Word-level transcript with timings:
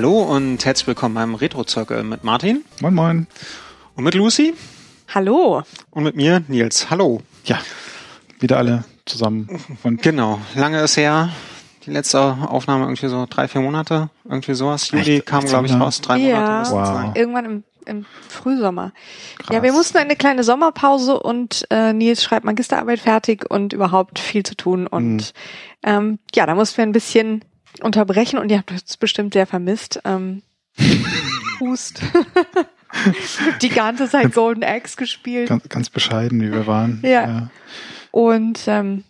Hallo 0.00 0.22
und 0.22 0.64
herzlich 0.64 0.86
willkommen 0.86 1.16
beim 1.16 1.34
Retro-Zirkel 1.34 2.04
mit 2.04 2.22
Martin 2.22 2.64
Moin, 2.80 2.94
moin. 2.94 3.26
und 3.96 4.04
mit 4.04 4.14
Lucy 4.14 4.54
Hallo. 5.12 5.64
und 5.90 6.04
mit 6.04 6.14
mir, 6.14 6.40
Nils. 6.46 6.88
Hallo. 6.88 7.20
Ja, 7.46 7.58
wieder 8.38 8.58
alle 8.58 8.84
zusammen. 9.06 9.48
Und 9.82 10.00
Genau, 10.00 10.38
lange 10.54 10.80
ist 10.82 10.96
her. 10.96 11.30
Die 11.84 11.90
letzte 11.90 12.20
Aufnahme 12.20 12.84
irgendwie 12.84 13.08
so 13.08 13.26
drei, 13.28 13.48
vier 13.48 13.60
Monate, 13.60 14.08
irgendwie 14.24 14.54
sowas. 14.54 14.88
Juli 14.92 15.16
Echt? 15.16 15.26
kam, 15.26 15.44
glaube 15.44 15.66
ich, 15.66 15.72
raus. 15.72 16.00
Drei 16.00 16.18
Ja. 16.18 16.62
Monate 16.62 16.70
Wow. 17.08 17.16
Irgendwann 17.16 17.44
im, 17.44 17.64
im 17.84 18.06
Frühsommer. 18.28 18.92
Krass. 19.38 19.56
Ja, 19.56 19.64
wir 19.64 19.72
mussten 19.72 19.98
eine 19.98 20.14
kleine 20.14 20.44
Sommerpause 20.44 21.18
und 21.18 21.66
äh, 21.70 21.92
Nils 21.92 22.22
schreibt 22.22 22.44
Magisterarbeit 22.44 23.00
fertig 23.00 23.50
und 23.50 23.72
überhaupt 23.72 24.20
viel 24.20 24.44
zu 24.44 24.54
tun. 24.54 24.86
Und 24.86 25.32
ähm, 25.82 26.20
ja, 26.36 26.46
da 26.46 26.54
mussten 26.54 26.76
wir 26.76 26.84
ein 26.84 26.92
bisschen 26.92 27.44
unterbrechen 27.82 28.38
und 28.38 28.50
ihr 28.50 28.58
habt 28.58 28.70
es 28.70 28.96
bestimmt 28.96 29.34
sehr 29.34 29.46
vermisst. 29.46 30.00
Ähm, 30.04 30.42
Hust. 31.60 32.02
Die 33.62 33.68
ganze 33.68 34.08
Zeit 34.08 34.32
Golden 34.32 34.64
Axe 34.64 34.96
gespielt. 34.96 35.48
ganz, 35.48 35.68
ganz 35.68 35.90
bescheiden, 35.90 36.40
wie 36.40 36.50
wir 36.50 36.66
waren. 36.66 37.00
Ja. 37.02 37.50
Und 38.10 38.64
ähm, 38.66 39.04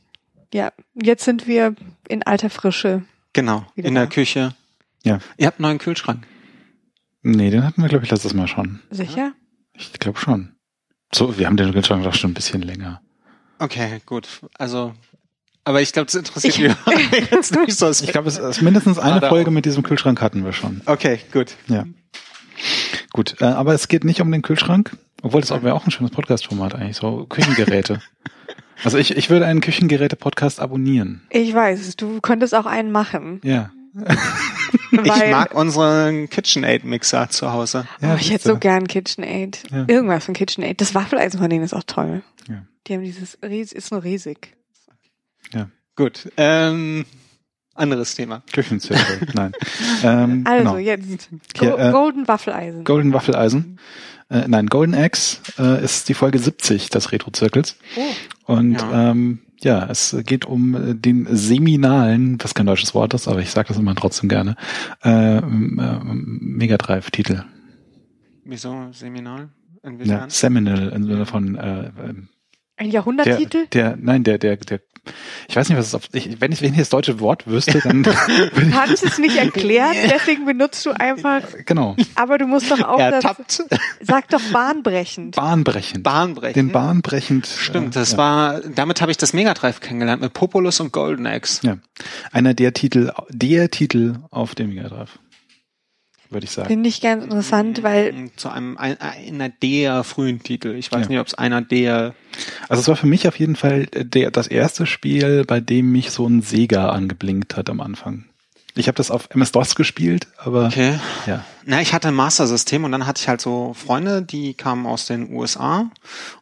ja, 0.52 0.72
jetzt 0.94 1.24
sind 1.24 1.46
wir 1.46 1.74
in 2.08 2.22
alter 2.24 2.50
Frische. 2.50 3.04
Genau, 3.32 3.64
in 3.76 3.94
der 3.94 4.06
da. 4.06 4.10
Küche. 4.10 4.54
Ja. 5.04 5.20
Ihr 5.36 5.46
habt 5.46 5.58
einen 5.58 5.68
neuen 5.68 5.78
Kühlschrank. 5.78 6.26
Nee, 7.22 7.50
den 7.50 7.64
hatten 7.64 7.82
wir, 7.82 7.88
glaube 7.88 8.04
ich, 8.04 8.10
letztes 8.10 8.34
Mal 8.34 8.48
schon. 8.48 8.80
Sicher? 8.90 9.32
Ich 9.74 9.92
glaube 9.92 10.18
schon. 10.18 10.56
So, 11.14 11.38
wir 11.38 11.46
haben 11.46 11.56
den 11.56 11.72
Kühlschrank 11.72 12.04
doch 12.04 12.14
schon 12.14 12.32
ein 12.32 12.34
bisschen 12.34 12.62
länger. 12.62 13.00
Okay, 13.58 14.00
gut. 14.06 14.28
Also, 14.58 14.94
aber 15.68 15.82
ich 15.82 15.92
glaube, 15.92 16.06
das 16.06 16.14
interessiert 16.14 16.54
Ich- 16.54 16.60
mich 16.60 17.30
jetzt 17.30 17.54
nicht 17.54 17.78
so. 17.78 17.90
Ich 17.90 18.10
glaube, 18.10 18.28
es 18.28 18.38
ist 18.38 18.62
mindestens 18.62 18.98
eine 18.98 19.28
Folge 19.28 19.50
mit 19.50 19.66
diesem 19.66 19.82
Kühlschrank 19.82 20.22
hatten 20.22 20.42
wir 20.42 20.54
schon. 20.54 20.80
Okay, 20.86 21.20
gut. 21.30 21.56
Ja. 21.66 21.84
Gut, 23.12 23.36
äh, 23.40 23.44
aber 23.44 23.74
es 23.74 23.86
geht 23.88 24.02
nicht 24.02 24.22
um 24.22 24.32
den 24.32 24.40
Kühlschrank, 24.40 24.96
obwohl 25.20 25.42
das 25.42 25.50
wäre 25.50 25.74
auch 25.74 25.84
ein 25.84 25.90
schönes 25.90 26.10
Podcast-Format 26.12 26.74
eigentlich, 26.74 26.96
so 26.96 27.26
Küchengeräte. 27.26 28.00
also 28.84 28.96
ich, 28.96 29.14
ich 29.14 29.28
würde 29.28 29.44
einen 29.44 29.60
Küchengeräte-Podcast 29.60 30.58
abonnieren. 30.58 31.20
Ich 31.28 31.52
weiß, 31.52 31.96
du 31.96 32.22
könntest 32.22 32.54
auch 32.54 32.66
einen 32.66 32.90
machen. 32.90 33.40
Ja. 33.44 33.70
Ich 34.90 35.30
mag 35.30 35.54
unseren 35.54 36.28
KitchenAid-Mixer 36.28 37.28
zu 37.30 37.52
Hause. 37.52 37.86
ja 38.00 38.14
oh, 38.14 38.16
ich 38.18 38.30
hätte 38.30 38.48
so 38.48 38.58
gern 38.58 38.86
KitchenAid. 38.86 39.62
Ja. 39.70 39.84
Irgendwas 39.86 40.24
von 40.24 40.34
KitchenAid. 40.34 40.80
Das 40.80 40.94
Waffeleisen 40.94 41.40
von 41.40 41.48
denen 41.48 41.64
ist 41.64 41.74
auch 41.74 41.84
toll. 41.86 42.22
Ja. 42.48 42.62
Die 42.86 42.94
haben 42.94 43.02
dieses 43.02 43.34
ist 43.34 43.92
nur 43.92 44.02
riesig. 44.02 44.57
Gut. 45.96 46.30
Ähm, 46.36 47.04
anderes 47.74 48.14
Thema. 48.14 48.42
Küchenzirkel, 48.52 49.28
nein. 49.34 49.52
Ähm, 50.04 50.44
Also 50.46 50.74
genau. 50.74 50.76
jetzt 50.78 51.28
Hier, 51.58 51.70
Go 51.70 51.76
äh, 51.76 51.90
Golden 51.90 52.28
Waffeleisen. 52.28 52.84
Golden 52.84 53.12
Waffeleisen. 53.12 53.78
Äh, 54.30 54.46
nein, 54.46 54.66
Golden 54.66 54.94
Axe 54.94 55.38
äh, 55.58 55.82
ist 55.82 56.08
die 56.08 56.14
Folge 56.14 56.38
70 56.38 56.90
des 56.90 57.10
Retro-Zirkels. 57.12 57.76
oh. 57.96 58.52
Und 58.52 58.74
Ja. 58.80 59.10
ähm, 59.10 59.40
ja, 59.60 59.86
es 59.90 60.16
geht 60.24 60.44
um 60.44 60.74
äh, 60.76 60.94
den 60.94 61.26
seminalen, 61.34 62.38
was 62.42 62.54
kein 62.54 62.66
deutsches 62.66 62.94
Wort 62.94 63.14
ist, 63.14 63.26
aber 63.26 63.40
ich 63.40 63.50
sage 63.50 63.68
das 63.68 63.76
immer 63.78 63.94
trotzdem 63.96 64.28
gerne, 64.28 64.54
äh, 65.02 65.38
ähm, 65.38 65.80
ähm, 65.82 66.38
Mega 66.42 66.76
Drive-Titel. 66.76 67.42
Wieso 68.44 68.88
Seminal? 68.92 69.48
Ja? 70.04 70.28
Seminal 70.28 70.90
im 70.90 71.04
Sinne 71.04 71.26
von 71.26 71.56
äh, 71.56 71.90
ähm, 72.04 72.28
Ein 72.78 72.86
der, 72.86 72.94
Jahrhunderttitel? 72.94 73.66
der, 73.72 73.96
nein, 74.00 74.24
der, 74.24 74.38
der, 74.38 74.56
der, 74.56 74.80
ich 75.48 75.56
weiß 75.56 75.68
nicht, 75.68 75.78
was 75.78 75.88
es 75.88 75.94
auf, 75.94 76.08
ich, 76.12 76.40
wenn 76.40 76.52
ich, 76.52 76.62
wenn 76.62 76.72
ich 76.72 76.78
das 76.78 76.90
deutsche 76.90 77.18
Wort 77.20 77.46
wüsste, 77.46 77.80
dann 77.80 78.02
Du 78.54 78.70
kannst 78.70 79.04
es 79.04 79.18
nicht 79.18 79.36
erklären, 79.36 79.94
deswegen 80.04 80.44
benutzt 80.44 80.86
du 80.86 80.92
einfach, 80.92 81.42
genau, 81.66 81.96
aber 82.14 82.38
du 82.38 82.46
musst 82.46 82.70
doch 82.70 82.80
auch 82.80 82.98
das, 82.98 83.24
Ertappt. 83.24 83.64
sag 84.00 84.28
doch 84.28 84.42
bahnbrechend. 84.52 85.36
bahnbrechend. 85.36 86.02
Bahnbrechen. 86.02 86.54
Den 86.54 86.72
bahnbrechend. 86.72 87.46
Stimmt, 87.46 87.96
äh, 87.96 87.98
das 87.98 88.12
ja. 88.12 88.18
war, 88.18 88.60
damit 88.60 89.00
habe 89.00 89.10
ich 89.10 89.16
das 89.16 89.32
Mega 89.32 89.54
Drive 89.54 89.80
kennengelernt, 89.80 90.22
mit 90.22 90.32
Populus 90.32 90.80
und 90.80 90.92
Golden 90.92 91.26
Axe. 91.26 91.66
Ja. 91.66 91.78
Einer 92.30 92.54
der 92.54 92.74
Titel, 92.74 93.12
der 93.30 93.70
Titel 93.70 94.16
auf 94.30 94.54
dem 94.54 94.70
Mega 94.70 94.88
Drive. 94.88 95.18
Würde 96.30 96.44
ich 96.44 96.50
sagen. 96.50 96.68
Finde 96.68 96.88
ich 96.88 97.00
ganz 97.00 97.24
interessant, 97.24 97.82
weil 97.82 98.30
Zu 98.36 98.50
einem, 98.50 98.76
ein- 98.76 99.00
einer 99.00 99.48
der 99.48 100.04
frühen 100.04 100.42
Titel. 100.42 100.74
Ich 100.74 100.92
weiß 100.92 101.02
Ja. 101.04 101.08
nicht, 101.08 101.18
ob 101.20 101.26
es 101.26 101.34
einer 101.34 101.62
der, 101.62 102.14
Also 102.68 102.80
es 102.82 102.88
war 102.88 102.96
für 102.96 103.06
mich 103.06 103.26
auf 103.28 103.38
jeden 103.38 103.56
Fall 103.56 103.86
der, 103.86 104.30
das 104.30 104.46
erste 104.46 104.84
Spiel, 104.86 105.44
bei 105.46 105.60
dem 105.60 105.90
mich 105.90 106.10
so 106.10 106.26
ein 106.26 106.42
Sega 106.42 106.90
angeblinkt 106.90 107.56
hat 107.56 107.70
am 107.70 107.80
Anfang. 107.80 108.24
Ich 108.74 108.86
habe 108.86 108.96
das 108.96 109.10
auf 109.10 109.28
MS-DOS 109.30 109.74
gespielt, 109.74 110.28
aber 110.36 110.66
okay. 110.66 111.00
ja. 111.26 111.44
Na, 111.64 111.80
ich 111.80 111.92
hatte 111.94 112.08
ein 112.08 112.14
Master-System 112.14 112.84
und 112.84 112.92
dann 112.92 113.06
hatte 113.06 113.20
ich 113.22 113.28
halt 113.28 113.40
so 113.40 113.74
Freunde, 113.74 114.22
die 114.22 114.54
kamen 114.54 114.86
aus 114.86 115.06
den 115.06 115.32
USA 115.32 115.90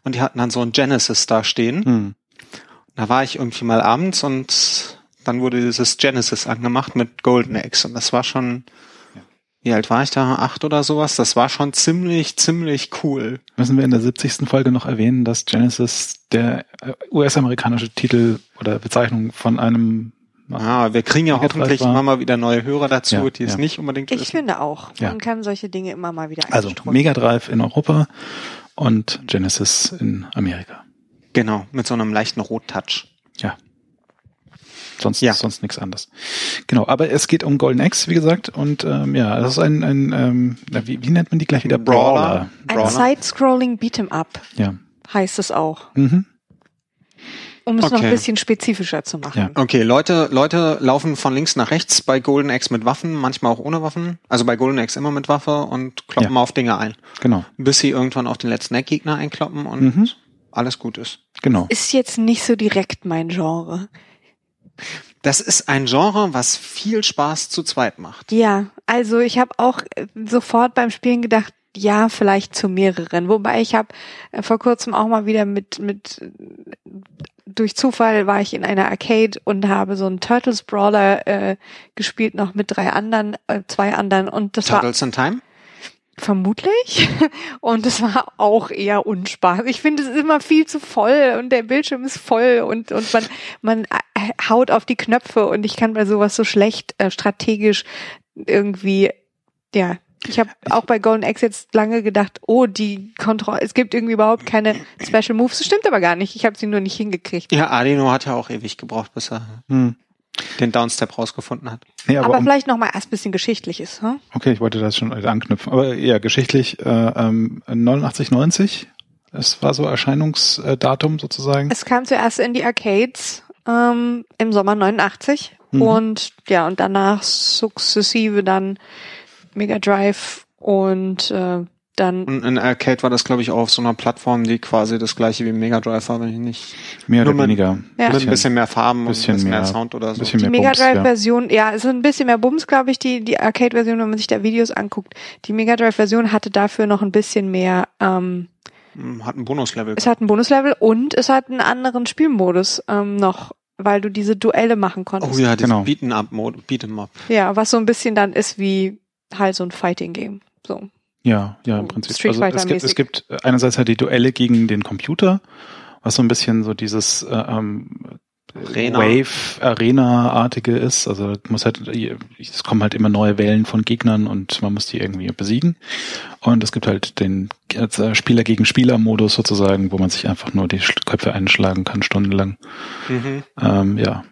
und 0.03 0.15
die 0.15 0.21
hatten 0.21 0.39
dann 0.39 0.51
so 0.51 0.61
ein 0.61 0.73
Genesis 0.73 1.27
da 1.27 1.45
stehen. 1.45 1.85
Hm. 1.85 2.15
Da 2.97 3.09
war 3.09 3.23
ich 3.23 3.37
irgendwie 3.37 3.65
mal 3.65 3.81
abends 3.81 4.23
und 4.25 4.99
dann 5.25 5.41
wurde 5.41 5.61
dieses 5.61 5.97
Genesis 5.97 6.47
angemacht 6.47 6.95
mit 6.97 7.23
Golden 7.23 7.57
Axe 7.57 7.87
und 7.89 7.95
das 7.95 8.13
war 8.13 8.23
schon, 8.25 8.65
wie 9.67 9.73
alt 9.75 9.91
war 9.91 10.03
ich 10.05 10.11
da? 10.11 10.37
Acht 10.37 10.65
oder 10.65 10.85
sowas? 10.85 11.17
Das 11.17 11.35
war 11.35 11.49
schon 11.49 11.73
ziemlich, 11.73 12.37
ziemlich 12.37 12.91
cool. 13.03 13.41
Müssen 13.57 13.77
wir 13.77 13.85
in 13.85 13.91
der 13.91 14.01
70. 14.01 14.49
Folge 14.49 14.71
noch 14.71 14.87
erwähnen, 14.87 15.25
dass 15.25 15.45
Genesis 15.45 16.21
der 16.31 16.61
äh, 16.83 16.93
US-amerikanische 17.11 17.91
Titel 17.91 18.39
oder 18.61 18.79
Bezeichnung 18.79 19.33
von 19.33 19.59
einem 19.59 20.13
Ah, 20.53 20.93
wir 20.93 21.03
kriegen 21.03 21.27
ja 21.27 21.41
hoffentlich 21.41 21.81
war- 21.81 21.91
immer 21.91 22.05
mal 22.05 22.21
wieder 22.21 22.37
neue 22.37 22.63
Hörer 22.63 22.87
dazu, 22.87 23.17
Ja, 23.17 23.31
die 23.31 23.43
es 23.43 23.55
ja. 23.55 23.59
nicht 23.59 23.81
unbedingt 23.81 24.13
ich 24.13 24.21
wissen. 24.21 24.31
finde 24.31 24.61
auch, 24.61 24.93
Ja. 25.01 25.09
man 25.09 25.19
kann 25.19 25.43
solche 25.43 25.69
Dinge 25.69 25.91
immer 25.91 26.13
mal 26.13 26.31
wieder 26.31 26.45
also. 26.53 26.71
Mega 26.85 27.13
Drive 27.15 27.49
in 27.49 27.61
Europa 27.61 28.07
und 28.77 29.21
Genesis 29.27 29.91
in 29.99 30.25
Amerika. 30.37 30.85
Genau, 31.33 31.67
mit 31.73 31.89
so 31.89 31.95
einem 31.95 32.13
leichten 32.15 32.41
Rottouch. 32.41 33.07
Sonst, 34.99 35.21
Ja. 35.21 35.33
sonst 35.35 35.63
nichts 35.63 35.79
anderes. 35.79 36.09
Genau, 36.67 36.87
aber 36.87 37.11
es 37.11 37.29
geht 37.29 37.45
um 37.45 37.59
Golden 37.59 37.81
Axe, 37.81 38.09
wie 38.11 38.15
gesagt, 38.15 38.49
und 38.49 38.85
ähm, 38.85 39.15
ja, 39.15 39.39
das 39.41 39.53
ist 39.53 39.59
ein, 39.59 39.83
ein 39.85 40.13
ähm, 40.13 40.57
wie, 40.85 41.03
wie 41.03 41.11
nennt 41.11 41.31
man 41.31 41.39
die 41.39 41.47
gleich 41.47 41.65
wieder? 41.65 41.79
Brawler. 41.79 42.49
Ein 42.67 42.77
Brawler. 42.77 42.91
Side-Scrolling 42.91 43.79
Beat'em-up 43.79 44.41
Ja. 44.57 44.75
heißt 45.13 45.39
es 45.39 45.51
auch, 45.53 45.95
Mhm. 45.95 46.25
um 47.65 47.79
es 47.79 47.85
noch 47.91 47.93
Okay. 47.95 48.05
ein 48.07 48.11
bisschen 48.13 48.37
spezifischer 48.37 49.03
zu 49.03 49.19
machen. 49.19 49.39
Ja. 49.39 49.51
Okay, 49.63 49.83
Leute, 49.83 50.29
Leute 50.31 50.79
laufen 50.81 51.17
von 51.17 51.35
links 51.35 51.57
nach 51.57 51.71
rechts 51.73 52.01
bei 52.01 52.21
Golden 52.21 52.51
Axe 52.51 52.73
mit 52.73 52.85
Waffen, 52.85 53.13
manchmal 53.13 53.53
auch 53.53 53.59
ohne 53.59 53.83
Waffen. 53.83 54.19
Also 54.29 54.45
bei 54.45 54.55
Golden 54.57 54.79
Axe 54.79 54.99
immer 54.99 55.11
mit 55.11 55.29
Waffe 55.29 55.63
und 55.63 56.07
kloppen 56.07 56.29
Ja. 56.29 56.31
mal 56.31 56.43
auf 56.43 56.53
Dinge 56.53 56.79
ein. 56.79 56.95
Genau, 57.21 57.45
Bis 57.59 57.81
sie 57.81 57.91
irgendwann 57.91 58.27
auf 58.29 58.39
den 58.39 58.51
letzten 58.51 58.75
Eckgegner 58.77 59.17
einkloppen 59.17 59.67
und 59.67 59.83
Mhm. 59.97 60.09
alles 60.53 60.79
gut 60.79 60.97
ist. 60.97 61.19
genau. 61.43 61.67
Ist 61.69 61.93
jetzt 61.93 62.19
nicht 62.19 62.43
so 62.45 62.57
direkt 62.57 63.05
mein 63.05 63.29
Genre. 63.29 63.89
Das 65.23 65.41
ist 65.41 65.69
ein 65.69 65.87
Genre, 65.87 66.33
was 66.35 66.57
viel 66.57 67.03
Spaß 67.03 67.49
zu 67.49 67.63
zweit 67.63 67.99
macht. 67.99 68.31
Ja, 68.33 68.67
also 68.87 69.19
ich 69.19 69.39
habe 69.39 69.51
auch 69.57 69.81
äh, 69.97 70.07
sofort 70.15 70.75
beim 70.75 70.91
Spielen 70.91 71.23
gedacht, 71.23 71.53
ja, 71.77 72.09
vielleicht 72.09 72.55
zu 72.55 72.69
mehreren. 72.69 73.29
Wobei 73.29 73.61
ich 73.61 73.75
habe 73.75 73.89
äh, 74.33 74.43
vor 74.43 74.59
kurzem 74.59 74.95
auch 74.95 75.09
mal 75.09 75.27
wieder 75.27 75.45
mit 75.45 75.79
mit 75.79 76.21
durch 77.47 77.77
Zufall 77.77 78.27
war 78.27 78.41
ich 78.41 78.55
in 78.55 78.65
einer 78.65 78.91
Arcade 78.91 79.41
und 79.45 79.69
habe 79.69 79.97
so 79.97 80.07
einen 80.07 80.21
Turtles 80.21 80.63
Brawler 80.63 81.27
äh, 81.27 81.57
gespielt 81.95 82.35
noch 82.35 82.55
mit 82.55 82.77
drei 82.77 82.91
anderen, 82.91 83.37
äh, 83.47 83.63
zwei 83.69 83.95
anderen 83.95 84.29
und 84.29 84.57
das 84.57 84.71
war 84.71 84.81
Turtles 84.81 85.03
in 85.03 85.13
Time? 85.13 85.41
Vermutlich. 86.19 87.09
Und 87.61 87.85
es 87.85 88.01
war 88.01 88.33
auch 88.39 88.71
eher 88.71 89.07
Unspaß. 89.07 89.67
Ich 89.67 89.81
finde, 89.83 90.03
es 90.03 90.09
ist 90.09 90.17
immer 90.17 90.41
viel 90.41 90.67
zu 90.67 90.81
voll 90.81 91.37
und 91.39 91.51
der 91.51 91.63
Bildschirm 91.63 92.05
ist 92.05 92.19
voll 92.19 92.65
und, 92.67 92.91
und 92.91 93.13
man, 93.13 93.27
man 93.61 93.85
äh, 93.85 94.31
haut 94.49 94.71
auf 94.71 94.87
die 94.87 94.97
Knöpfe 94.97 95.47
und 95.47 95.65
ich 95.65 95.77
kann 95.77 95.93
bei 95.93 96.07
sowas 96.07 96.35
so 96.35 96.45
schlecht 96.45 96.95
äh, 96.99 97.11
strategisch 97.11 97.85
irgendwie, 98.35 99.11
ja. 99.75 99.97
Ich 100.27 100.41
habe 100.41 100.51
auch 100.71 100.85
bei 100.85 100.99
Golden 100.99 101.23
Axe 101.23 101.45
jetzt 101.45 101.75
lange 101.75 102.03
gedacht, 102.03 102.41
oh, 102.47 102.67
die 102.67 103.13
Kontrolle, 103.19 103.61
es 103.61 103.75
gibt 103.75 103.95
irgendwie 103.95 104.15
überhaupt 104.15 104.47
keine 104.47 104.75
Special 105.01 105.37
Moves. 105.37 105.59
Das 105.59 105.67
stimmt 105.67 105.87
aber 105.87 106.01
gar 106.01 106.17
nicht. 106.17 106.35
Ich 106.35 106.45
habe 106.47 106.59
sie 106.59 106.67
nur 106.67 106.81
nicht 106.81 106.97
hingekriegt. 106.97 107.53
Ja, 107.53 107.71
Adino 107.71 108.11
hat 108.11 108.25
ja 108.25 108.35
auch 108.35 108.51
ewig 108.51 108.79
gebraucht, 108.79 109.13
bis 109.15 109.31
er 109.31 109.63
Hm. 109.69 109.97
Den 110.61 110.73
Downstep 110.73 111.17
rausgefunden 111.17 111.71
hat. 111.71 111.81
Nee, 112.07 112.19
aber, 112.19 112.27
aber 112.27 112.39
um, 112.39 112.45
vielleicht 112.45 112.67
noch 112.67 112.77
mal 112.77 112.91
erst 112.93 113.09
ein 113.09 113.11
bisschen 113.11 113.33
Geschichtliches. 113.33 114.03
Hm? 114.03 114.21
okay, 114.35 114.53
ich 114.53 114.61
wollte 114.61 114.79
das 114.79 114.97
schon 114.97 115.13
anknüpfen. 115.13 115.73
Aber 115.73 115.95
ja, 115.95 116.19
geschichtlich 116.19 116.79
äh, 116.81 116.89
ähm, 116.89 117.63
89, 117.67 118.31
90. 118.31 118.89
Es 119.33 119.63
war 119.63 119.75
so 119.75 119.85
Erscheinungsdatum 119.85 121.19
sozusagen. 121.19 121.71
Es 121.71 121.85
kam 121.85 122.05
zuerst 122.05 122.39
in 122.39 122.55
die 122.55 122.65
Arcades 122.65 123.43
ähm, 123.67 124.25
im 124.39 124.53
Sommer 124.53 124.75
89 124.75 125.57
Mhm. 125.77 125.83
und 125.83 126.31
ja, 126.49 126.67
und 126.67 126.81
danach 126.81 127.23
sukzessive 127.23 128.43
dann 128.43 128.79
Mega 129.55 129.79
Drive 129.79 130.47
und 130.59 131.31
äh, 131.31 131.65
dann 131.97 132.25
Und 132.25 132.45
in 132.45 132.59
Arcade 132.59 133.03
war 133.03 133.11
das, 133.11 133.25
glaube 133.25 133.43
ich, 133.43 133.51
auch 133.51 133.57
auf 133.59 133.71
so 133.71 133.81
einer 133.83 133.95
Plattform, 133.95 134.45
die 134.45 134.59
quasi 134.59 134.99
das 134.99 135.17
gleiche 135.17 135.45
wie 135.47 135.53
Mega 135.53 135.81
Drive 135.81 136.09
war, 136.09 136.21
wenn 136.21 136.29
ich 136.29 136.39
nicht. 136.39 136.75
Mehr 137.07 137.23
oder 137.23 137.33
mit- 137.33 137.45
weniger. 137.45 137.79
Ja. 137.99 138.11
Mit 138.11 138.23
ein 138.23 138.29
bisschen 138.29 138.55
mehr 138.55 138.67
Farben 138.67 139.07
bisschen 139.07 139.35
und 139.35 139.35
ein 139.35 139.37
bisschen 139.37 139.51
mehr, 139.51 139.59
mehr- 139.61 139.67
Sound 139.67 139.95
oder 139.95 140.15
so. 140.15 140.21
bisschen 140.21 140.39
die 140.39 140.45
mehr 140.45 140.51
Mega 140.51 140.69
Bums, 140.71 140.79
ja. 140.79 140.93
Drive-Version, 140.95 141.51
ja, 141.51 141.71
ist 141.71 141.87
ein 141.87 142.03
bisschen 142.03 142.27
mehr 142.27 142.39
Bums, 142.39 142.67
glaube 142.67 142.91
ich, 142.91 142.99
die, 142.99 143.25
die 143.25 143.41
Arcade-Version, 143.41 143.99
wenn 143.99 144.09
man 144.11 144.19
sich 144.19 144.27
da 144.27 144.43
Videos 144.43 144.71
anguckt. 144.71 145.15
Die 145.47 145.53
Mega 145.53 145.75
Drive-Version 145.77 146.33
hatte 146.33 146.51
dafür 146.51 146.87
noch 146.87 147.03
ein 147.03 147.13
bisschen 147.13 147.51
mehr, 147.51 147.89
ähm, 148.01 148.49
Hm, 148.95 149.25
Hat 149.27 149.37
ein 149.37 149.45
Bonuslevel. 149.45 149.95
es 149.99 150.07
hat 150.07 150.21
ein 150.21 150.27
Bonuslevel 150.27 150.75
und 150.79 151.13
es 151.15 151.29
hat 151.29 151.51
einen 151.51 151.61
anderen 151.61 152.07
Spielmodus 152.07 152.83
ähm, 152.89 153.17
noch, 153.17 153.53
weil 153.79 154.01
du 154.01 154.11
diese 154.11 154.37
Duelle 154.37 154.75
machen 154.77 155.05
konntest. 155.05 155.35
Oh 155.35 155.39
ja, 155.39 155.55
Genau. 155.55 155.83
Beat'em 155.83 156.13
Up 156.13 156.33
Mode, 156.33 156.61
Beat'em 156.67 156.99
Up. 156.99 157.11
Ja, 157.29 157.57
was 157.57 157.71
so 157.71 157.77
ein 157.77 157.85
bisschen 157.85 158.15
dann 158.15 158.33
ist 158.33 158.59
wie 158.59 158.99
halt 159.35 159.55
so 159.55 159.65
ein 159.65 159.71
Fighting-Game. 159.71 160.41
So. 160.67 160.89
Ja, 161.27 161.59
ja, 161.67 161.79
im 161.79 161.87
Oh, 161.87 161.89
Prinzip. 161.89 162.17
Street 162.17 162.41
Also 162.41 162.57
es 162.57 162.67
gibt, 162.67 162.85
es 162.85 162.95
gibt 162.95 163.25
einerseits 163.43 163.79
halt 163.79 163.89
die 163.89 163.97
Duelle 163.97 164.31
gegen 164.31 164.69
den 164.69 164.85
Computer, 164.85 165.41
was 166.03 166.15
so 166.15 166.23
ein 166.23 166.29
bisschen 166.29 166.63
so 166.63 166.73
dieses 166.73 167.25
äh, 167.25 167.35
ähm, 167.35 168.21
Arena. 168.55 169.01
Wave-Arena-artige 169.01 170.77
ist. 170.77 171.09
Also 171.09 171.33
es 171.33 171.51
muss 171.51 171.65
halt, 171.65 171.81
es 172.39 172.63
kommen 172.63 172.81
halt 172.83 172.95
immer 172.95 173.09
neue 173.09 173.39
Wellen 173.39 173.67
von 173.67 173.83
Gegnern 173.83 174.29
und 174.29 174.63
man 174.63 174.73
muss 174.73 174.87
die 174.87 175.01
irgendwie 175.01 175.27
besiegen. 175.27 175.77
Und 176.41 176.63
es 176.63 176.71
gibt 176.71 176.87
halt 176.87 177.19
den 177.19 177.49
äh, 177.75 178.15
Spieler 178.15 178.45
gegen 178.45 178.65
Spieler-Modus 178.65 179.35
sozusagen, 179.35 179.91
wo 179.91 179.99
man 179.99 180.11
sich 180.11 180.29
einfach 180.29 180.55
nur 180.55 180.69
die 180.69 180.81
Köpfe 181.07 181.33
einschlagen 181.33 181.83
kann, 181.83 182.05
stundenlang. 182.05 182.57
Mhm. 183.09 183.43
Ähm, 183.61 183.99
ja. 183.99 184.05
Ja. 184.05 184.25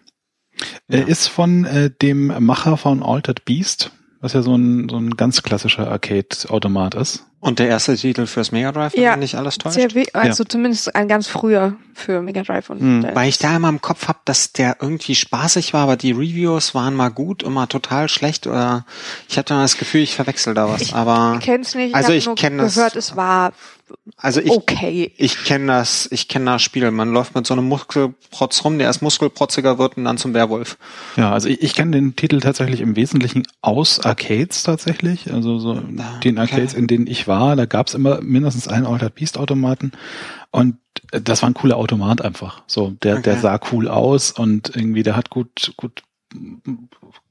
Er 0.87 1.07
ist 1.09 1.27
von 1.27 1.65
äh, 1.65 1.91
dem 2.01 2.27
Macher 2.45 2.77
von 2.77 3.03
Altered 3.03 3.43
Beast, 3.43 3.91
was 4.25 4.33
ja 4.33 4.41
so 4.41 4.55
ein, 4.55 4.89
so 4.89 4.97
ein 4.97 5.11
ganz 5.11 5.43
klassischer 5.43 5.87
Arcade-Automat 5.91 6.95
ist. 6.95 7.27
Und 7.45 7.59
der 7.59 7.67
erste 7.67 7.95
Titel 7.95 8.25
fürs 8.25 8.51
Mega 8.51 8.71
Drive, 8.71 8.97
Ja, 8.97 9.15
nicht 9.15 9.35
alles 9.35 9.59
täuscht. 9.59 9.75
Sehr 9.75 9.89
also 10.13 10.43
zumindest 10.43 10.95
ein 10.95 11.07
ganz 11.07 11.27
früher 11.27 11.75
für 11.93 12.23
Mega 12.23 12.41
Drive 12.41 12.71
und 12.71 12.79
Hm, 12.79 13.05
äh, 13.05 13.15
Weil 13.15 13.29
ich 13.29 13.37
da 13.37 13.55
immer 13.55 13.69
im 13.69 13.81
Kopf 13.81 14.07
hab, 14.07 14.25
dass 14.25 14.51
der 14.51 14.77
irgendwie 14.81 15.13
spaßig 15.13 15.71
war, 15.71 15.83
aber 15.83 15.95
die 15.95 16.11
Reviews 16.11 16.73
waren 16.73 16.95
mal 16.95 17.09
gut 17.09 17.43
und 17.43 17.53
mal 17.53 17.67
total 17.67 18.09
schlecht 18.09 18.47
oder 18.47 18.83
ich 19.29 19.37
hatte 19.37 19.53
das 19.53 19.77
Gefühl, 19.77 20.01
ich 20.01 20.15
verwechsel 20.15 20.55
da 20.55 20.67
was. 20.67 20.81
Ich 20.81 20.95
aber 20.95 21.37
kenn's 21.39 21.75
nicht. 21.75 21.93
Also 21.93 22.13
ich 22.13 22.25
nur 22.25 22.33
kenn 22.33 22.57
das- 22.57 22.73
gehört, 22.73 22.95
es 22.95 23.15
war 23.15 23.53
also 24.17 24.41
ich 24.41 24.49
okay. 24.51 25.11
ich 25.17 25.43
kenne 25.43 25.67
das, 25.67 26.07
ich 26.11 26.27
kenne 26.27 26.45
das 26.45 26.63
Spiel. 26.63 26.89
Man 26.89 27.11
läuft 27.11 27.35
mit 27.35 27.45
so 27.45 27.53
einem 27.53 27.67
Muskelprotz 27.67 28.63
rum, 28.63 28.79
der 28.79 28.87
erst 28.87 29.03
muskelprotziger 29.03 29.77
wird 29.77 29.97
und 29.97 30.05
dann 30.05 30.17
zum 30.17 30.33
Werwolf. 30.33 30.77
Ja, 31.17 31.31
also 31.31 31.49
ich, 31.49 31.61
ich 31.61 31.75
kenne 31.75 31.91
den 31.91 32.15
Titel 32.15 32.39
tatsächlich 32.39 32.81
im 32.81 32.95
Wesentlichen 32.95 33.43
aus 33.61 33.99
Arcades 33.99 34.63
tatsächlich. 34.63 35.31
Also 35.31 35.59
so 35.59 35.73
Ah, 35.99 36.19
den 36.23 36.39
Arcades, 36.39 36.71
okay. 36.71 36.79
in 36.79 36.87
denen 36.87 37.07
ich 37.07 37.27
war, 37.27 37.34
da 37.55 37.65
gab's 37.65 37.93
immer 37.93 38.21
mindestens 38.21 38.67
einen 38.67 38.85
Altered 38.85 39.15
Beast 39.15 39.37
Automaten 39.37 39.91
und 40.51 40.77
das 41.11 41.41
war 41.41 41.49
ein 41.49 41.53
cooler 41.53 41.77
Automat 41.77 42.21
einfach. 42.21 42.61
So, 42.67 42.91
der, 43.03 43.19
der 43.19 43.33
Okay. 43.33 43.41
sah 43.41 43.59
cool 43.71 43.87
aus 43.87 44.31
und 44.31 44.75
irgendwie 44.75 45.03
der 45.03 45.15
hat 45.15 45.29
gut, 45.29 45.73
gut 45.77 46.03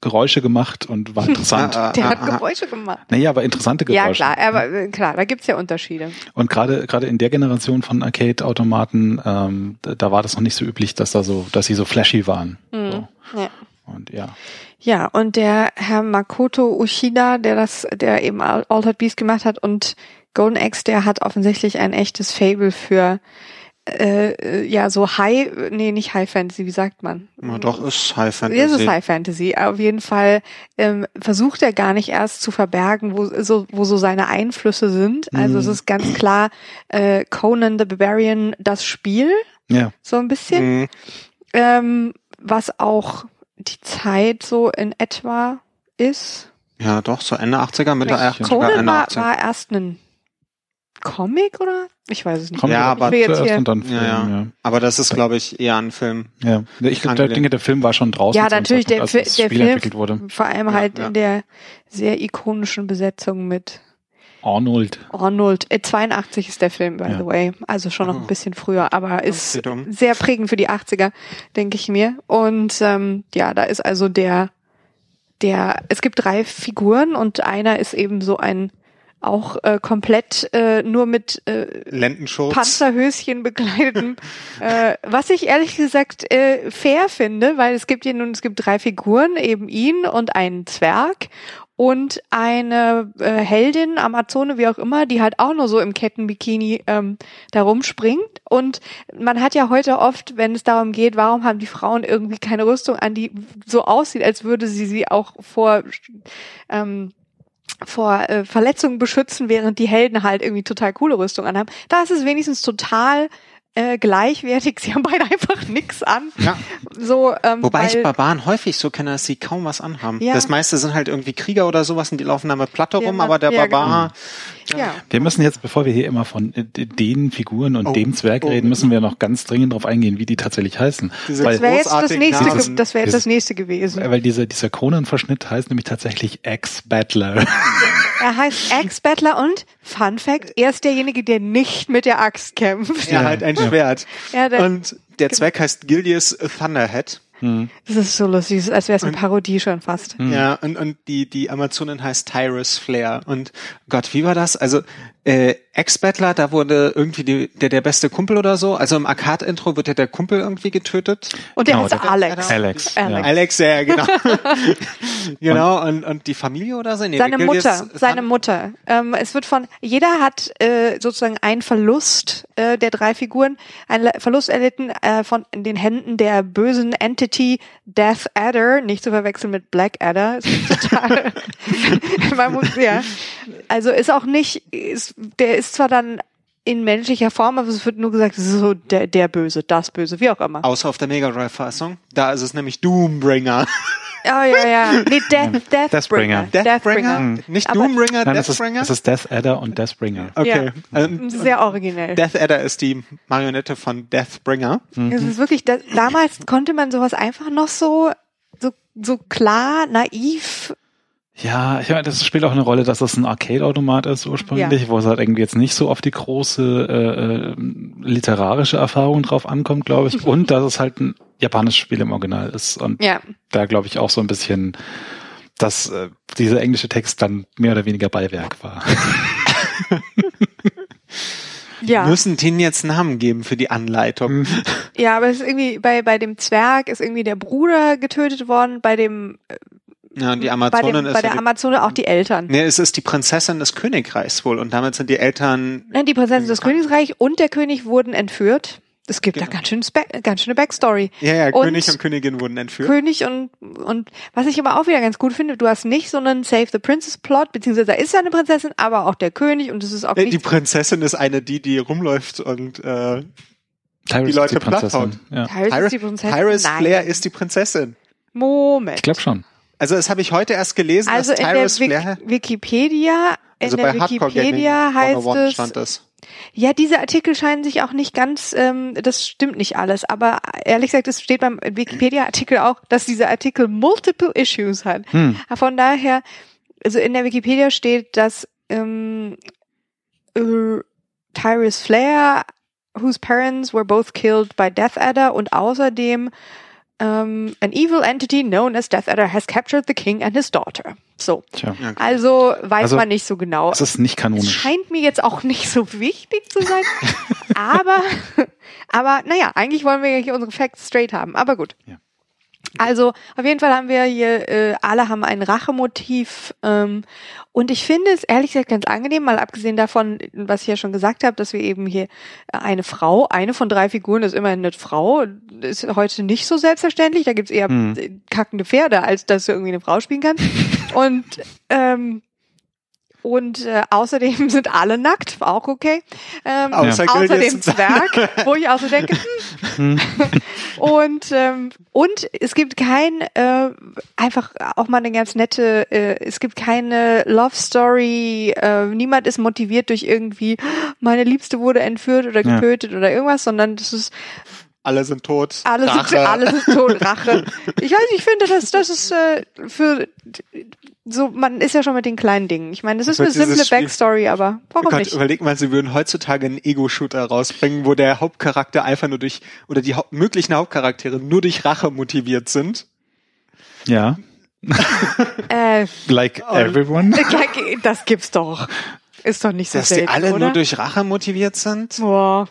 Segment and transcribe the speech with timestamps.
[0.00, 1.76] Geräusche gemacht und war interessant.
[1.76, 2.36] Ah, ah, Der hat ah, ah.
[2.36, 3.00] Geräusche gemacht.
[3.10, 4.18] Naja, aber interessante Ja, Geräusche.
[4.18, 6.10] klar, aber äh, klar, da gibt's ja Unterschiede.
[6.34, 10.54] Und gerade gerade in der Generation von Arcade-Automaten, ähm, da, da war das noch nicht
[10.54, 12.58] so üblich, dass da so, dass sie so flashy waren.
[12.72, 12.90] Mhm.
[12.92, 13.08] So.
[13.40, 13.50] Ja.
[13.86, 14.34] Und ja.
[14.86, 19.58] Ja, und der Herr Makoto Ushida, der das, der eben Al- Altered Beast gemacht hat
[19.62, 19.96] und
[20.34, 23.18] Golden Axe, der hat offensichtlich ein echtes Fable für
[23.88, 27.28] äh, äh, ja so High, nee, nicht High Fantasy, wie sagt man?
[27.40, 28.58] Na doch, ist High Fantasy.
[28.60, 29.54] Ja, es ist High Fantasy.
[29.56, 30.42] Auf jeden Fall
[30.76, 35.32] ähm, versucht er gar nicht erst zu verbergen, wo so, wo so seine Einflüsse sind.
[35.34, 35.60] Also Mhm.
[35.60, 36.50] es ist ganz klar
[36.88, 39.30] äh, Conan the Barbarian das Spiel,
[39.70, 39.92] Ja.
[40.02, 40.88] so ein bisschen, Mhm.
[41.54, 43.24] ähm, was auch
[43.68, 45.58] die Zeit so in etwa
[45.96, 46.50] ist.
[46.80, 48.30] Ja, doch, so Ende 80er, Mitte Ja.
[48.30, 49.16] 80er, Conan Ende war, 80er.
[49.20, 49.98] war erst ein
[51.02, 51.86] Comic oder?
[52.08, 52.60] Ich weiß es nicht.
[52.60, 54.28] Kommt Ja, aber zuerst hier- und dann Film, Ja, ja.
[54.28, 54.46] ja.
[54.62, 56.26] Aber das ist, glaube ich, eher ein Film.
[56.42, 58.40] Ja, ich glaube, denke, der Film war schon draußen.
[58.40, 60.20] Ja, natürlich, der, Zeitpunkt, der Film, entwickelt wurde.
[60.28, 61.06] vor allem Ja, halt ja.
[61.08, 61.44] in der
[61.88, 63.80] sehr ikonischen Besetzung mit
[64.44, 64.98] Arnold.
[65.10, 65.66] Arnold.
[65.70, 67.18] Äh, 82 ist der Film, by Ja.
[67.18, 67.52] the way.
[67.66, 68.26] Also schon noch ein Oh.
[68.26, 71.10] bisschen früher, aber ist sehr prägend für die 80er,
[71.56, 72.16] denke ich mir.
[72.26, 74.50] Und ähm, ja, da ist also der,
[75.42, 78.70] der, es gibt drei Figuren und einer ist eben so ein
[79.20, 82.52] auch äh, komplett äh, nur mit äh, Lendenschutz.
[82.52, 84.16] Panzerhöschen bekleideten,
[84.60, 88.66] äh, was ich ehrlich gesagt äh, fair finde, weil es gibt hier nun, es gibt
[88.66, 91.28] drei Figuren, eben ihn und einen Zwerg
[91.76, 96.84] und eine äh, Heldin, Amazone, wie auch immer, die halt auch nur so im Kettenbikini
[96.86, 97.18] ähm,
[97.50, 98.40] da rumspringt.
[98.48, 98.80] Und
[99.18, 102.66] man hat ja heute oft, wenn es darum geht, warum haben die Frauen irgendwie keine
[102.66, 103.32] Rüstung an, die
[103.66, 105.82] so aussieht, als würde sie sie auch vor
[106.68, 107.12] ähm,
[107.84, 111.70] vor äh, Verletzungen beschützen, während die Helden halt irgendwie total coole Rüstung anhaben.
[111.88, 113.28] Da ist es wenigstens total
[113.74, 114.78] äh, gleichwertig.
[114.82, 116.30] Sie haben beide einfach nix an.
[116.38, 116.56] Ja.
[116.98, 120.20] So, ähm, Wobei ich weil, Barbaren häufig so kenne, dass sie kaum was anhaben.
[120.22, 120.32] Ja.
[120.34, 123.20] Das meiste sind halt irgendwie Krieger oder sowas und die laufen da mit Platte rum,
[123.20, 124.12] aber der ja, Barbar,
[124.76, 124.94] ja.
[125.10, 128.44] Wir müssen jetzt, bevor wir hier immer von äh, den Figuren und Oh, dem Zwerg
[128.44, 128.48] oh.
[128.48, 131.12] reden, müssen wir noch ganz dringend darauf eingehen, wie die tatsächlich heißen.
[131.28, 134.02] Weil, Das wäre jetzt das nächste, ge- das wäre jetzt das Dieses- nächste gewesen.
[134.08, 137.44] weil dieser, dieser Kronenverschnitt heißt nämlich tatsächlich Ex-Battler.
[138.22, 143.08] Er heißt Ex-Battler und Fun Fact, er ist derjenige, der nicht mit der Axt kämpft.
[143.10, 144.06] er halt ein Schwert.
[144.32, 147.20] Ja, der- und der Zweck heißt Gildius Thunderhead.
[147.86, 150.16] Das ist so lustig, als wäre es eine Parodie schon fast.
[150.18, 153.20] Ja, und, und die, die Amazonin heißt Tyrus Flair.
[153.26, 153.52] Und
[153.90, 154.56] Gott, wie war das?
[154.56, 154.80] Also,
[155.24, 158.76] äh, Ex-Battler, da wurde irgendwie die, der, der beste Kumpel oder so.
[158.76, 161.30] Also im Arcade-Intro wird ja der Kumpel irgendwie getötet.
[161.56, 162.50] Und der Genau, heißt der- Alex.
[162.50, 162.96] Alex.
[162.96, 162.96] Alex.
[162.96, 163.22] Ja.
[163.24, 164.06] Alex, ja, genau.
[165.40, 167.06] genau, und, und die Familie oder so?
[167.08, 168.72] Nee, Seine Mutter, seine Mutter.
[168.86, 173.56] Ähm, es wird von jeder hat äh, sozusagen einen Verlust äh, der drei Figuren,
[173.88, 179.10] einen Verlust erlitten äh, von in den Händen der bösen Entity Death Adder, nicht zu
[179.10, 180.38] verwechseln mit Black Adder.
[180.38, 181.32] Ist total.
[182.36, 183.02] Man muss, ja.
[183.68, 186.20] Also ist auch nicht, ist, der ist zwar dann
[186.66, 189.90] in menschlicher Form, aber es wird nur gesagt, es ist so der, der Böse, das
[189.90, 190.64] Böse, wie auch immer.
[190.64, 191.98] Außer auf der Mega Drive-Fassung.
[192.14, 193.66] Da ist es nämlich Doombringer.
[194.24, 194.92] ja, ja.
[194.92, 195.92] Nee, Death, Deathbringer.
[195.92, 196.46] Deathbringer.
[196.46, 196.62] Deathbringer?
[196.64, 197.38] Deathbringer.
[197.48, 198.80] Nicht Aber- Doombringer, Nein, es ist, Deathbringer?
[198.80, 200.30] es ist Death Adder und Deathbringer.
[200.36, 200.72] okay.
[200.92, 201.04] Ja.
[201.04, 202.14] Ähm, Sehr originell.
[202.14, 204.80] Death Adder ist die Marionette von Deathbringer.
[205.10, 208.10] Es ist wirklich, da, damals konnte man sowas einfach noch so,
[208.58, 210.74] so, so klar, naiv.
[211.36, 214.98] Ja, ich meine, das spielt auch eine Rolle, dass das ein Arcade-Automat ist ursprünglich, wo
[214.98, 217.54] es halt irgendwie jetzt nicht so auf die große äh, äh,
[218.02, 220.24] literarische Erfahrung drauf ankommt, glaube ich.
[220.26, 222.76] Und dass es halt ein japanisches Spiel im Original ist.
[222.80, 223.20] Und Ja.
[223.50, 224.76] da glaube ich auch so ein bisschen,
[225.58, 228.82] dass äh, dieser englische Text dann mehr oder weniger Beiwerk war.
[231.86, 232.06] Ja.
[232.06, 234.46] Müssen denen jetzt Namen geben für die Anleitung.
[234.96, 238.80] Ja, aber es ist irgendwie, bei, bei dem Zwerg ist irgendwie der Bruder getötet worden,
[238.80, 239.38] bei dem,
[240.16, 242.46] Ja, und die bei, Amazonen dem, ist bei ja der die, Amazone auch die Eltern.
[242.46, 246.14] nee, es ist die Prinzessin des Königreichs wohl und damit sind die Eltern Nein, Die
[246.14, 248.80] Prinzessin des Königreichs und der König wurden entführt.
[249.06, 249.56] Es gibt da Genau.
[249.56, 249.82] ganz schön,
[250.22, 251.10] ganz schöne Backstory.
[251.20, 252.88] ja, ja, Und- König und Königin wurden entführt.
[252.88, 256.16] König und, und was ich aber auch wieder ganz gut finde, du hast nicht so
[256.16, 259.70] einen Save the Princess Plot, beziehungsweise da ist ja eine Prinzessin, aber auch der König
[259.72, 263.22] und es ist auch Nee, die Prinzessin ist eine, die, die rumläuft und äh,
[264.08, 265.20] Tyrus Die Leute Prinzessin.
[265.30, 265.46] Ja.
[265.48, 266.38] Tyrus ist die Prinzessin.
[266.38, 266.78] Tyrus Nein.
[266.78, 267.96] Flair ist die Prinzessin.
[268.32, 268.96] Moment.
[268.98, 269.44] Ich glaube schon.
[269.78, 273.34] Also das habe ich heute erst gelesen, also dass in der Tyrus Wik Flair, Wikipedia,
[273.58, 276.02] in also der bei Hardcore Gaming Wikipedia heißt 101 es, stand es.
[276.52, 280.90] ja, diese Artikel scheinen sich auch nicht ganz, ähm, das stimmt nicht alles, aber ehrlich
[280.90, 285.02] gesagt, es steht beim Wikipedia-Artikel auch, dass dieser Artikel multiple issues hat.
[285.12, 285.36] Hm.
[285.54, 286.22] Von daher,
[286.84, 289.36] also in der Wikipedia steht, dass ähm,
[290.34, 290.78] äh,
[291.34, 292.44] Tyrus Flair,
[292.94, 296.30] whose parents were both killed by Death Adder und außerdem
[297.00, 300.96] ähm, an evil entity known as Death Adder has captured the king and his daughter.
[301.16, 301.76] So, Tja.
[301.80, 301.92] Ja.
[301.96, 303.70] also weiß Also, man nicht so genau.
[303.70, 304.50] Es ist nicht Es kanonisch.
[304.50, 306.82] scheint mir jetzt auch nicht so wichtig zu sein,
[307.54, 308.02] aber,
[308.88, 311.76] aber naja, eigentlich wollen wir ja hier unsere Facts straight haben, aber gut.
[311.86, 311.96] Ja.
[312.78, 317.02] Also auf jeden Fall haben wir hier, äh, alle haben ein Rachemotiv ähm,
[317.52, 320.92] und ich finde es ehrlich gesagt ganz angenehm, mal abgesehen davon, was ich ja schon
[320.92, 322.04] gesagt habe, dass wir eben hier
[322.52, 325.24] äh, eine Frau, eine von drei Figuren ist immerhin eine Frau,
[325.60, 327.94] ist heute nicht so selbstverständlich, da gibt's eher Hm.
[327.96, 330.44] äh, kackende Pferde, als dass du irgendwie eine Frau spielen kannst.
[330.94, 331.24] und
[331.68, 332.22] ähm,
[333.24, 336.02] und äh, außerdem sind alle nackt, war auch okay.
[336.44, 339.16] Ähm, Außer außer dem Zwerg, wo ich auch so denke,
[339.76, 339.98] hm.
[340.78, 343.70] und ähm, und es gibt kein äh,
[344.16, 349.38] einfach auch mal eine ganz nette, äh, es gibt keine Love Story, äh, niemand ist
[349.38, 350.58] motiviert durch irgendwie
[351.00, 352.56] meine Liebste wurde entführt oder Ja.
[352.56, 354.12] getötet oder irgendwas, sondern das ist
[354.84, 355.56] Alle sind tot.
[355.64, 356.14] alles Rache.
[356.16, 357.44] ist alles ist tot, Rache.
[357.80, 360.06] Ich weiß, ich finde, das das ist äh, für
[361.06, 362.72] so man ist ja schon mit den kleinen Dingen.
[362.72, 365.12] Ich meine, das ist eine simple Spiel- Backstory, aber Oh warum Gott, nicht?
[365.14, 369.80] überleg mal, sie würden heutzutage einen Ego-Shooter rausbringen, wo der Hauptcharakter einfach nur durch, oder
[369.82, 372.86] die Haupt möglichen Hauptcharaktere nur durch Rache motiviert sind.
[373.86, 374.16] Ja.
[375.48, 376.56] Äh, Like Oh.
[376.56, 377.14] everyone.
[377.82, 378.68] das gibt's doch.
[379.22, 380.38] Ist doch nicht so Dass die selten, alle oder?
[380.46, 381.96] nur durch Rache motiviert sind?
[381.98, 382.48] Boah.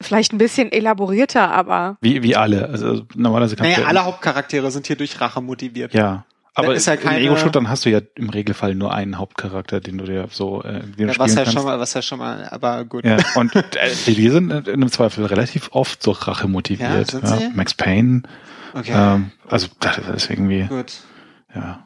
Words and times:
Vielleicht 0.00 0.32
ein 0.32 0.38
bisschen 0.38 0.72
elaborierter, 0.72 1.50
aber 1.50 1.96
Wie, 2.00 2.22
wie 2.22 2.34
alle. 2.36 2.68
Also 2.68 3.06
normalerweise 3.14 3.56
kannst 3.56 3.72
Naja, 3.72 3.82
du 3.82 3.88
alle 3.88 4.04
Hauptcharaktere 4.04 4.70
sind 4.70 4.86
hier 4.86 4.96
durch 4.96 5.20
Rache 5.20 5.40
motiviert. 5.40 5.92
Ja. 5.94 6.24
Aber 6.54 6.74
ist 6.74 6.86
ja 6.86 6.94
in 6.94 7.00
keine- 7.00 7.20
Ego-Shootern 7.20 7.68
hast 7.68 7.84
du 7.84 7.90
ja 7.90 8.00
im 8.16 8.28
Regelfall 8.28 8.74
nur 8.74 8.92
einen 8.92 9.18
Hauptcharakter, 9.18 9.80
den 9.80 9.98
du 9.98 10.04
dir 10.04 10.26
so 10.30 10.62
äh, 10.62 10.80
den 10.80 10.92
du 10.96 11.02
Ja, 11.04 11.08
was 11.08 11.14
spielen 11.14 11.28
ja 11.28 11.34
kannst. 11.44 11.52
schon 11.52 11.64
mal, 11.64 11.78
was 11.78 11.94
ja 11.94 12.02
schon 12.02 12.18
mal, 12.18 12.48
aber 12.50 12.84
gut. 12.84 13.04
Ja, 13.04 13.18
und 13.36 13.54
äh, 13.54 13.62
die 14.06 14.28
sind 14.30 14.50
in 14.50 14.66
einem 14.74 14.90
Zweifel 14.90 15.26
relativ 15.26 15.68
oft 15.72 16.02
so 16.02 16.10
Rache 16.10 16.48
motiviert. 16.48 17.12
Ja, 17.12 17.20
sind 17.20 17.28
sie? 17.28 17.50
Max 17.54 17.74
Payne. 17.74 18.22
Okay, 18.74 18.92
Ähm, 18.94 19.30
also 19.48 19.68
das 19.80 19.98
ist 19.98 20.30
irgendwie, 20.30 20.64
gut. 20.64 20.92
ja. 21.54 21.80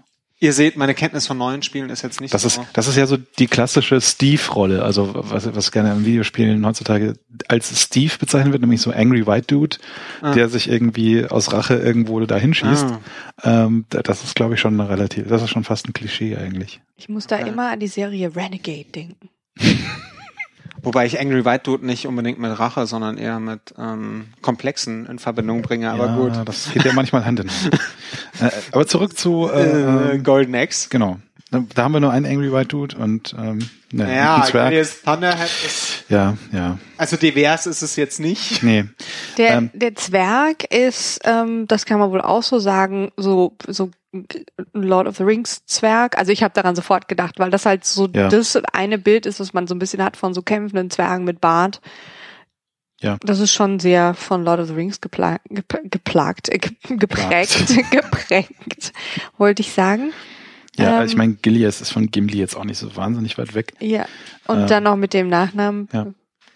Ihr 0.45 0.53
seht, 0.53 0.77
meine 0.77 0.93
Kenntnis 0.95 1.27
von 1.27 1.39
neuen 1.39 1.63
Spielen 1.63 1.89
ist 1.89 2.03
jetzt 2.03 2.21
nicht 2.21 2.35
Das 2.35 2.43
so. 2.43 2.49
ist, 2.49 2.61
das 2.75 2.87
ist 2.87 2.97
ja 2.97 3.07
so 3.07 3.17
die 3.17 3.47
klassische 3.47 3.99
Steve-Rolle, 3.99 4.83
also 4.83 5.13
was, 5.15 5.55
was 5.55 5.73
gerne 5.73 5.91
in 5.93 6.05
Videospielen 6.05 6.67
heutzutage 6.67 7.15
als 7.49 7.81
Steve 7.81 8.13
bezeichnet 8.21 8.53
wird, 8.53 8.61
nämlich 8.61 8.83
so 8.83 8.91
Angry 8.93 9.27
White 9.27 9.47
Dude, 9.47 9.79
Ah. 10.21 10.35
der 10.35 10.51
sich 10.51 10.69
irgendwie 10.69 11.25
aus 11.25 11.55
Rache 11.55 11.77
irgendwo 11.77 12.21
dahin 12.21 12.53
schießt. 12.53 12.87
Ah. 13.43 13.65
Ähm, 13.65 13.87
da- 13.89 14.03
das 14.03 14.23
ist, 14.23 14.35
glaube 14.37 14.53
ich, 14.55 14.61
schon 14.61 14.79
eine 14.79 14.91
relativ, 14.91 15.29
das 15.29 15.41
ist 15.43 15.49
schon 15.49 15.65
fast 15.65 15.89
ein 15.89 15.95
Klischee 15.95 16.37
eigentlich. 16.37 16.83
ich 16.97 17.09
muss 17.09 17.27
da 17.27 17.39
Ja. 17.41 17.47
immer 17.47 17.71
an 17.71 17.81
die 17.81 17.89
Serie 17.89 18.37
Renegade 18.37 18.85
denken. 18.95 19.31
Wobei 20.85 21.07
ich 21.07 21.19
Angry 21.21 21.45
White 21.45 21.65
Dude 21.65 21.87
nicht 21.87 22.07
unbedingt 22.07 22.39
mit 22.39 22.59
Rache, 22.59 22.87
sondern 22.87 23.19
eher 23.19 23.41
mit 23.41 23.75
ähm, 23.79 24.27
Komplexen 24.43 25.07
in 25.07 25.19
Verbindung 25.19 25.63
bringe, 25.63 25.91
aber 25.91 26.07
ja, 26.07 26.17
gut. 26.17 26.33
Das 26.45 26.71
geht 26.73 26.85
ja 26.85 26.93
manchmal 26.93 27.25
Hand 27.25 27.41
in 27.41 27.51
Hand. 27.51 27.75
äh, 28.41 28.51
aber 28.73 28.87
zurück 28.87 29.17
zu, 29.19 29.49
äh, 29.53 30.15
Äh, 30.15 30.19
Golden 30.19 30.55
Axe. 30.55 30.89
genau. 30.91 31.19
Da, 31.51 31.63
da 31.75 31.85
haben 31.85 31.93
wir 31.93 32.01
nur 32.01 32.11
einen 32.11 32.27
Angry 32.27 32.53
White 32.53 32.69
Dude 32.69 32.97
und 32.97 33.35
ähm, 33.39 33.59
ne, 33.93 34.13
Ja, 34.13 34.35
einen 34.37 34.45
Zwerg. 34.45 34.71
Gladius 34.71 35.03
Thunderhead 35.03 35.51
ist, 35.65 36.05
Ja, 36.09 36.37
ja. 36.53 36.79
also 36.97 37.17
divers 37.17 37.67
ist 37.67 37.83
es 37.83 37.95
jetzt 37.97 38.19
nicht. 38.19 38.63
Nee. 38.63 38.85
Der, 39.39 39.51
Ähm. 39.59 39.71
der 39.73 39.95
Zwerg 39.95 40.65
ist, 40.75 41.21
ähm, 41.25 41.67
das 41.69 41.85
kann 41.87 42.01
man 42.01 42.11
wohl 42.11 42.21
auch 42.23 42.43
so 42.43 42.59
sagen, 42.59 43.13
so, 43.17 43.57
so 43.69 43.91
Lord 44.73 45.07
of 45.09 45.17
the 45.17 45.23
Rings 45.25 45.65
Zwerg. 45.67 46.17
Also 46.19 46.33
ich 46.33 46.43
habe 46.43 46.55
daran 46.55 46.75
sofort 46.77 47.09
gedacht, 47.09 47.39
weil 47.39 47.51
das 47.51 47.67
halt 47.67 47.85
so 47.85 48.09
Ja. 48.15 48.29
das 48.29 48.57
eine 48.73 48.99
Bild 48.99 49.27
ist, 49.27 49.41
was 49.41 49.53
man 49.53 49.67
so 49.67 49.75
ein 49.75 49.79
bisschen 49.79 50.03
hat 50.03 50.17
von 50.17 50.35
so 50.35 50.43
kämpfenden 50.43 50.91
Zwergen 50.91 51.25
mit 51.25 51.41
Bart. 51.41 51.81
Ja. 53.01 53.19
Das 53.23 53.41
ist 53.41 53.53
schon 53.53 53.81
sehr 53.81 54.15
von 54.15 54.45
Lord 54.45 54.61
of 54.61 54.69
the 54.69 54.75
Rings 54.75 55.01
gepla 55.01 55.39
gep 55.51 55.79
geplagt, 55.91 56.49
äh, 56.49 56.59
ge 56.59 56.71
geprägt, 56.97 57.67
geprägt, 57.91 58.93
wollte 59.37 59.61
ich 59.63 59.73
sagen. 59.73 60.13
Ja, 60.77 61.01
Ähm. 61.01 61.07
ich 61.07 61.17
meine, 61.17 61.35
Gilias 61.35 61.81
ist 61.81 61.91
von 61.91 62.11
Gimli 62.11 62.39
jetzt 62.39 62.57
auch 62.57 62.65
nicht 62.65 62.79
so 62.79 62.97
wahnsinnig 62.97 63.37
weit 63.39 63.55
weg. 63.55 63.75
Ja. 63.81 64.07
Und 64.47 64.61
Ähm. 64.63 64.67
dann 64.69 64.83
noch 64.85 64.97
mit 64.97 65.13
dem 65.13 65.29
Nachnamen. 65.29 65.89
Ja. 65.93 66.07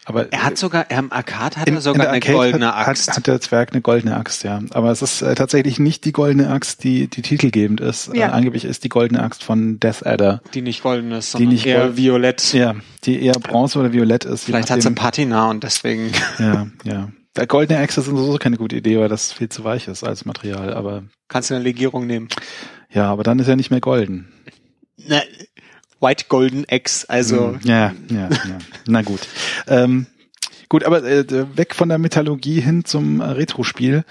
Aber 0.09 0.33
Er 0.33 0.43
hat 0.43 0.57
sogar, 0.57 0.91
er 0.91 1.01
im 1.01 1.13
Arcade 1.13 1.57
hat 1.57 1.69
in, 1.69 1.75
er 1.75 1.81
sogar 1.83 2.07
eine 2.07 2.15
Arcade 2.15 2.35
goldene 2.35 2.67
hat, 2.75 2.89
Axt. 2.89 3.09
Hat, 3.11 3.17
hat 3.19 3.27
der 3.27 3.41
Zwerg 3.43 3.73
eine 3.73 3.83
goldene 3.83 4.17
Axt, 4.17 4.43
ja. 4.43 4.63
Aber 4.71 4.91
es 4.91 5.03
ist 5.03 5.21
äh, 5.21 5.35
tatsächlich 5.35 5.79
nicht 5.79 6.07
die 6.07 6.13
goldene 6.13 6.49
Axt, 6.49 6.83
die, 6.83 7.09
die 7.09 7.21
titelgebend 7.21 7.83
ist. 7.83 8.15
Ja. 8.15 8.29
Äh, 8.29 8.31
angeblich 8.31 8.65
ist 8.65 8.85
die 8.85 8.89
goldene 8.89 9.23
Axt 9.23 9.45
von 9.45 9.79
Death 9.79 10.07
Adder. 10.07 10.41
die 10.55 10.63
nicht 10.63 10.83
golden 10.83 11.13
ist, 11.13 11.33
sondern 11.33 11.51
nicht 11.51 11.67
eher 11.67 11.99
violett. 11.99 12.55
Ja, 12.55 12.75
die 13.05 13.23
eher 13.23 13.35
bronze 13.35 13.79
oder 13.79 13.93
violett 13.93 14.25
ist. 14.25 14.45
Vielleicht 14.45 14.71
hat 14.71 14.81
sie. 14.81 14.91
Patina 14.93 15.51
und 15.51 15.63
deswegen. 15.63 16.11
Ja, 16.39 16.69
ja. 16.85 17.09
der 17.37 17.47
goldene 17.47 17.79
Axe 17.81 18.01
ist 18.01 18.07
sowieso 18.07 18.39
keine 18.39 18.57
gute 18.57 18.77
Idee, 18.77 18.99
weil 18.99 19.09
das 19.09 19.33
viel 19.33 19.51
zu 19.51 19.63
weich 19.65 19.89
ist 19.89 20.05
als 20.05 20.25
Material, 20.25 20.73
aber. 20.73 21.03
Kannst 21.29 21.51
du 21.51 21.55
eine 21.55 21.65
Legierung 21.65 22.07
nehmen. 22.07 22.29
Ja, 22.91 23.11
aber 23.13 23.25
dann 23.25 23.39
ist 23.41 23.49
er 23.49 23.57
nicht 23.57 23.71
mehr 23.71 23.81
golden. 23.81 24.33
Na, 24.97 25.21
White 26.01 26.27
Golden 26.29 26.65
X, 26.69 27.05
also. 27.07 27.53
Hm, 27.55 27.61
ja, 27.65 27.93
ja, 28.11 28.29
ja. 28.31 28.59
Na 28.87 29.03
gut. 29.03 29.21
Ähm, 29.67 30.07
gut, 30.69 30.85
aber 30.85 31.03
äh, 31.05 31.25
weg 31.57 31.75
von 31.75 31.89
der 31.89 31.99
Metallurgie 31.99 32.61
hin 32.61 32.85
zum 32.85 33.21
äh, 33.21 33.25
Retro-Spiel. 33.25 34.05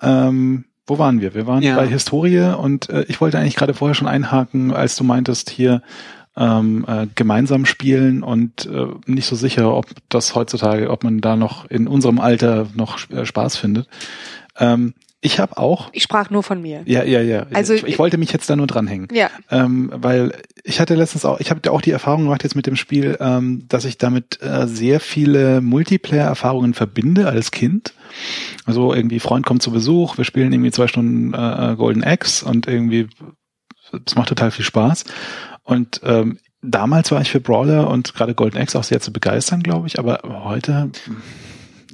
Ähm, 0.00 0.64
wo 0.86 0.98
waren 0.98 1.20
wir? 1.20 1.34
Wir 1.34 1.46
waren 1.46 1.62
Ja. 1.62 1.76
bei 1.76 1.86
Historie 1.86 2.54
und 2.56 2.88
äh, 2.90 3.04
ich 3.08 3.20
wollte 3.20 3.38
eigentlich 3.38 3.56
gerade 3.56 3.74
vorher 3.74 3.94
schon 3.94 4.08
einhaken, 4.08 4.72
als 4.72 4.96
du 4.96 5.04
meintest 5.04 5.48
hier 5.50 5.82
ähm, 6.36 6.84
äh, 6.88 7.06
gemeinsam 7.14 7.64
spielen 7.64 8.22
und 8.22 8.66
äh, 8.66 8.86
nicht 9.06 9.26
so 9.26 9.36
sicher, 9.36 9.72
ob 9.74 9.86
das 10.08 10.34
heutzutage, 10.34 10.90
ob 10.90 11.04
man 11.04 11.20
da 11.20 11.36
noch 11.36 11.64
in 11.70 11.86
unserem 11.86 12.18
Alter 12.20 12.66
noch 12.74 12.98
äh, 13.10 13.24
Spaß 13.24 13.56
findet. 13.56 13.88
Ähm, 14.58 14.94
ich 15.24 15.38
habe 15.40 15.56
auch, 15.56 15.88
Ich 15.92 16.02
sprach 16.02 16.28
nur 16.28 16.42
von 16.42 16.60
mir. 16.60 16.82
ja, 16.84 17.02
ja, 17.02 17.20
ja. 17.22 17.46
Also- 17.54 17.72
ich, 17.72 17.82
ich 17.84 17.98
wollte 17.98 18.18
mich 18.18 18.30
jetzt 18.32 18.48
da 18.50 18.56
nur 18.56 18.66
dranhängen. 18.66 19.08
Ja. 19.12 19.30
Ähm, 19.50 19.90
weil 19.94 20.32
ich 20.62 20.80
hatte 20.80 20.94
letztens 20.94 21.24
auch, 21.24 21.40
ich 21.40 21.50
habe 21.50 21.70
auch 21.70 21.80
die 21.80 21.90
Erfahrung 21.92 22.24
gemacht 22.24 22.42
jetzt 22.42 22.54
mit 22.56 22.66
dem 22.66 22.76
Spiel, 22.76 23.16
ähm, 23.20 23.64
dass 23.68 23.84
ich 23.86 23.96
damit 23.98 24.40
äh, 24.42 24.66
sehr 24.66 25.00
viele 25.00 25.60
Multiplayer-Erfahrungen 25.62 26.74
verbinde 26.74 27.26
als 27.26 27.50
Kind. 27.50 27.94
Also 28.66 28.92
irgendwie 28.92 29.18
Freund 29.18 29.46
kommt 29.46 29.62
zu 29.62 29.70
Besuch, 29.70 30.18
wir 30.18 30.24
spielen 30.24 30.52
irgendwie 30.52 30.70
zwei 30.70 30.88
Stunden 30.88 31.32
äh, 31.32 31.74
Golden 31.76 32.04
Axe 32.04 32.44
und 32.44 32.66
irgendwie 32.68 33.08
es 34.06 34.14
macht 34.16 34.28
total 34.28 34.50
viel 34.50 34.64
Spaß. 34.64 35.04
Und 35.62 36.00
ähm, 36.04 36.38
damals 36.62 37.10
war 37.12 37.20
ich 37.22 37.30
für 37.30 37.40
Brawler 37.40 37.88
und 37.88 38.14
gerade 38.14 38.34
Golden 38.34 38.58
Axe 38.58 38.78
auch 38.78 38.84
sehr 38.84 39.00
zu 39.00 39.12
begeistern, 39.12 39.62
glaube 39.62 39.86
ich. 39.86 39.98
Aber 39.98 40.20
heute 40.44 40.90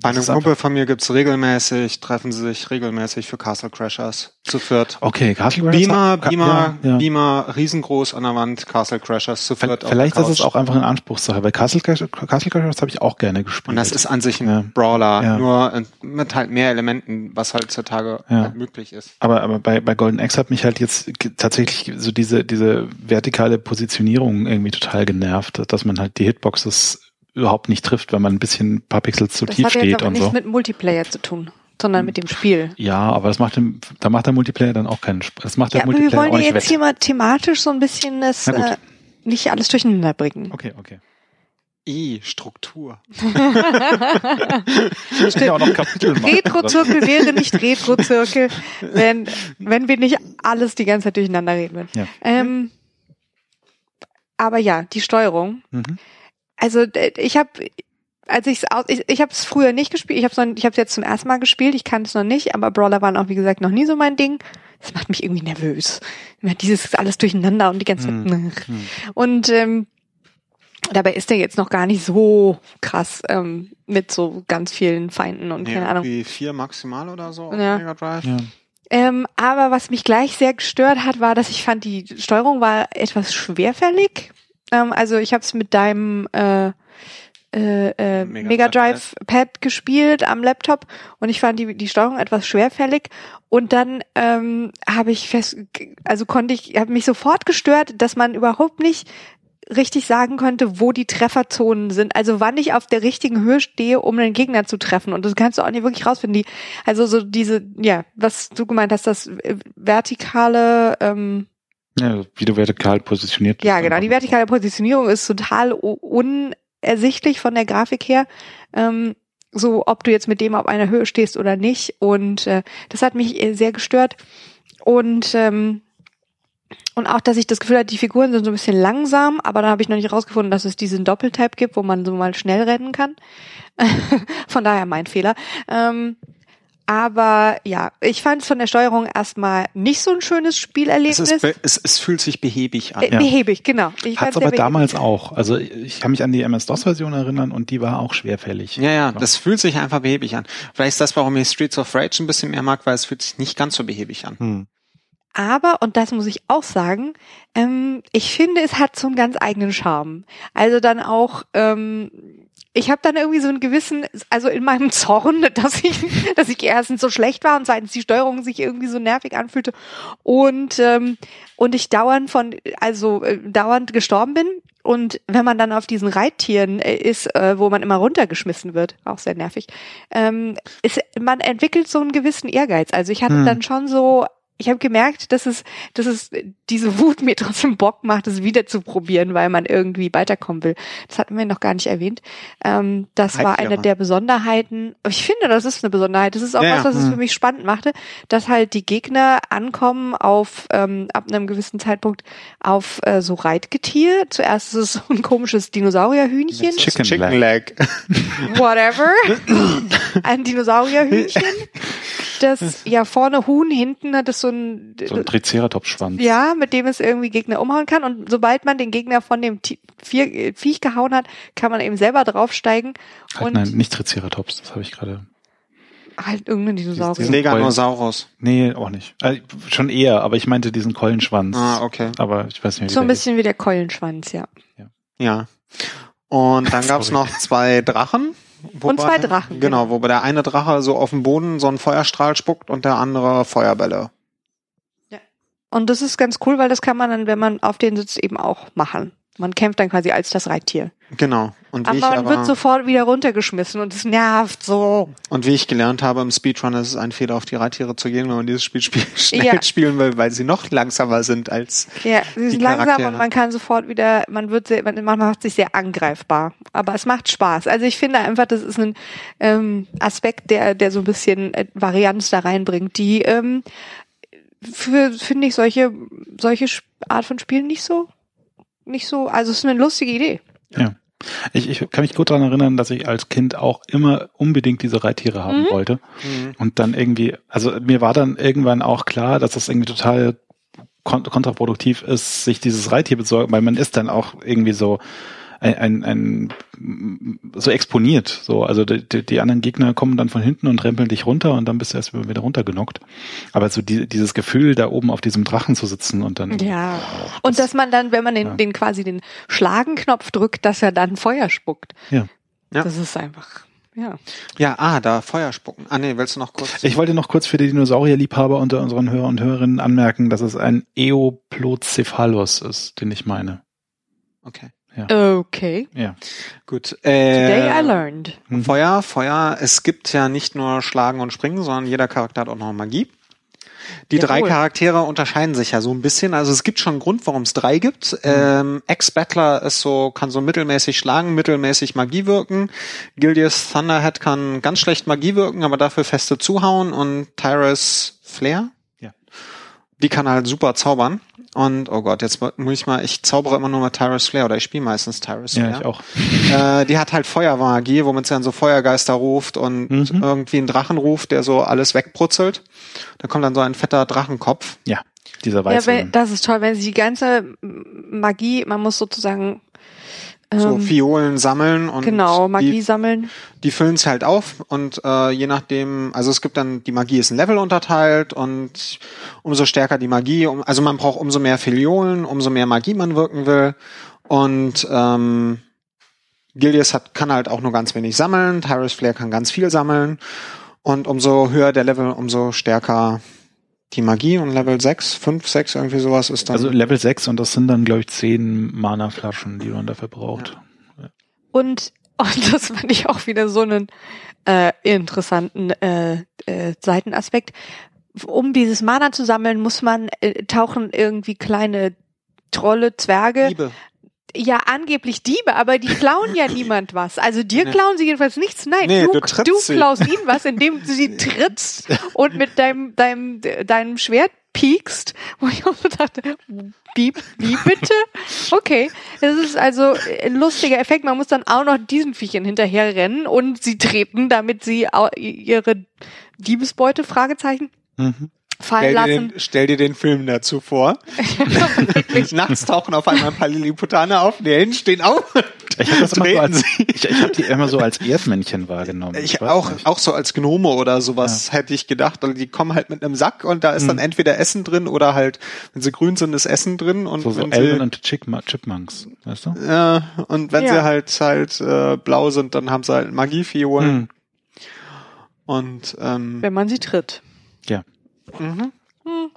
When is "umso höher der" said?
391.07-391.85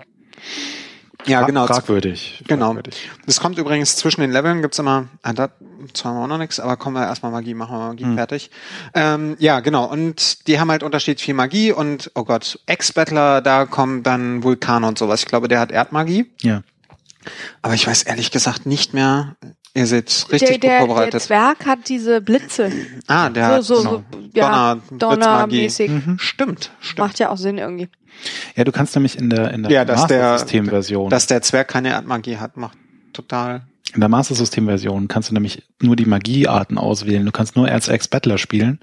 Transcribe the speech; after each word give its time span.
ja 1.25 1.43
genau. 1.43 1.67
Fragwürdig. 1.67 2.43
Genau. 2.47 2.67
Fragwürdig. 2.67 3.09
Das 3.25 3.39
kommt 3.39 3.57
übrigens 3.57 3.95
zwischen 3.95 4.21
den 4.21 4.31
Leveln 4.31 4.61
gibt's 4.61 4.79
immer, 4.79 5.07
ah, 5.21 5.33
da 5.33 5.49
zwar 5.93 6.15
auch 6.15 6.27
noch 6.27 6.37
nichts, 6.37 6.59
aber 6.59 6.77
kommen 6.77 6.95
wir 6.95 7.05
erstmal 7.05 7.31
Magie, 7.31 7.53
machen 7.53 7.77
wir 7.77 7.87
Magie 7.87 8.03
Hm. 8.05 8.15
fertig. 8.15 8.51
Ähm, 8.93 9.35
ja, 9.39 9.59
genau. 9.59 9.85
Und 9.85 10.47
die 10.47 10.59
haben 10.59 10.71
halt 10.71 10.83
unterschiedlich 10.83 11.23
viel 11.25 11.33
Magie 11.33 11.71
und 11.71 12.11
oh 12.15 12.23
Gott, 12.23 12.59
Ex-Battler, 12.65 13.41
da 13.41 13.65
kommen 13.65 14.03
dann 14.03 14.43
Vulkan 14.43 14.83
und 14.83 14.97
sowas. 14.97 15.21
Ich 15.21 15.27
glaube, 15.27 15.47
der 15.47 15.59
hat 15.59 15.71
Erdmagie. 15.71 16.31
Ja. 16.41 16.61
Aber 17.61 17.73
ich 17.73 17.87
weiß 17.87 18.03
ehrlich 18.03 18.31
gesagt 18.31 18.65
nicht 18.65 18.93
mehr. 18.93 19.35
Ihr 19.75 19.87
seid 19.87 20.27
richtig 20.31 20.39
der, 20.39 20.47
der, 20.49 20.57
gut 20.57 20.63
der 20.63 20.79
vorbereitet. 20.87 21.21
Zwerg 21.21 21.65
hat 21.65 21.89
diese 21.89 22.21
Blitze. 22.21 22.71
ah, 23.07 23.29
der 23.29 23.47
hat 23.47 23.63
so, 23.63 23.75
so, 23.75 23.81
genau. 23.81 24.03
so, 24.21 24.29
ja, 24.39 24.75
Donner, 24.91 25.15
Donnermäßig. 25.15 25.89
Mhm. 25.89 26.17
Stimmt, 26.19 26.71
stimmt. 26.79 26.99
Macht 26.99 27.17
ja 27.19 27.29
auch 27.29 27.37
Sinn 27.37 27.57
irgendwie. 27.57 27.89
Ja, 28.55 28.63
du 28.65 28.71
kannst 28.71 28.93
nämlich 28.95 29.17
in 29.17 29.31
der, 29.31 29.51
in 29.51 29.63
der 29.63 29.71
Ja, 29.71 29.85
dass 29.85 30.05
der- 30.05 30.21
Master 30.21 30.39
System-Version, 30.45 31.09
Dass 31.09 31.25
der 31.25 31.41
Zwerg 31.41 31.67
keine 31.69 31.89
Erdmagie 31.89 32.37
hat, 32.37 32.55
macht 32.57 32.77
total. 33.13 33.63
in 33.95 33.99
der 33.99 34.09
Master 34.09 34.35
System-Version 34.35 35.07
kannst 35.07 35.29
du 35.29 35.33
nämlich 35.33 35.63
nur 35.81 35.95
die 35.95 36.05
Magiearten 36.05 36.77
auswählen. 36.77 37.25
Du 37.25 37.31
kannst 37.31 37.55
nur 37.55 37.67
als 37.67 37.87
Ex-Battler 37.87 38.37
spielen 38.37 38.79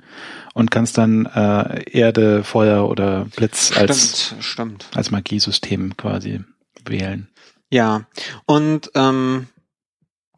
und 0.54 0.72
kannst 0.72 0.98
dann 0.98 1.26
äh, 1.26 1.84
Erde, 1.90 2.42
Feuer 2.42 2.88
oder 2.88 3.26
Blitz 3.36 3.70
als, 3.76 4.26
Stimmt, 4.26 4.44
stimmt. 4.44 4.86
als 4.94 5.12
Magiesystem 5.12 5.96
quasi 5.96 6.40
wählen. 6.84 7.28
Ja. 7.70 8.02
Und 8.46 8.90
ähm, 8.96 9.46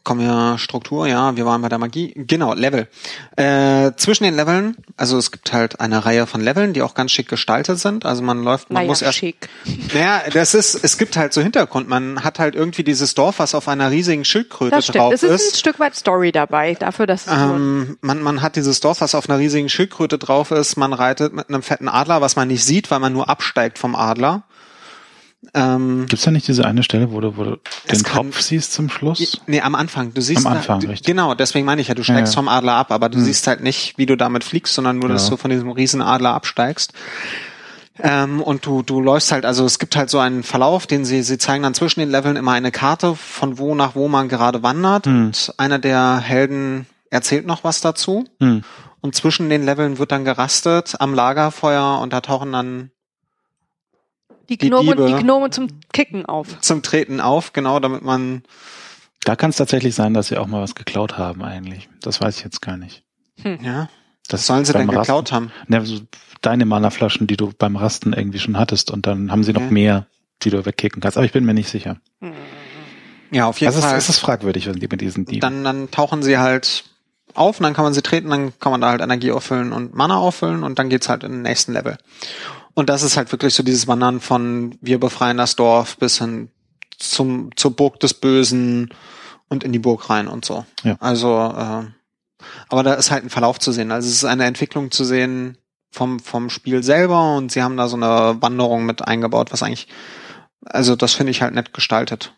Kommen 0.05 0.21
wir 0.21 0.59
Struktur, 0.59 1.07
ja, 1.07 1.37
wir 1.37 1.47
waren 1.47 1.63
bei 1.63 1.69
der 1.69 1.79
Magie. 1.79 2.13
Genau, 2.17 2.55
Level. 2.55 2.89
Äh, 3.37 3.93
zwischen 3.97 4.25
den 4.25 4.35
Leveln, 4.35 4.77
also 4.97 5.17
es 5.17 5.31
gibt 5.31 5.53
halt 5.53 5.79
eine 5.81 6.05
Reihe 6.05 6.27
von 6.27 6.41
Leveln, 6.41 6.73
die 6.73 6.83
auch 6.83 6.95
ganz 6.95 7.13
schick 7.13 7.29
gestaltet 7.29 7.79
sind. 7.79 8.05
Also 8.05 8.21
man 8.23 8.43
läuft, 8.43 8.71
man 8.71 8.83
Naja, 8.83 8.89
muss 8.89 9.03
erst. 9.03 9.19
schick. 9.19 9.49
Naja, 9.95 10.23
das 10.33 10.55
ist, 10.55 10.75
es 10.83 10.99
gibt 10.99 11.17
halt 11.17 11.33
so 11.33 11.41
Hintergrund. 11.41 11.89
Man 11.89 12.25
hat 12.25 12.39
halt 12.41 12.55
irgendwie 12.57 12.83
dieses 12.83 13.15
Dorf, 13.15 13.39
was 13.39 13.55
auf 13.55 13.69
einer 13.69 13.91
riesigen 13.93 14.25
Schildkröte 14.25 14.75
Das 14.75 14.85
stimmt. 14.87 14.99
drauf 14.99 15.13
Es 15.13 15.23
ist 15.23 15.55
ein 15.55 15.59
Stück 15.59 15.79
weit 15.79 15.95
Story 15.95 16.33
dabei, 16.33 16.75
dafür, 16.75 17.07
dass 17.07 17.27
es 17.29 17.33
ähm, 17.33 17.97
man, 18.01 18.23
man 18.23 18.43
hat 18.43 18.57
dieses 18.57 18.81
Dorf, 18.81 19.01
was 19.03 19.15
auf 19.15 19.29
einer 19.31 19.39
riesigen 19.39 19.69
Schildkröte 19.69 20.19
drauf 20.19 20.51
ist. 20.51 20.77
Man 20.77 20.93
reitet 20.93 21.33
mit 21.33 21.49
einem 21.49 21.63
fetten 21.63 21.89
Adler, 21.89 22.21
was 22.21 22.35
man 22.37 22.49
nicht 22.49 22.65
sieht, 22.65 22.91
weil 22.91 22.99
man 22.99 23.13
nur 23.13 23.29
absteigt 23.29 23.79
vom 23.79 23.95
Adler. 23.95 24.43
Ähm, 25.55 26.07
Gibt's 26.09 26.25
da 26.25 26.31
nicht 26.31 26.47
diese 26.47 26.65
eine 26.65 26.83
Stelle, 26.85 27.11
wo 27.13 27.21
du, 27.21 27.37
wo 27.37 27.43
du 27.45 27.57
Es 27.87 27.99
den 27.99 28.03
kann- 28.05 28.27
Kopf 28.31 28.41
siehst 28.41 28.73
zum 28.73 28.89
Schluss? 28.89 29.41
nee, 29.47 29.61
am 29.61 29.75
Anfang. 29.75 30.15
Du 30.15 30.21
siehst 30.21 30.47
Am 30.47 30.53
Anfang, 30.53 30.81
du, 30.81 30.87
richtig. 30.89 31.07
Genau, 31.07 31.35
deswegen 31.35 31.67
meine 31.67 31.81
ich 31.83 31.89
ja, 31.89 31.95
du 31.95 32.05
steigst 32.05 32.33
Ja, 32.35 32.41
ja. 32.41 32.45
vom 32.45 32.49
Adler 32.49 32.75
ab, 32.75 32.93
aber 32.93 33.09
du 33.09 33.19
siehst 33.19 33.47
halt 33.49 33.61
nicht, 33.63 33.99
wie 33.99 34.07
du 34.07 34.17
damit 34.17 34.45
fliegst, 34.45 34.75
sondern 34.75 34.99
nur, 35.01 35.09
dass 35.09 35.25
Genau. 35.25 35.37
du 35.37 35.43
von 35.43 35.51
diesem 35.51 35.71
riesen 35.71 36.01
Adler 36.01 36.33
absteigst. 36.35 36.93
Ähm, 37.99 38.41
und 38.41 38.65
du, 38.65 38.83
du 38.83 39.01
läufst 39.01 39.33
halt, 39.33 39.45
also 39.45 39.65
es 39.67 39.79
gibt 39.79 39.97
halt 39.97 40.09
so 40.11 40.19
einen 40.19 40.43
Verlauf, 40.45 40.87
den 40.87 41.05
sie, 41.05 41.23
sie 41.23 41.37
zeigen 41.39 41.63
dann 41.63 41.75
zwischen 41.75 42.01
den 42.01 42.11
Leveln 42.11 42.37
immer 42.37 42.53
eine 42.53 42.71
Karte, 42.73 43.15
von 43.15 43.59
wo 43.59 43.75
nach 43.75 43.95
wo 43.95 44.09
man 44.09 44.29
gerade 44.29 44.63
wandert. 44.63 45.07
Hm. 45.07 45.27
Und 45.27 45.55
einer 45.59 45.79
der 45.79 46.19
Helden 46.19 46.87
erzählt 47.11 47.47
noch 47.47 47.65
was 47.65 47.81
dazu. 47.83 48.25
Hm. 48.41 48.63
Und 49.03 49.15
zwischen 49.15 49.51
den 49.51 49.65
Leveln 49.65 49.99
wird 49.99 50.13
dann 50.13 50.25
gerastet 50.25 50.95
am 51.01 51.13
Lagerfeuer 51.15 51.99
und 52.01 52.13
da 52.13 52.21
tauchen 52.23 52.53
dann 52.53 52.91
die 54.49 54.57
die 54.59 54.69
Gnome, 54.69 54.93
Diebe- 54.97 55.07
die 55.07 55.15
Gnome 55.23 55.51
zum 55.51 55.69
Kicken 55.93 56.27
auf. 56.27 56.61
zum 56.61 56.83
Treten 56.83 57.21
auf, 57.21 57.53
genau, 57.53 57.81
damit 57.81 58.03
man, 58.03 58.43
Da 59.25 59.37
kann 59.37 59.51
es 59.51 59.57
tatsächlich 59.57 59.95
sein, 59.95 60.15
dass 60.15 60.29
sie 60.29 60.37
auch 60.39 60.47
mal 60.47 60.61
was 60.63 60.75
geklaut 60.75 61.17
haben 61.19 61.43
eigentlich. 61.43 61.89
Das 62.01 62.21
weiß 62.21 62.39
ich 62.39 62.45
jetzt 62.45 62.61
gar 62.63 62.77
nicht. 62.77 63.05
ja, 63.45 63.89
Das 64.29 64.41
was 64.41 64.47
sollen 64.47 64.65
sie 64.65 64.73
denn 64.73 64.83
Rasten- 64.89 64.99
geklaut 65.01 65.33
haben? 65.33 65.53
Ne, 65.69 65.85
so 65.87 66.01
deine 66.41 66.65
Mana-Flaschen, 66.67 67.27
die 67.29 67.37
du 67.37 67.53
beim 67.57 67.77
Rasten 67.77 68.13
irgendwie 68.13 68.39
schon 68.41 68.59
hattest 68.59 68.91
und 68.91 69.07
dann 69.07 69.31
haben 69.31 69.45
sie 69.45 69.53
noch 69.53 69.63
Okay. 69.63 69.73
mehr, 69.73 70.07
die 70.43 70.51
du 70.51 70.65
wegkicken 70.67 71.01
kannst. 71.01 71.17
Aber 71.17 71.25
ich 71.25 71.33
bin 71.33 71.45
mir 71.45 71.55
nicht 71.55 71.69
sicher. 71.69 71.99
Ja, 73.31 73.47
auf 73.47 73.59
jeden 73.61 73.69
Das 73.73 73.77
ist, 73.79 73.85
Fall. 73.85 73.97
es 73.97 74.09
ist 74.09 74.19
fragwürdig, 74.19 74.67
wenn 74.67 74.75
die 74.79 74.89
mit 74.89 75.01
diesen 75.01 75.25
Dieben. 75.25 75.41
dann, 75.41 75.65
dann 75.65 75.91
tauchen 75.91 76.23
sie 76.23 76.39
halt 76.39 76.85
auf 77.35 77.59
und 77.61 77.65
dann 77.65 77.73
kann 77.75 77.85
man 77.85 77.95
sie 77.95 78.03
treten, 78.03 78.29
dann 78.29 78.53
kann 78.59 78.73
man 78.73 78.81
da 78.83 78.91
halt 78.91 79.01
Energie 79.01 79.33
auffüllen 79.33 79.73
und 79.73 79.95
Mana 79.95 80.17
auffüllen 80.19 80.65
und 80.65 80.79
dann 80.79 80.91
geht's 80.91 81.09
halt 81.09 81.23
in 81.25 81.33
den 81.33 81.43
nächsten 81.43 81.73
Level. 81.73 81.97
Und 82.75 82.89
das 82.89 83.03
ist 83.03 83.17
halt 83.17 83.31
wirklich 83.33 83.55
so 83.55 83.63
dieses 83.63 83.87
Wandern 83.87 84.21
von 84.21 84.77
wir 84.81 84.99
befreien 84.99 85.37
das 85.37 85.57
Dorf 85.57 85.97
bis 85.99 86.19
hin 86.19 86.51
zum, 86.99 87.51
zur 87.57 87.77
Burg 87.77 88.01
des 88.01 88.15
Bösen 88.15 88.91
und 89.49 89.65
in 89.65 89.73
die 89.73 89.79
Burg 89.79 90.09
rein 90.09 90.29
und 90.29 90.45
so. 90.45 90.65
Ja. 90.83 90.97
Also, 91.01 91.35
äh, 91.37 91.85
aber 92.69 92.83
da 92.83 92.95
ist 92.95 93.11
halt 93.11 93.25
ein 93.25 93.31
Verlauf 93.31 93.59
zu 93.59 93.73
sehen. 93.73 93.93
Also 93.93 94.09
es 94.09 94.15
ist 94.15 94.25
eine 94.25 94.45
Entwicklung 94.45 94.91
zu 94.91 95.05
sehen 95.05 95.59
vom, 95.91 96.21
vom 96.21 96.49
Spiel 96.49 96.83
selber 96.83 97.37
und 97.37 97.53
sie 97.53 97.63
haben 97.63 97.77
da 97.77 97.89
so 97.89 97.97
eine 97.97 98.41
Wanderung 98.41 98.87
mit 98.87 99.07
eingebaut, 99.07 99.53
was 99.53 99.63
eigentlich, 99.63 99.89
also 100.65 100.97
das 100.97 101.15
finde 101.15 101.33
ich 101.33 101.43
halt 101.43 101.55
nett 101.55 101.75
gestaltet. 101.75 102.33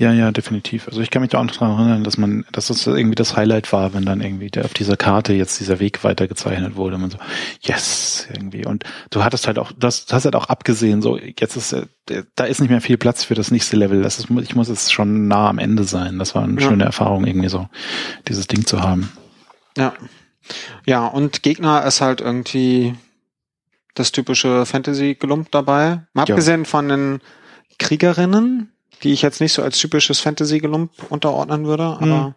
Ja, 0.00 0.14
ja, 0.14 0.32
definitiv. 0.32 0.88
Also 0.88 1.02
ich 1.02 1.10
kann 1.10 1.20
mich 1.20 1.30
da 1.32 1.38
auch 1.38 1.44
noch 1.44 1.52
daran 1.54 1.76
erinnern, 1.78 2.04
dass 2.04 2.16
man, 2.16 2.46
dass 2.52 2.68
das 2.68 2.86
irgendwie 2.86 3.16
das 3.16 3.36
Highlight 3.36 3.70
war, 3.70 3.92
wenn 3.92 4.06
dann 4.06 4.22
irgendwie 4.22 4.48
der, 4.48 4.64
auf 4.64 4.72
dieser 4.72 4.96
Karte 4.96 5.34
jetzt 5.34 5.60
dieser 5.60 5.78
Weg 5.78 6.02
weitergezeichnet 6.04 6.74
wurde. 6.76 6.94
Und 6.94 7.02
man 7.02 7.10
so, 7.10 7.18
yes, 7.60 8.26
irgendwie. 8.32 8.64
Und 8.64 8.84
du 9.10 9.22
hattest 9.22 9.46
halt 9.46 9.58
auch, 9.58 9.72
das 9.78 10.06
hast 10.10 10.24
halt 10.24 10.36
auch 10.36 10.46
abgesehen, 10.46 11.02
so, 11.02 11.18
jetzt 11.18 11.54
ist, 11.54 11.74
äh, 11.74 11.84
da 12.34 12.44
ist 12.44 12.62
nicht 12.62 12.70
mehr 12.70 12.80
viel 12.80 12.96
Platz 12.96 13.24
für 13.24 13.34
das 13.34 13.50
nächste 13.50 13.76
Level. 13.76 14.00
Das 14.00 14.18
ist, 14.18 14.30
ich 14.30 14.54
muss 14.56 14.70
jetzt 14.70 14.90
schon 14.90 15.28
nah 15.28 15.50
am 15.50 15.58
Ende 15.58 15.84
sein. 15.84 16.18
Das 16.18 16.34
war 16.34 16.44
eine 16.44 16.58
Ja. 16.58 16.66
schöne 16.66 16.84
Erfahrung, 16.84 17.26
irgendwie 17.26 17.50
so, 17.50 17.68
dieses 18.26 18.46
Ding 18.46 18.64
zu 18.64 18.80
haben. 18.80 19.12
Ja. 19.76 19.92
Ja, 20.86 21.06
und 21.08 21.42
Gegner 21.42 21.84
ist 21.84 22.00
halt 22.00 22.22
irgendwie 22.22 22.94
das 23.94 24.12
typische 24.12 24.64
Fantasy-Gelump 24.64 25.50
dabei. 25.50 26.00
Mal 26.14 26.24
Ja. 26.26 26.34
abgesehen 26.34 26.64
von 26.64 26.88
den 26.88 27.20
Kriegerinnen, 27.78 28.72
die 29.02 29.12
ich 29.12 29.22
jetzt 29.22 29.40
nicht 29.40 29.52
so 29.52 29.62
als 29.62 29.78
typisches 29.78 30.20
Fantasy-Gelump 30.20 30.90
unterordnen 31.10 31.66
würde, 31.66 31.98
Hm. 32.00 32.12
aber 32.12 32.34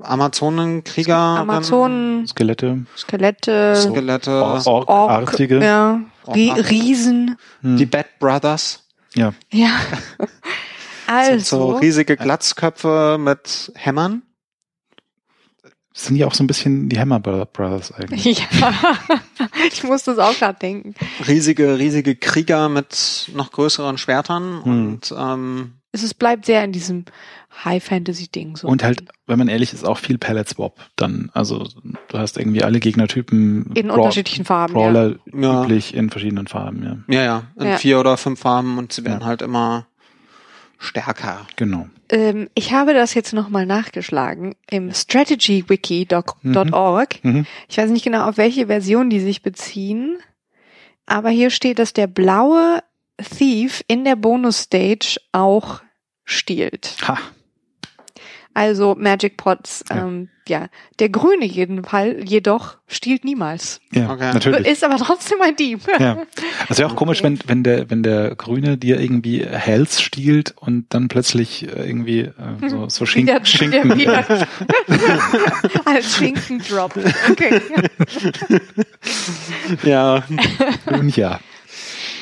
Amazonen-Krieger, 0.00 1.14
Amazonen, 1.16 2.26
Skelette, 2.26 2.84
Skelette, 2.96 3.76
Skelette, 3.76 4.30
Or- 4.42 4.66
Ork, 4.66 4.88
Orkartige. 4.88 5.62
ja, 5.62 6.00
Orkartige. 6.24 6.70
Riesen, 6.70 7.36
Hm. 7.62 7.76
die 7.76 7.86
Bad 7.86 8.06
Brothers. 8.18 8.84
ja. 9.14 9.32
ja. 9.52 9.68
Sind 11.28 11.44
so 11.44 11.56
Also, 11.68 11.76
riesige 11.76 12.16
Glatzköpfe 12.16 13.18
mit 13.20 13.70
Hämmern. 13.76 14.22
Sind 15.96 16.16
ja 16.16 16.26
auch 16.26 16.34
so 16.34 16.42
ein 16.42 16.48
bisschen 16.48 16.88
die 16.88 16.98
Hammer 16.98 17.20
Brothers 17.20 17.92
eigentlich. 17.92 18.24
ja, 18.60 18.72
ich 19.72 19.84
muss 19.84 20.02
das 20.02 20.18
auch 20.18 20.36
gerade 20.36 20.58
denken. 20.58 20.94
Riesige, 21.28 21.78
riesige 21.78 22.16
Krieger 22.16 22.68
mit 22.68 23.30
noch 23.34 23.52
größeren 23.52 23.96
Schwertern 23.96 24.60
Hm. 24.64 24.72
und 24.72 25.14
ähm, 25.16 25.74
Es 25.92 26.02
ist, 26.02 26.14
bleibt 26.14 26.46
sehr 26.46 26.64
in 26.64 26.72
diesem 26.72 27.04
High-Fantasy-Ding 27.64 28.56
so. 28.56 28.66
Und 28.66 28.82
halt, 28.82 29.04
wenn 29.28 29.38
man 29.38 29.46
ehrlich 29.46 29.72
ist, 29.72 29.86
auch 29.86 29.98
viel 29.98 30.18
Palette 30.18 30.50
Swap 30.54 30.80
dann. 30.96 31.30
Also 31.32 31.68
du 32.08 32.18
hast 32.18 32.36
irgendwie 32.38 32.64
alle 32.64 32.80
Gegnertypen 32.80 33.70
in 33.74 33.86
Brawl- 33.86 34.00
unterschiedlichen 34.00 34.44
Farben, 34.44 34.74
ja. 34.76 34.80
Brawler 34.90 35.14
Ja. 35.32 35.62
üblich 35.62 35.94
in 35.94 36.10
verschiedenen 36.10 36.48
Farben, 36.48 37.04
ja. 37.08 37.14
ja, 37.14 37.22
ja, 37.24 37.42
in 37.56 37.66
Ja. 37.68 37.76
vier 37.76 38.00
oder 38.00 38.16
fünf 38.16 38.40
Farben 38.40 38.78
und 38.78 38.92
sie 38.92 39.04
werden 39.04 39.20
Ja. 39.20 39.26
halt 39.26 39.42
immer 39.42 39.86
stärker. 40.78 41.46
Genau. 41.54 41.86
Ähm, 42.08 42.48
ich 42.54 42.72
habe 42.72 42.94
das 42.94 43.14
jetzt 43.14 43.32
nochmal 43.32 43.66
nachgeschlagen 43.66 44.54
im 44.70 44.92
strategywiki.org. 44.92 47.24
Mhm. 47.24 47.46
Ich 47.68 47.78
weiß 47.78 47.90
nicht 47.90 48.04
genau, 48.04 48.28
auf 48.28 48.36
welche 48.36 48.66
Version 48.66 49.10
die 49.10 49.20
sich 49.20 49.42
beziehen, 49.42 50.18
aber 51.06 51.30
hier 51.30 51.50
steht, 51.50 51.78
dass 51.78 51.92
der 51.92 52.06
blaue 52.06 52.82
Thief 53.18 53.84
in 53.86 54.04
der 54.04 54.16
Bonus-Stage 54.16 55.18
auch 55.32 55.82
stiehlt. 56.24 56.96
Ha. 57.06 57.18
Also 58.54 58.94
Magic 58.98 59.36
Pots, 59.36 59.84
Ja. 59.90 60.06
ähm, 60.06 60.28
ja. 60.46 60.68
Der 61.00 61.08
grüne 61.08 61.44
jedenfalls, 61.44 62.30
jedoch 62.30 62.76
stiehlt 62.86 63.24
niemals. 63.24 63.80
Ja, 63.92 64.10
Okay. 64.10 64.30
natürlich. 64.32 64.66
Ist 64.66 64.84
aber 64.84 64.96
trotzdem 64.98 65.40
ein 65.42 65.56
Dieb. 65.56 65.80
Ja. 65.98 66.18
Das 66.68 66.78
wäre 66.78 66.88
auch 66.90 66.96
komisch, 66.96 67.22
wenn, 67.22 67.38
wenn 67.46 67.64
der, 67.64 67.90
wenn 67.90 68.02
der 68.02 68.34
Grüne 68.36 68.76
dir 68.78 69.00
irgendwie 69.00 69.44
Hells 69.44 70.00
stiehlt 70.00 70.54
und 70.56 70.86
dann 70.90 71.08
plötzlich 71.08 71.64
äh, 71.66 71.86
irgendwie 71.88 72.20
äh, 72.20 72.68
so, 72.68 72.88
so 72.88 73.06
Schinken, 73.06 73.34
Wieder, 73.34 73.44
Schinken 73.46 73.98
wieder, 73.98 74.28
wieder. 74.28 74.48
Als 75.86 76.16
Schinken-Drop. 76.16 76.94
Okay. 77.30 77.60
Ja, 79.82 80.24
und 80.86 81.16
ja. 81.16 81.40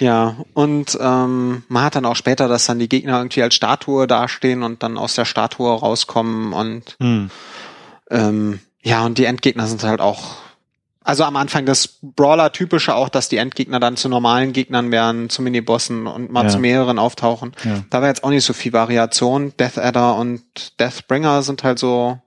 Ja, 0.00 0.36
und 0.54 0.96
ähm, 1.00 1.62
man 1.68 1.84
hat 1.84 1.94
dann 1.96 2.06
auch 2.06 2.16
später, 2.16 2.48
dass 2.48 2.66
dann 2.66 2.78
die 2.78 2.88
Gegner 2.88 3.18
irgendwie 3.18 3.42
als 3.42 3.54
Statue 3.54 4.06
dastehen 4.06 4.62
und 4.62 4.82
dann 4.82 4.96
aus 4.98 5.14
der 5.14 5.24
Statue 5.24 5.70
rauskommen 5.78 6.52
und 6.52 6.96
Hm. 7.00 7.30
ähm, 8.10 8.60
ja, 8.82 9.04
und 9.04 9.18
die 9.18 9.26
Endgegner 9.26 9.66
sind 9.66 9.82
halt 9.84 10.00
auch, 10.00 10.36
also 11.04 11.24
am 11.24 11.36
Anfang 11.36 11.66
das 11.66 11.98
Brawler-typische 12.02 12.94
auch, 12.94 13.08
dass 13.08 13.28
die 13.28 13.36
Endgegner 13.36 13.80
dann 13.80 13.96
zu 13.96 14.08
normalen 14.08 14.52
Gegnern 14.52 14.90
werden, 14.90 15.28
zu 15.30 15.42
Minibossen 15.42 16.06
und 16.06 16.30
mal 16.32 16.44
Ja. 16.44 16.48
zu 16.50 16.58
mehreren 16.58 16.98
auftauchen. 16.98 17.52
Ja. 17.64 17.82
Da 17.90 18.00
war 18.00 18.08
jetzt 18.08 18.24
auch 18.24 18.30
nicht 18.30 18.44
so 18.44 18.52
viel 18.52 18.72
Variation. 18.72 19.52
Death 19.58 19.78
Adder 19.78 20.16
und 20.16 20.78
Deathbringer 20.80 21.42
sind 21.42 21.64
halt 21.64 21.78
so 21.78 22.18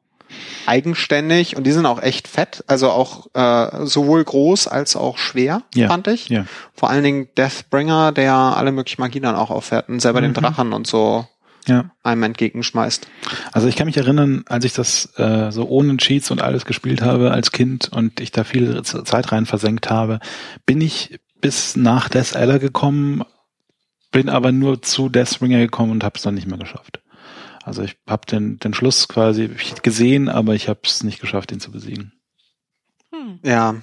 eigenständig 0.65 1.55
und 1.55 1.63
die 1.65 1.71
sind 1.71 1.85
auch 1.85 2.01
echt 2.01 2.27
fett, 2.27 2.63
also 2.67 2.89
auch 2.89 3.27
äh, 3.33 3.85
sowohl 3.85 4.23
groß 4.23 4.67
als 4.67 4.95
auch 4.95 5.17
schwer, 5.17 5.61
Ja. 5.73 5.87
fand 5.87 6.07
ich. 6.07 6.29
Ja. 6.29 6.45
Vor 6.73 6.89
allen 6.89 7.03
Dingen 7.03 7.27
Deathbringer, 7.37 8.11
der 8.11 8.33
alle 8.33 8.71
möglichen 8.71 9.01
Magie 9.01 9.19
dann 9.19 9.35
auch 9.35 9.49
auffährt 9.49 9.89
und 9.89 9.99
selber 10.01 10.21
den 10.21 10.31
Mhm. 10.31 10.35
Drachen 10.35 10.73
und 10.73 10.87
so 10.87 11.27
Ja. 11.67 11.85
einem 12.03 12.23
entgegenschmeißt. 12.23 13.07
Also 13.51 13.67
ich 13.67 13.75
kann 13.75 13.87
mich 13.87 13.97
erinnern, 13.97 14.43
als 14.47 14.65
ich 14.65 14.73
das 14.73 15.09
äh, 15.17 15.51
so 15.51 15.67
ohne 15.67 15.97
Cheats 15.97 16.31
und 16.31 16.41
alles 16.41 16.65
gespielt 16.65 17.01
habe 17.01 17.31
als 17.31 17.51
Kind 17.51 17.89
und 17.91 18.19
ich 18.19 18.31
da 18.31 18.43
viel 18.43 18.81
Zeit 18.83 19.31
rein 19.31 19.45
versenkt 19.45 19.89
habe, 19.89 20.19
bin 20.65 20.81
ich 20.81 21.19
bis 21.41 21.75
nach 21.75 22.09
Death 22.09 22.35
Adder 22.35 22.59
gekommen, 22.59 23.23
bin 24.11 24.29
aber 24.29 24.51
nur 24.51 24.81
zu 24.81 25.09
Deathbringer 25.09 25.59
gekommen 25.59 25.91
und 25.91 26.03
habe 26.03 26.15
es 26.17 26.21
dann 26.23 26.35
nicht 26.35 26.47
mehr 26.47 26.57
geschafft. 26.57 27.01
Also 27.65 27.81
ich 27.81 27.97
habe 28.07 28.27
den, 28.27 28.59
den 28.59 28.75
Schluss 28.75 29.07
quasi 29.07 29.49
gesehen, 29.81 30.29
aber 30.29 30.53
ich 30.53 30.69
habe 30.69 30.81
es 30.83 31.03
nicht 31.03 31.19
geschafft, 31.19 31.51
ihn 31.51 31.59
zu 31.59 31.71
besiegen. 31.71 32.13
Hm. 33.11 33.39
Ja. 33.41 33.75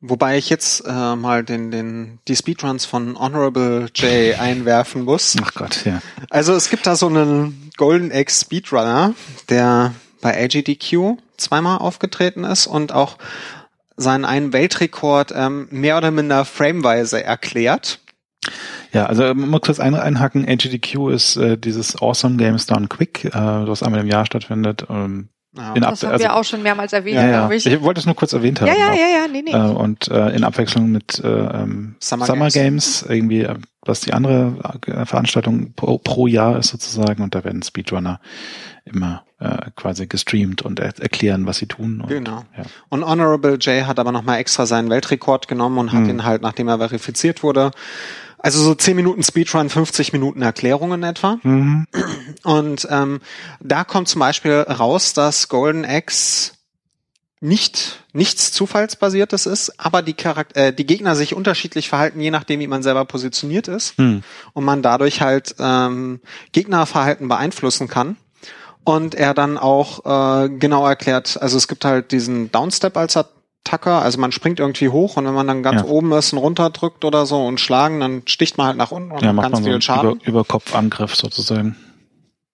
Wobei 0.00 0.38
ich 0.38 0.48
jetzt 0.48 0.84
äh, 0.86 1.16
mal 1.16 1.42
den, 1.42 1.72
den, 1.72 2.20
die 2.28 2.36
Speedruns 2.36 2.84
von 2.84 3.18
Honorable 3.18 3.88
J 3.96 4.38
einwerfen 4.38 5.02
muss. 5.02 5.34
Ach 5.42 5.54
Gott, 5.54 5.84
ja. 5.84 6.00
Also 6.30 6.54
es 6.54 6.70
gibt 6.70 6.86
da 6.86 6.94
so 6.94 7.08
einen 7.08 7.72
Golden 7.76 8.12
X 8.12 8.42
Speedrunner, 8.42 9.14
der 9.48 9.94
bei 10.20 10.44
AGDQ 10.44 11.18
zweimal 11.36 11.78
aufgetreten 11.78 12.44
ist 12.44 12.68
und 12.68 12.92
auch 12.92 13.18
seinen 13.96 14.24
einen 14.24 14.52
Weltrekord 14.52 15.32
ähm, 15.34 15.66
mehr 15.70 15.96
oder 15.96 16.12
minder 16.12 16.44
frameweise 16.44 17.24
erklärt. 17.24 17.98
Ja, 18.92 19.06
also 19.06 19.22
man 19.22 19.48
muss 19.48 19.62
kurz 19.62 19.80
ein, 19.80 19.94
einhaken. 19.94 20.48
AGDQ 20.48 21.10
ist 21.10 21.36
äh, 21.36 21.56
dieses 21.58 22.00
Awesome 22.00 22.36
Games 22.36 22.66
Done 22.66 22.88
Quick, 22.88 23.26
äh, 23.26 23.32
was 23.32 23.82
einmal 23.82 24.00
im 24.00 24.06
Jahr 24.06 24.26
stattfindet. 24.26 24.86
Ähm, 24.88 25.28
ja, 25.56 25.72
in 25.74 25.82
das 25.82 26.02
haben 26.02 26.12
also, 26.12 26.24
wir 26.24 26.34
auch 26.34 26.42
schon 26.42 26.62
mehrmals 26.62 26.92
erwähnt, 26.92 27.16
ja, 27.16 27.28
ja. 27.28 27.50
ich. 27.50 27.64
ich. 27.64 27.80
wollte 27.80 28.00
es 28.00 28.06
nur 28.06 28.16
kurz 28.16 28.32
erwähnt 28.32 28.60
haben. 28.60 28.66
Ja, 28.66 28.74
ja, 28.74 28.92
ja, 28.92 29.22
ja, 29.22 29.28
nee, 29.30 29.42
nee. 29.42 29.52
Äh, 29.52 29.72
und 29.72 30.08
äh, 30.08 30.30
in 30.30 30.42
Abwechslung 30.42 30.90
mit 30.90 31.20
äh, 31.22 31.28
ähm, 31.28 31.94
Summer, 32.00 32.26
Summer 32.26 32.48
Games. 32.48 33.02
Games. 33.02 33.06
irgendwie, 33.08 33.42
äh, 33.42 33.54
was 33.82 34.00
die 34.00 34.12
andere 34.12 34.56
äh, 34.86 35.06
Veranstaltung 35.06 35.74
pro, 35.74 35.98
pro 35.98 36.26
Jahr 36.26 36.58
ist 36.58 36.68
sozusagen. 36.68 37.22
Und 37.22 37.36
da 37.36 37.44
werden 37.44 37.62
Speedrunner 37.62 38.20
immer 38.84 39.22
äh, 39.38 39.70
quasi 39.76 40.08
gestreamt 40.08 40.62
und 40.62 40.80
er 40.80 40.98
erklären, 40.98 41.46
was 41.46 41.58
sie 41.58 41.66
tun. 41.66 42.00
Und, 42.00 42.08
genau. 42.08 42.44
Ja. 42.56 42.64
Und 42.88 43.04
Honorable 43.06 43.56
Jay 43.60 43.82
hat 43.82 44.00
aber 44.00 44.10
nochmal 44.10 44.38
extra 44.38 44.66
seinen 44.66 44.90
Weltrekord 44.90 45.46
genommen 45.46 45.78
und 45.78 45.92
hat 45.92 46.00
mhm. 46.00 46.10
ihn 46.10 46.24
halt, 46.24 46.42
nachdem 46.42 46.66
er 46.66 46.78
verifiziert 46.78 47.44
wurde, 47.44 47.70
also 48.44 48.62
so 48.62 48.74
10 48.74 48.94
Minuten 48.94 49.22
Speedrun, 49.22 49.70
50 49.70 50.12
Minuten 50.12 50.42
Erklärungen 50.42 51.02
etwa. 51.02 51.38
Mhm. 51.42 51.86
Und 52.42 52.86
ähm, 52.90 53.20
da 53.60 53.84
kommt 53.84 54.08
zum 54.08 54.18
Beispiel 54.18 54.52
raus, 54.52 55.14
dass 55.14 55.48
Golden 55.48 55.86
Axe 55.86 56.52
nicht 57.40 58.04
nichts 58.12 58.52
Zufallsbasiertes 58.52 59.46
ist, 59.46 59.80
aber 59.80 60.02
die, 60.02 60.12
Charakter 60.12 60.66
äh, 60.66 60.72
die 60.74 60.84
Gegner 60.84 61.16
sich 61.16 61.34
unterschiedlich 61.34 61.88
verhalten, 61.88 62.20
je 62.20 62.30
nachdem, 62.30 62.60
wie 62.60 62.66
man 62.66 62.82
selber 62.82 63.06
positioniert 63.06 63.66
ist. 63.66 63.98
Mhm. 63.98 64.22
Und 64.52 64.64
man 64.64 64.82
dadurch 64.82 65.22
halt 65.22 65.54
ähm, 65.58 66.20
Gegnerverhalten 66.52 67.28
beeinflussen 67.28 67.88
kann. 67.88 68.18
Und 68.84 69.14
er 69.14 69.32
dann 69.32 69.56
auch 69.56 70.04
äh, 70.04 70.50
genau 70.50 70.86
erklärt, 70.86 71.40
also 71.40 71.56
es 71.56 71.66
gibt 71.66 71.86
halt 71.86 72.12
diesen 72.12 72.52
Downstep 72.52 72.94
als 72.98 73.16
Tacker, 73.64 74.02
also 74.02 74.20
man 74.20 74.30
springt 74.30 74.60
irgendwie 74.60 74.90
hoch 74.90 75.16
und 75.16 75.24
wenn 75.24 75.34
man 75.34 75.46
dann 75.46 75.62
ganz 75.62 75.82
ja. 75.82 75.86
oben 75.88 76.12
ist 76.12 76.32
und 76.32 76.38
runterdrückt 76.38 77.04
oder 77.04 77.26
so 77.26 77.44
und 77.44 77.60
schlagen, 77.60 77.98
dann 77.98 78.22
sticht 78.26 78.58
man 78.58 78.68
halt 78.68 78.76
nach 78.76 78.90
unten 78.90 79.12
und 79.12 79.22
ja, 79.22 79.32
macht 79.32 79.52
ganz 79.52 79.64
viel 79.64 79.72
so 79.74 79.80
Schaden. 79.80 80.12
Über, 80.20 80.28
Überkopfangriff 80.28 81.16
sozusagen. 81.16 81.76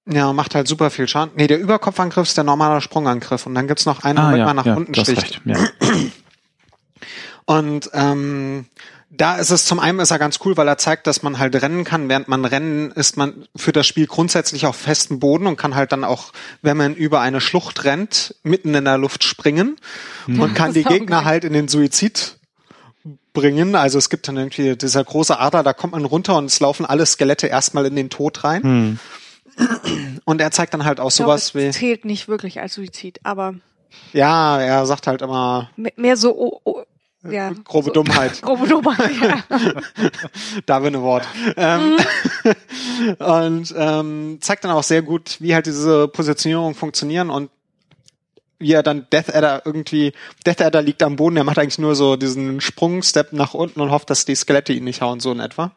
Ja, 0.09 0.33
macht 0.33 0.55
halt 0.55 0.69
super 0.69 0.91
viel 0.91 1.09
Schaden. 1.09 1.33
Nee, 1.37 1.49
der 1.49 1.61
Überkopfangriff 1.61 2.29
ist 2.29 2.37
der 2.37 2.45
normale 2.45 2.81
Sprungangriff 2.81 3.47
und 3.47 3.55
dann 3.55 3.67
gibt's 3.67 3.87
noch 3.87 4.05
einen, 4.05 4.19
ah, 4.19 4.27
womit 4.29 4.39
ja, 4.39 4.45
man 4.47 4.57
nach 4.57 4.67
ja, 4.67 4.75
unten 4.77 4.95
sticht. 4.95 5.23
Recht, 5.23 5.41
ja. 5.45 5.57
Und 7.45 7.91
ähm, 7.95 8.67
da 9.13 9.37
ist 9.37 9.51
es 9.51 9.65
zum 9.65 9.81
einen 9.81 9.99
ist 9.99 10.13
er 10.13 10.21
ganz 10.21 10.39
cool, 10.45 10.57
weil 10.57 10.69
er 10.69 10.79
zeigt, 10.79 11.09
dass 11.09 11.23
man 11.25 11.41
halt 11.41 11.61
rennen 11.61 11.83
kann. 11.83 12.09
Während 12.09 12.29
man 12.29 12.45
rennen 12.45 12.93
ist 12.93 13.17
man 13.17 13.49
für 13.57 13.73
das 13.73 13.87
Spiel 13.87 14.07
grundsätzlich 14.07 14.67
auf 14.67 14.77
festem 14.77 15.19
Boden 15.19 15.49
und 15.49 15.57
kann 15.57 15.75
halt 15.75 15.91
dann 15.91 16.05
auch, 16.05 16.33
wenn 16.63 16.77
man 16.77 16.95
über 16.95 17.21
eine 17.21 17.41
Schlucht 17.41 17.85
rennt, 17.85 18.37
mitten 18.45 18.73
in 18.73 18.85
der 18.85 18.99
Luft 18.99 19.25
springen 19.25 19.77
mhm. 20.29 20.41
und 20.41 20.55
kann 20.55 20.73
die 20.75 20.85
Gegner 20.85 21.19
geil. 21.19 21.25
halt 21.25 21.45
in 21.45 21.53
den 21.53 21.67
Suizid 21.67 22.39
bringen. 23.33 23.75
Also 23.75 23.99
es 23.99 24.11
gibt 24.11 24.29
dann 24.29 24.37
irgendwie 24.37 24.77
dieser 24.77 25.03
große 25.03 25.39
Ader, 25.39 25.65
da 25.65 25.73
kommt 25.73 25.95
man 25.95 26.05
runter 26.05 26.37
und 26.37 26.45
es 26.45 26.61
laufen 26.61 26.87
alle 26.87 27.05
Skelette 27.05 27.49
erstmal 27.49 27.87
in 27.87 27.97
den 27.97 28.11
Tod 28.11 28.45
rein. 28.45 28.63
Mhm. 28.63 28.99
Und 30.25 30.41
er 30.41 30.53
zeigt 30.53 30.73
dann 30.73 30.85
halt 30.85 31.01
auch 31.01 31.11
ich 31.11 31.17
sowas 31.17 31.53
glaube, 31.53 31.67
wie. 31.67 31.71
Zählt 31.73 32.05
nicht 32.05 32.29
wirklich 32.29 32.61
als 32.61 32.75
Suizid, 32.75 33.19
aber. 33.25 33.55
Ja, 34.13 34.61
er 34.61 34.87
sagt 34.87 35.09
halt 35.09 35.21
immer. 35.21 35.69
Mehr 35.97 36.17
so 36.17 36.37
oh, 36.37 36.61
oh, 36.63 36.83
ja, 37.29 37.53
grobe 37.65 37.87
so, 37.87 37.93
Dummheit. 37.93 38.41
grobe 38.43 38.67
Dummheit, 38.67 39.11
ja. 39.21 39.45
Darwin 40.67 40.97
Award. 40.97 41.27
Ähm, 41.57 41.97
mhm. 42.45 43.15
und 43.19 43.75
ähm, 43.77 44.39
zeigt 44.41 44.65
dann 44.65 44.71
auch 44.71 44.83
sehr 44.83 45.03
gut, 45.03 45.37
wie 45.41 45.55
halt 45.55 45.67
diese 45.67 46.09
Positionierung 46.09 46.75
funktionieren 46.75 47.31
und 47.31 47.51
wie 48.59 48.73
er 48.73 48.83
dann 48.83 49.07
Death 49.11 49.35
Adder 49.35 49.63
irgendwie, 49.65 50.13
Death 50.47 50.61
Adder 50.61 50.83
liegt 50.83 51.03
am 51.03 51.17
Boden, 51.17 51.37
er 51.37 51.45
macht 51.45 51.59
eigentlich 51.59 51.79
nur 51.79 51.95
so 51.95 52.17
diesen 52.17 52.61
Sprungstep 52.61 53.33
nach 53.33 53.55
unten 53.55 53.81
und 53.81 53.91
hofft, 53.91 54.11
dass 54.11 54.27
die 54.27 54.35
Skelette 54.35 54.73
ihn 54.73 54.85
nicht 54.85 55.01
hauen, 55.01 55.19
so 55.19 55.33
in 55.33 55.41
etwa. 55.41 55.73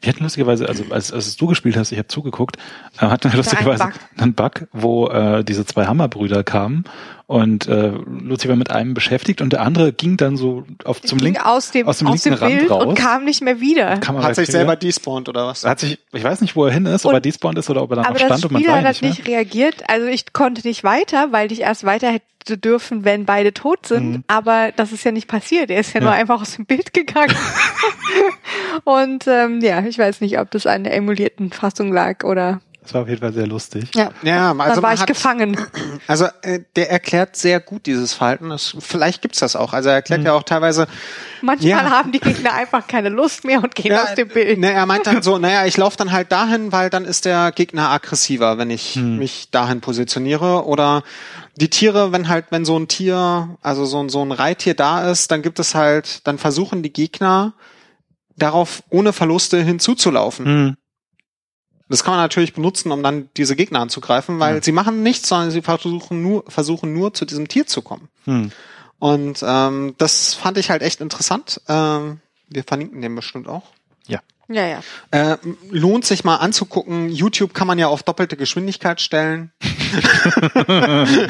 Wir 0.00 0.12
hatten 0.12 0.22
lustigerweise, 0.22 0.68
also 0.68 0.84
als, 0.90 1.12
als 1.12 1.36
du 1.36 1.46
gespielt 1.46 1.76
hast, 1.76 1.90
ich 1.90 1.98
habe 1.98 2.08
zugeguckt, 2.08 2.56
äh, 2.98 3.06
hatten 3.06 3.32
wir 3.32 3.36
lustigerweise 3.38 3.90
einen 4.16 4.34
Bug, 4.34 4.68
wo 4.72 5.08
äh, 5.08 5.44
diese 5.44 5.66
zwei 5.66 5.86
Hammerbrüder 5.86 6.44
kamen 6.44 6.84
und 7.26 7.66
äh, 7.68 7.88
Lucy 7.88 8.48
war 8.48 8.56
mit 8.56 8.70
einem 8.70 8.92
beschäftigt 8.92 9.40
und 9.40 9.52
der 9.52 9.62
andere 9.62 9.92
ging 9.94 10.18
dann 10.18 10.36
so 10.36 10.64
auf 10.84 11.00
zum 11.00 11.18
linken 11.18 11.40
aus 11.40 11.70
dem, 11.70 11.88
aus 11.88 11.98
dem, 11.98 12.08
aus 12.08 12.24
linken 12.24 12.40
dem 12.40 12.46
Rand 12.46 12.58
Bild 12.58 12.70
raus 12.70 12.84
und 12.84 12.94
kam 12.96 13.24
nicht 13.24 13.40
mehr 13.40 13.60
wieder. 13.60 13.98
Hat 14.00 14.34
sich 14.34 14.48
selber 14.48 14.76
despawned 14.76 15.30
oder 15.30 15.46
was? 15.46 15.64
Hat 15.64 15.80
sich, 15.80 15.98
ich 16.12 16.22
weiß 16.22 16.42
nicht, 16.42 16.54
wo 16.54 16.66
er 16.66 16.72
hin 16.72 16.84
ist, 16.84 17.06
ob 17.06 17.12
er 17.12 17.20
despawned 17.20 17.58
ist 17.58 17.70
oder 17.70 17.82
ob 17.82 17.90
er 17.92 17.96
dann 17.96 18.12
noch 18.12 18.18
stand 18.18 18.44
und 18.44 18.52
man 18.52 18.62
sah 18.62 18.82
hat 18.82 18.84
nicht, 18.84 19.02
nicht 19.02 19.26
reagiert. 19.26 19.88
Also 19.88 20.06
ich 20.06 20.34
konnte 20.34 20.66
nicht 20.66 20.84
weiter, 20.84 21.32
weil 21.32 21.50
ich 21.50 21.62
erst 21.62 21.84
weiter 21.84 22.08
hätte 22.08 22.58
dürfen, 22.58 23.06
wenn 23.06 23.24
beide 23.24 23.54
tot 23.54 23.86
sind. 23.86 24.10
Mhm. 24.10 24.24
Aber 24.26 24.72
das 24.76 24.92
ist 24.92 25.02
ja 25.04 25.10
nicht 25.10 25.26
passiert. 25.26 25.70
Er 25.70 25.80
ist 25.80 25.94
ja, 25.94 26.00
ja. 26.00 26.06
nur 26.06 26.12
einfach 26.12 26.42
aus 26.42 26.56
dem 26.56 26.66
Bild 26.66 26.92
gegangen. 26.92 27.34
und 28.84 29.26
ähm, 29.26 29.60
ja, 29.62 29.82
ich 29.84 29.98
weiß 29.98 30.20
nicht, 30.20 30.38
ob 30.38 30.50
das 30.50 30.66
an 30.66 30.84
der 30.84 30.94
emulierten 30.94 31.52
Fassung 31.52 31.90
lag 31.90 32.22
oder 32.24 32.60
das 32.84 32.92
war 32.92 33.02
auf 33.02 33.08
jeden 33.08 33.22
Fall 33.22 33.32
sehr 33.32 33.46
lustig. 33.46 33.88
Ja, 33.94 34.10
ja 34.22 34.52
also 34.52 34.80
da 34.80 34.86
war 34.86 34.92
ich 34.92 35.00
hat, 35.00 35.06
gefangen. 35.06 35.56
Also 36.06 36.26
äh, 36.42 36.60
der 36.76 36.90
erklärt 36.90 37.34
sehr 37.34 37.60
gut 37.60 37.86
dieses 37.86 38.12
Verhalten. 38.12 38.50
Das, 38.50 38.76
vielleicht 38.78 39.22
gibt's 39.22 39.38
das 39.38 39.56
auch. 39.56 39.72
Also 39.72 39.88
er 39.88 39.94
erklärt 39.94 40.20
mhm. 40.20 40.26
ja 40.26 40.32
auch 40.34 40.42
teilweise. 40.42 40.86
Manchmal 41.40 41.70
ja, 41.70 41.90
haben 41.90 42.12
die 42.12 42.20
Gegner 42.20 42.52
einfach 42.52 42.86
keine 42.86 43.08
Lust 43.08 43.44
mehr 43.44 43.62
und 43.62 43.74
gehen 43.74 43.92
ja, 43.92 44.02
aus 44.02 44.14
dem 44.14 44.28
Bild. 44.28 44.58
Ne, 44.58 44.72
er 44.72 44.84
meint 44.84 45.06
dann 45.06 45.22
so, 45.22 45.38
naja, 45.38 45.64
ich 45.64 45.78
laufe 45.78 45.96
dann 45.96 46.12
halt 46.12 46.30
dahin, 46.30 46.72
weil 46.72 46.90
dann 46.90 47.06
ist 47.06 47.24
der 47.24 47.52
Gegner 47.52 47.90
aggressiver, 47.90 48.58
wenn 48.58 48.70
ich 48.70 48.96
mhm. 48.96 49.16
mich 49.16 49.50
dahin 49.50 49.80
positioniere. 49.80 50.66
Oder 50.66 51.04
die 51.56 51.70
Tiere, 51.70 52.12
wenn 52.12 52.28
halt, 52.28 52.46
wenn 52.50 52.66
so 52.66 52.78
ein 52.78 52.88
Tier, 52.88 53.56
also 53.62 53.86
so 53.86 54.02
ein, 54.02 54.10
so 54.10 54.22
ein 54.22 54.32
Reittier 54.32 54.74
da 54.74 55.10
ist, 55.10 55.30
dann 55.30 55.40
gibt 55.40 55.58
es 55.58 55.74
halt, 55.74 56.26
dann 56.26 56.36
versuchen 56.36 56.82
die 56.82 56.92
Gegner 56.92 57.54
darauf 58.36 58.82
ohne 58.90 59.14
Verluste 59.14 59.62
hinzuzulaufen. 59.62 60.44
Mhm. 60.44 60.76
Das 61.94 62.02
kann 62.02 62.14
man 62.14 62.24
natürlich 62.24 62.54
benutzen, 62.54 62.90
um 62.90 63.04
dann 63.04 63.28
diese 63.36 63.54
Gegner 63.54 63.78
anzugreifen, 63.78 64.40
weil 64.40 64.56
ja. 64.56 64.62
sie 64.64 64.72
machen 64.72 65.04
nichts, 65.04 65.28
sondern 65.28 65.52
sie 65.52 65.62
versuchen 65.62 66.22
nur, 66.22 66.42
versuchen 66.48 66.92
nur 66.92 67.14
zu 67.14 67.24
diesem 67.24 67.46
Tier 67.46 67.68
zu 67.68 67.82
kommen. 67.82 68.08
Hm. 68.24 68.50
Und 68.98 69.44
ähm, 69.46 69.94
das 69.96 70.34
fand 70.34 70.58
ich 70.58 70.70
halt 70.70 70.82
echt 70.82 71.00
interessant. 71.00 71.60
Ähm, 71.68 72.18
wir 72.48 72.64
verlinken 72.64 73.00
den 73.00 73.14
bestimmt 73.14 73.46
auch. 73.46 73.62
Ja. 74.08 74.18
Ja, 74.48 74.66
ja. 74.66 74.82
Äh, 75.12 75.36
lohnt 75.70 76.04
sich 76.04 76.24
mal 76.24 76.38
anzugucken. 76.38 77.10
YouTube 77.10 77.54
kann 77.54 77.68
man 77.68 77.78
ja 77.78 77.86
auf 77.86 78.02
doppelte 78.02 78.36
Geschwindigkeit 78.36 79.00
stellen. 79.00 79.52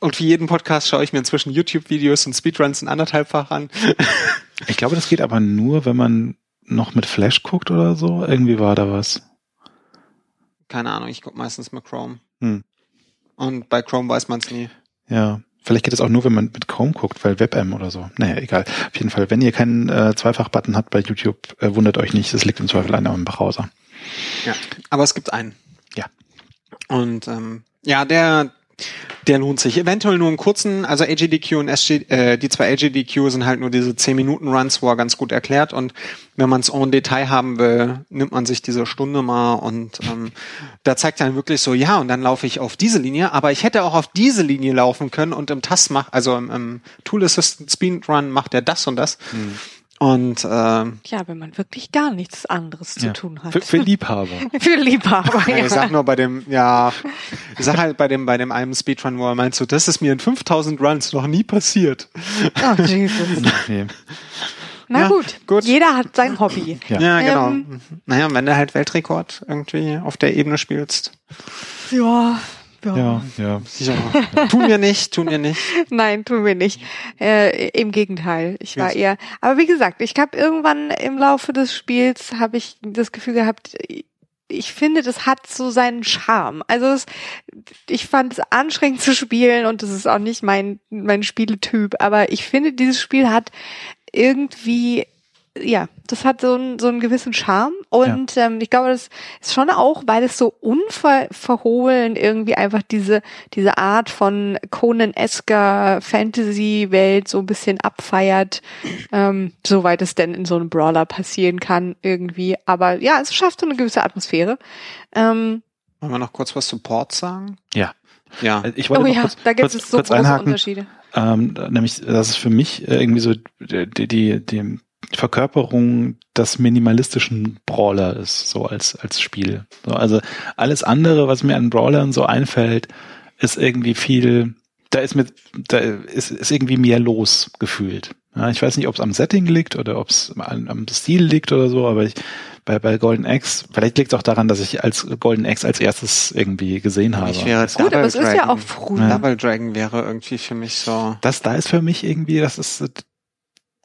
und 0.00 0.20
wie 0.20 0.26
jeden 0.26 0.48
Podcast 0.48 0.86
schaue 0.86 1.02
ich 1.02 1.14
mir 1.14 1.20
inzwischen 1.20 1.50
YouTube-Videos 1.50 2.26
und 2.26 2.34
Speedruns 2.34 2.82
in 2.82 2.88
anderthalbfach 2.88 3.50
an. 3.50 3.70
ich 4.66 4.76
glaube, 4.76 4.96
das 4.96 5.08
geht 5.08 5.22
aber 5.22 5.40
nur, 5.40 5.86
wenn 5.86 5.96
man 5.96 6.36
noch 6.70 6.94
mit 6.94 7.06
Flash 7.06 7.42
guckt 7.42 7.70
oder 7.70 7.94
so? 7.94 8.24
Irgendwie 8.24 8.58
war 8.58 8.74
da 8.74 8.90
was. 8.90 9.22
Keine 10.68 10.90
Ahnung, 10.90 11.08
ich 11.08 11.22
gucke 11.22 11.36
meistens 11.36 11.72
mit 11.72 11.84
Chrome. 11.84 12.20
Hm. 12.40 12.64
Und 13.36 13.68
bei 13.68 13.82
Chrome 13.82 14.08
weiß 14.08 14.28
man 14.28 14.40
es 14.40 14.50
nie. 14.50 14.70
Ja. 15.08 15.40
Vielleicht 15.62 15.84
geht 15.84 15.92
es 15.94 16.00
auch 16.00 16.08
nur, 16.08 16.24
wenn 16.24 16.32
man 16.32 16.46
mit 16.46 16.68
Chrome 16.68 16.92
guckt, 16.92 17.22
weil 17.24 17.38
WebM 17.38 17.74
oder 17.74 17.90
so. 17.90 18.08
Naja, 18.16 18.36
egal. 18.36 18.64
Auf 18.64 18.96
jeden 18.96 19.10
Fall, 19.10 19.30
wenn 19.30 19.42
ihr 19.42 19.52
keinen 19.52 19.88
äh, 19.90 20.14
Zweifach-Button 20.14 20.74
habt 20.74 20.90
bei 20.90 21.00
YouTube, 21.00 21.54
äh, 21.60 21.74
wundert 21.74 21.98
euch 21.98 22.14
nicht, 22.14 22.32
es 22.32 22.44
liegt 22.44 22.60
im 22.60 22.68
Zweifel 22.68 22.94
an 22.94 23.06
eurem 23.06 23.24
Browser. 23.24 23.68
Ja, 24.46 24.54
aber 24.88 25.02
es 25.02 25.14
gibt 25.14 25.32
einen. 25.32 25.54
Ja. 25.94 26.06
Und 26.88 27.28
ähm, 27.28 27.64
ja, 27.84 28.04
der 28.04 28.52
der 29.26 29.38
lohnt 29.38 29.60
sich. 29.60 29.78
Eventuell 29.78 30.18
nur 30.18 30.28
einen 30.28 30.36
kurzen, 30.36 30.84
also 30.84 31.04
AGDQ 31.04 31.56
und 31.56 31.68
SG, 31.68 32.06
äh, 32.08 32.36
die 32.36 32.48
zwei 32.48 32.72
AGDQ 32.72 33.30
sind 33.30 33.46
halt 33.46 33.60
nur 33.60 33.70
diese 33.70 33.94
10 33.94 34.16
Minuten 34.16 34.48
Runs, 34.48 34.82
wo 34.82 34.88
er 34.88 34.96
ganz 34.96 35.16
gut 35.16 35.32
erklärt 35.32 35.72
und 35.72 35.92
wenn 36.36 36.48
man 36.48 36.60
es 36.60 36.70
en 36.70 36.90
Detail 36.90 37.28
haben 37.28 37.58
will, 37.58 38.04
nimmt 38.08 38.32
man 38.32 38.46
sich 38.46 38.62
diese 38.62 38.86
Stunde 38.86 39.22
mal 39.22 39.54
und 39.54 40.00
ähm, 40.10 40.32
da 40.84 40.96
zeigt 40.96 41.20
er 41.20 41.26
dann 41.26 41.36
wirklich 41.36 41.60
so, 41.60 41.74
ja, 41.74 41.98
und 41.98 42.08
dann 42.08 42.22
laufe 42.22 42.46
ich 42.46 42.60
auf 42.60 42.76
diese 42.76 42.98
Linie, 42.98 43.32
aber 43.32 43.52
ich 43.52 43.62
hätte 43.62 43.82
auch 43.84 43.94
auf 43.94 44.06
diese 44.08 44.42
Linie 44.42 44.72
laufen 44.72 45.10
können 45.10 45.32
und 45.32 45.50
im 45.50 45.62
Task 45.62 45.90
macht, 45.90 46.14
also 46.14 46.36
im, 46.36 46.50
im 46.50 46.80
Tool 47.04 47.22
Assistant 47.24 47.70
Speed 47.70 48.08
Run 48.08 48.30
macht 48.30 48.54
er 48.54 48.62
das 48.62 48.86
und 48.86 48.96
das. 48.96 49.18
Hm. 49.30 49.58
Und 50.02 50.46
ähm, 50.50 50.98
ja, 51.04 51.20
wenn 51.26 51.36
man 51.36 51.58
wirklich 51.58 51.92
gar 51.92 52.10
nichts 52.10 52.46
anderes 52.46 52.94
zu 52.94 53.04
ja. 53.04 53.12
tun 53.12 53.42
hat. 53.42 53.52
Für, 53.52 53.60
für 53.60 53.76
Liebhaber. 53.76 54.30
für 54.58 54.76
Liebhaber. 54.76 55.44
ja. 55.46 55.58
Ich 55.58 55.68
sag 55.68 55.90
nur 55.90 56.04
bei 56.04 56.16
dem, 56.16 56.42
ja, 56.48 56.90
ich 57.58 57.66
sag 57.66 57.76
halt 57.76 57.98
bei 57.98 58.08
dem 58.08 58.24
bei 58.24 58.38
dem 58.38 58.50
einen 58.50 58.74
Speedrun, 58.74 59.18
wo 59.18 59.28
er 59.28 59.34
meint 59.34 59.54
so, 59.54 59.66
das 59.66 59.88
ist 59.88 60.00
mir 60.00 60.14
in 60.14 60.18
5000 60.18 60.80
Runs 60.80 61.12
noch 61.12 61.26
nie 61.26 61.44
passiert. 61.44 62.08
Oh 62.62 62.82
Jesus. 62.82 63.28
okay. 63.62 63.88
Na 64.88 65.00
ja, 65.00 65.08
gut. 65.08 65.38
gut, 65.46 65.64
jeder 65.64 65.94
hat 65.94 66.16
sein 66.16 66.40
Hobby. 66.40 66.80
Ja, 66.88 66.98
ja 66.98 67.20
genau. 67.20 67.48
Ähm, 67.48 67.80
naja, 68.06 68.32
wenn 68.32 68.46
du 68.46 68.56
halt 68.56 68.74
Weltrekord 68.74 69.44
irgendwie 69.46 70.00
auf 70.02 70.16
der 70.16 70.34
Ebene 70.34 70.56
spielst. 70.56 71.12
Ja, 71.90 72.40
ja, 72.84 72.96
ja. 72.96 73.22
ja. 73.36 73.62
Sicher. 73.64 73.94
tun 74.50 74.68
wir 74.68 74.78
nicht, 74.78 75.12
tun 75.12 75.28
wir 75.28 75.38
nicht. 75.38 75.60
Nein, 75.90 76.24
tun 76.24 76.44
wir 76.44 76.54
nicht. 76.54 76.80
Äh, 77.20 77.68
Im 77.70 77.92
Gegenteil. 77.92 78.56
Ich 78.60 78.76
war 78.76 78.92
eher. 78.92 79.16
Aber 79.40 79.58
wie 79.58 79.66
gesagt, 79.66 80.00
ich 80.02 80.14
habe 80.18 80.36
irgendwann 80.36 80.90
im 80.90 81.18
Laufe 81.18 81.52
des 81.52 81.74
Spiels 81.74 82.34
habe 82.38 82.56
ich 82.56 82.76
das 82.82 83.12
Gefühl 83.12 83.34
gehabt, 83.34 83.76
ich 84.50 84.72
finde, 84.72 85.02
das 85.02 85.26
hat 85.26 85.46
so 85.46 85.70
seinen 85.70 86.04
Charme. 86.04 86.62
Also 86.66 86.86
es, 86.86 87.06
ich 87.88 88.06
fand 88.06 88.34
es 88.34 88.40
anstrengend 88.50 89.00
zu 89.00 89.14
spielen 89.14 89.66
und 89.66 89.82
das 89.82 89.90
ist 89.90 90.08
auch 90.08 90.18
nicht 90.18 90.42
mein 90.42 90.80
mein 90.90 91.22
Spieletyp. 91.22 91.94
Aber 92.00 92.32
ich 92.32 92.44
finde, 92.44 92.72
dieses 92.72 93.00
Spiel 93.00 93.30
hat 93.30 93.50
irgendwie 94.12 95.06
ja, 95.58 95.88
das 96.06 96.24
hat 96.24 96.40
so 96.40 96.54
einen, 96.54 96.78
so 96.78 96.86
einen 96.86 97.00
gewissen 97.00 97.32
Charme 97.32 97.74
und 97.88 98.36
ja. 98.36 98.46
ähm, 98.46 98.60
ich 98.60 98.70
glaube, 98.70 98.88
das 98.88 99.08
ist 99.40 99.52
schon 99.52 99.68
auch, 99.68 100.04
weil 100.06 100.22
es 100.22 100.38
so 100.38 100.54
unverhohlen 100.60 102.14
irgendwie 102.14 102.54
einfach 102.54 102.82
diese 102.82 103.20
diese 103.54 103.76
Art 103.76 104.10
von 104.10 104.58
Conan-esker 104.70 106.00
Fantasy-Welt 106.02 107.26
so 107.26 107.40
ein 107.40 107.46
bisschen 107.46 107.80
abfeiert, 107.80 108.62
ähm, 109.10 109.52
soweit 109.66 110.02
es 110.02 110.14
denn 110.14 110.34
in 110.34 110.44
so 110.44 110.54
einem 110.54 110.68
Brawler 110.68 111.04
passieren 111.04 111.58
kann 111.58 111.96
irgendwie. 112.00 112.56
Aber 112.66 113.00
ja, 113.00 113.18
es 113.20 113.34
schafft 113.34 113.60
so 113.60 113.66
eine 113.66 113.76
gewisse 113.76 114.04
Atmosphäre. 114.04 114.56
Ähm, 115.14 115.62
Wollen 116.00 116.12
wir 116.12 116.18
noch 116.18 116.32
kurz 116.32 116.54
was 116.54 116.68
zu 116.68 116.78
Port 116.78 117.12
sagen? 117.12 117.56
Ja. 117.74 117.92
Ja. 118.40 118.62
Ich 118.76 118.88
wollte 118.88 119.02
oh 119.02 119.06
ja, 119.06 119.22
kurz, 119.22 119.36
da 119.42 119.52
gibt 119.52 119.70
kurz, 119.70 119.74
es 119.74 119.90
so 119.90 119.98
große 119.98 120.14
einhaken. 120.14 120.46
Unterschiede. 120.46 120.86
Ähm, 121.12 121.54
nämlich, 121.70 122.00
das 122.00 122.30
ist 122.30 122.36
für 122.36 122.50
mich 122.50 122.86
äh, 122.86 123.00
irgendwie 123.00 123.20
so 123.20 123.34
die, 123.58 124.06
die, 124.06 124.46
die 124.46 124.78
Verkörperung 125.12 126.16
des 126.36 126.58
minimalistischen 126.58 127.58
Brawler 127.66 128.16
ist, 128.16 128.50
so 128.50 128.66
als, 128.66 128.96
als 128.96 129.20
Spiel. 129.20 129.66
So, 129.84 129.92
also 129.92 130.20
alles 130.56 130.82
andere, 130.82 131.26
was 131.26 131.42
mir 131.42 131.56
an 131.56 131.70
Brawlern 131.70 132.12
so 132.12 132.24
einfällt, 132.24 132.88
ist 133.38 133.56
irgendwie 133.56 133.94
viel, 133.94 134.54
da 134.90 135.00
ist 135.00 135.14
mit, 135.14 135.32
da 135.68 135.78
ist, 135.78 136.30
ist 136.30 136.50
irgendwie 136.50 136.76
mehr 136.76 137.00
los 137.00 137.50
gefühlt. 137.58 138.10
Ja, 138.36 138.48
ich 138.48 138.62
weiß 138.62 138.76
nicht, 138.76 138.86
ob 138.86 138.94
es 138.94 139.00
am 139.00 139.12
Setting 139.12 139.46
liegt 139.46 139.74
oder 139.76 139.98
ob 139.98 140.10
es 140.10 140.32
am, 140.36 140.68
am 140.68 140.86
Stil 140.88 141.24
liegt 141.24 141.50
oder 141.50 141.68
so, 141.68 141.88
aber 141.88 142.04
ich, 142.04 142.14
bei, 142.64 142.78
bei 142.78 142.98
Golden 142.98 143.26
Axe, 143.26 143.64
vielleicht 143.72 143.98
liegt 143.98 144.12
es 144.12 144.18
auch 144.18 144.22
daran, 144.22 144.46
dass 144.46 144.60
ich 144.60 144.84
als 144.84 145.06
Golden 145.18 145.46
Axe 145.46 145.66
als 145.66 145.80
erstes 145.80 146.30
irgendwie 146.30 146.80
gesehen 146.80 147.16
habe. 147.16 147.30
Ich 147.30 147.44
wäre 147.44 147.66
Gut, 147.66 147.78
Double 147.78 147.98
aber 147.98 148.06
es 148.06 148.14
ist 148.14 148.22
ja 148.22 148.34
Dragon. 148.34 148.50
auch 148.50 148.58
früh. 148.58 149.00
Ja. 149.00 149.08
Double 149.08 149.36
Dragon 149.36 149.74
wäre 149.74 150.02
irgendwie 150.02 150.38
für 150.38 150.54
mich 150.54 150.78
so. 150.78 151.16
Das 151.22 151.42
da 151.42 151.56
ist 151.56 151.68
für 151.68 151.82
mich 151.82 152.04
irgendwie, 152.04 152.38
das 152.38 152.58
ist 152.58 153.04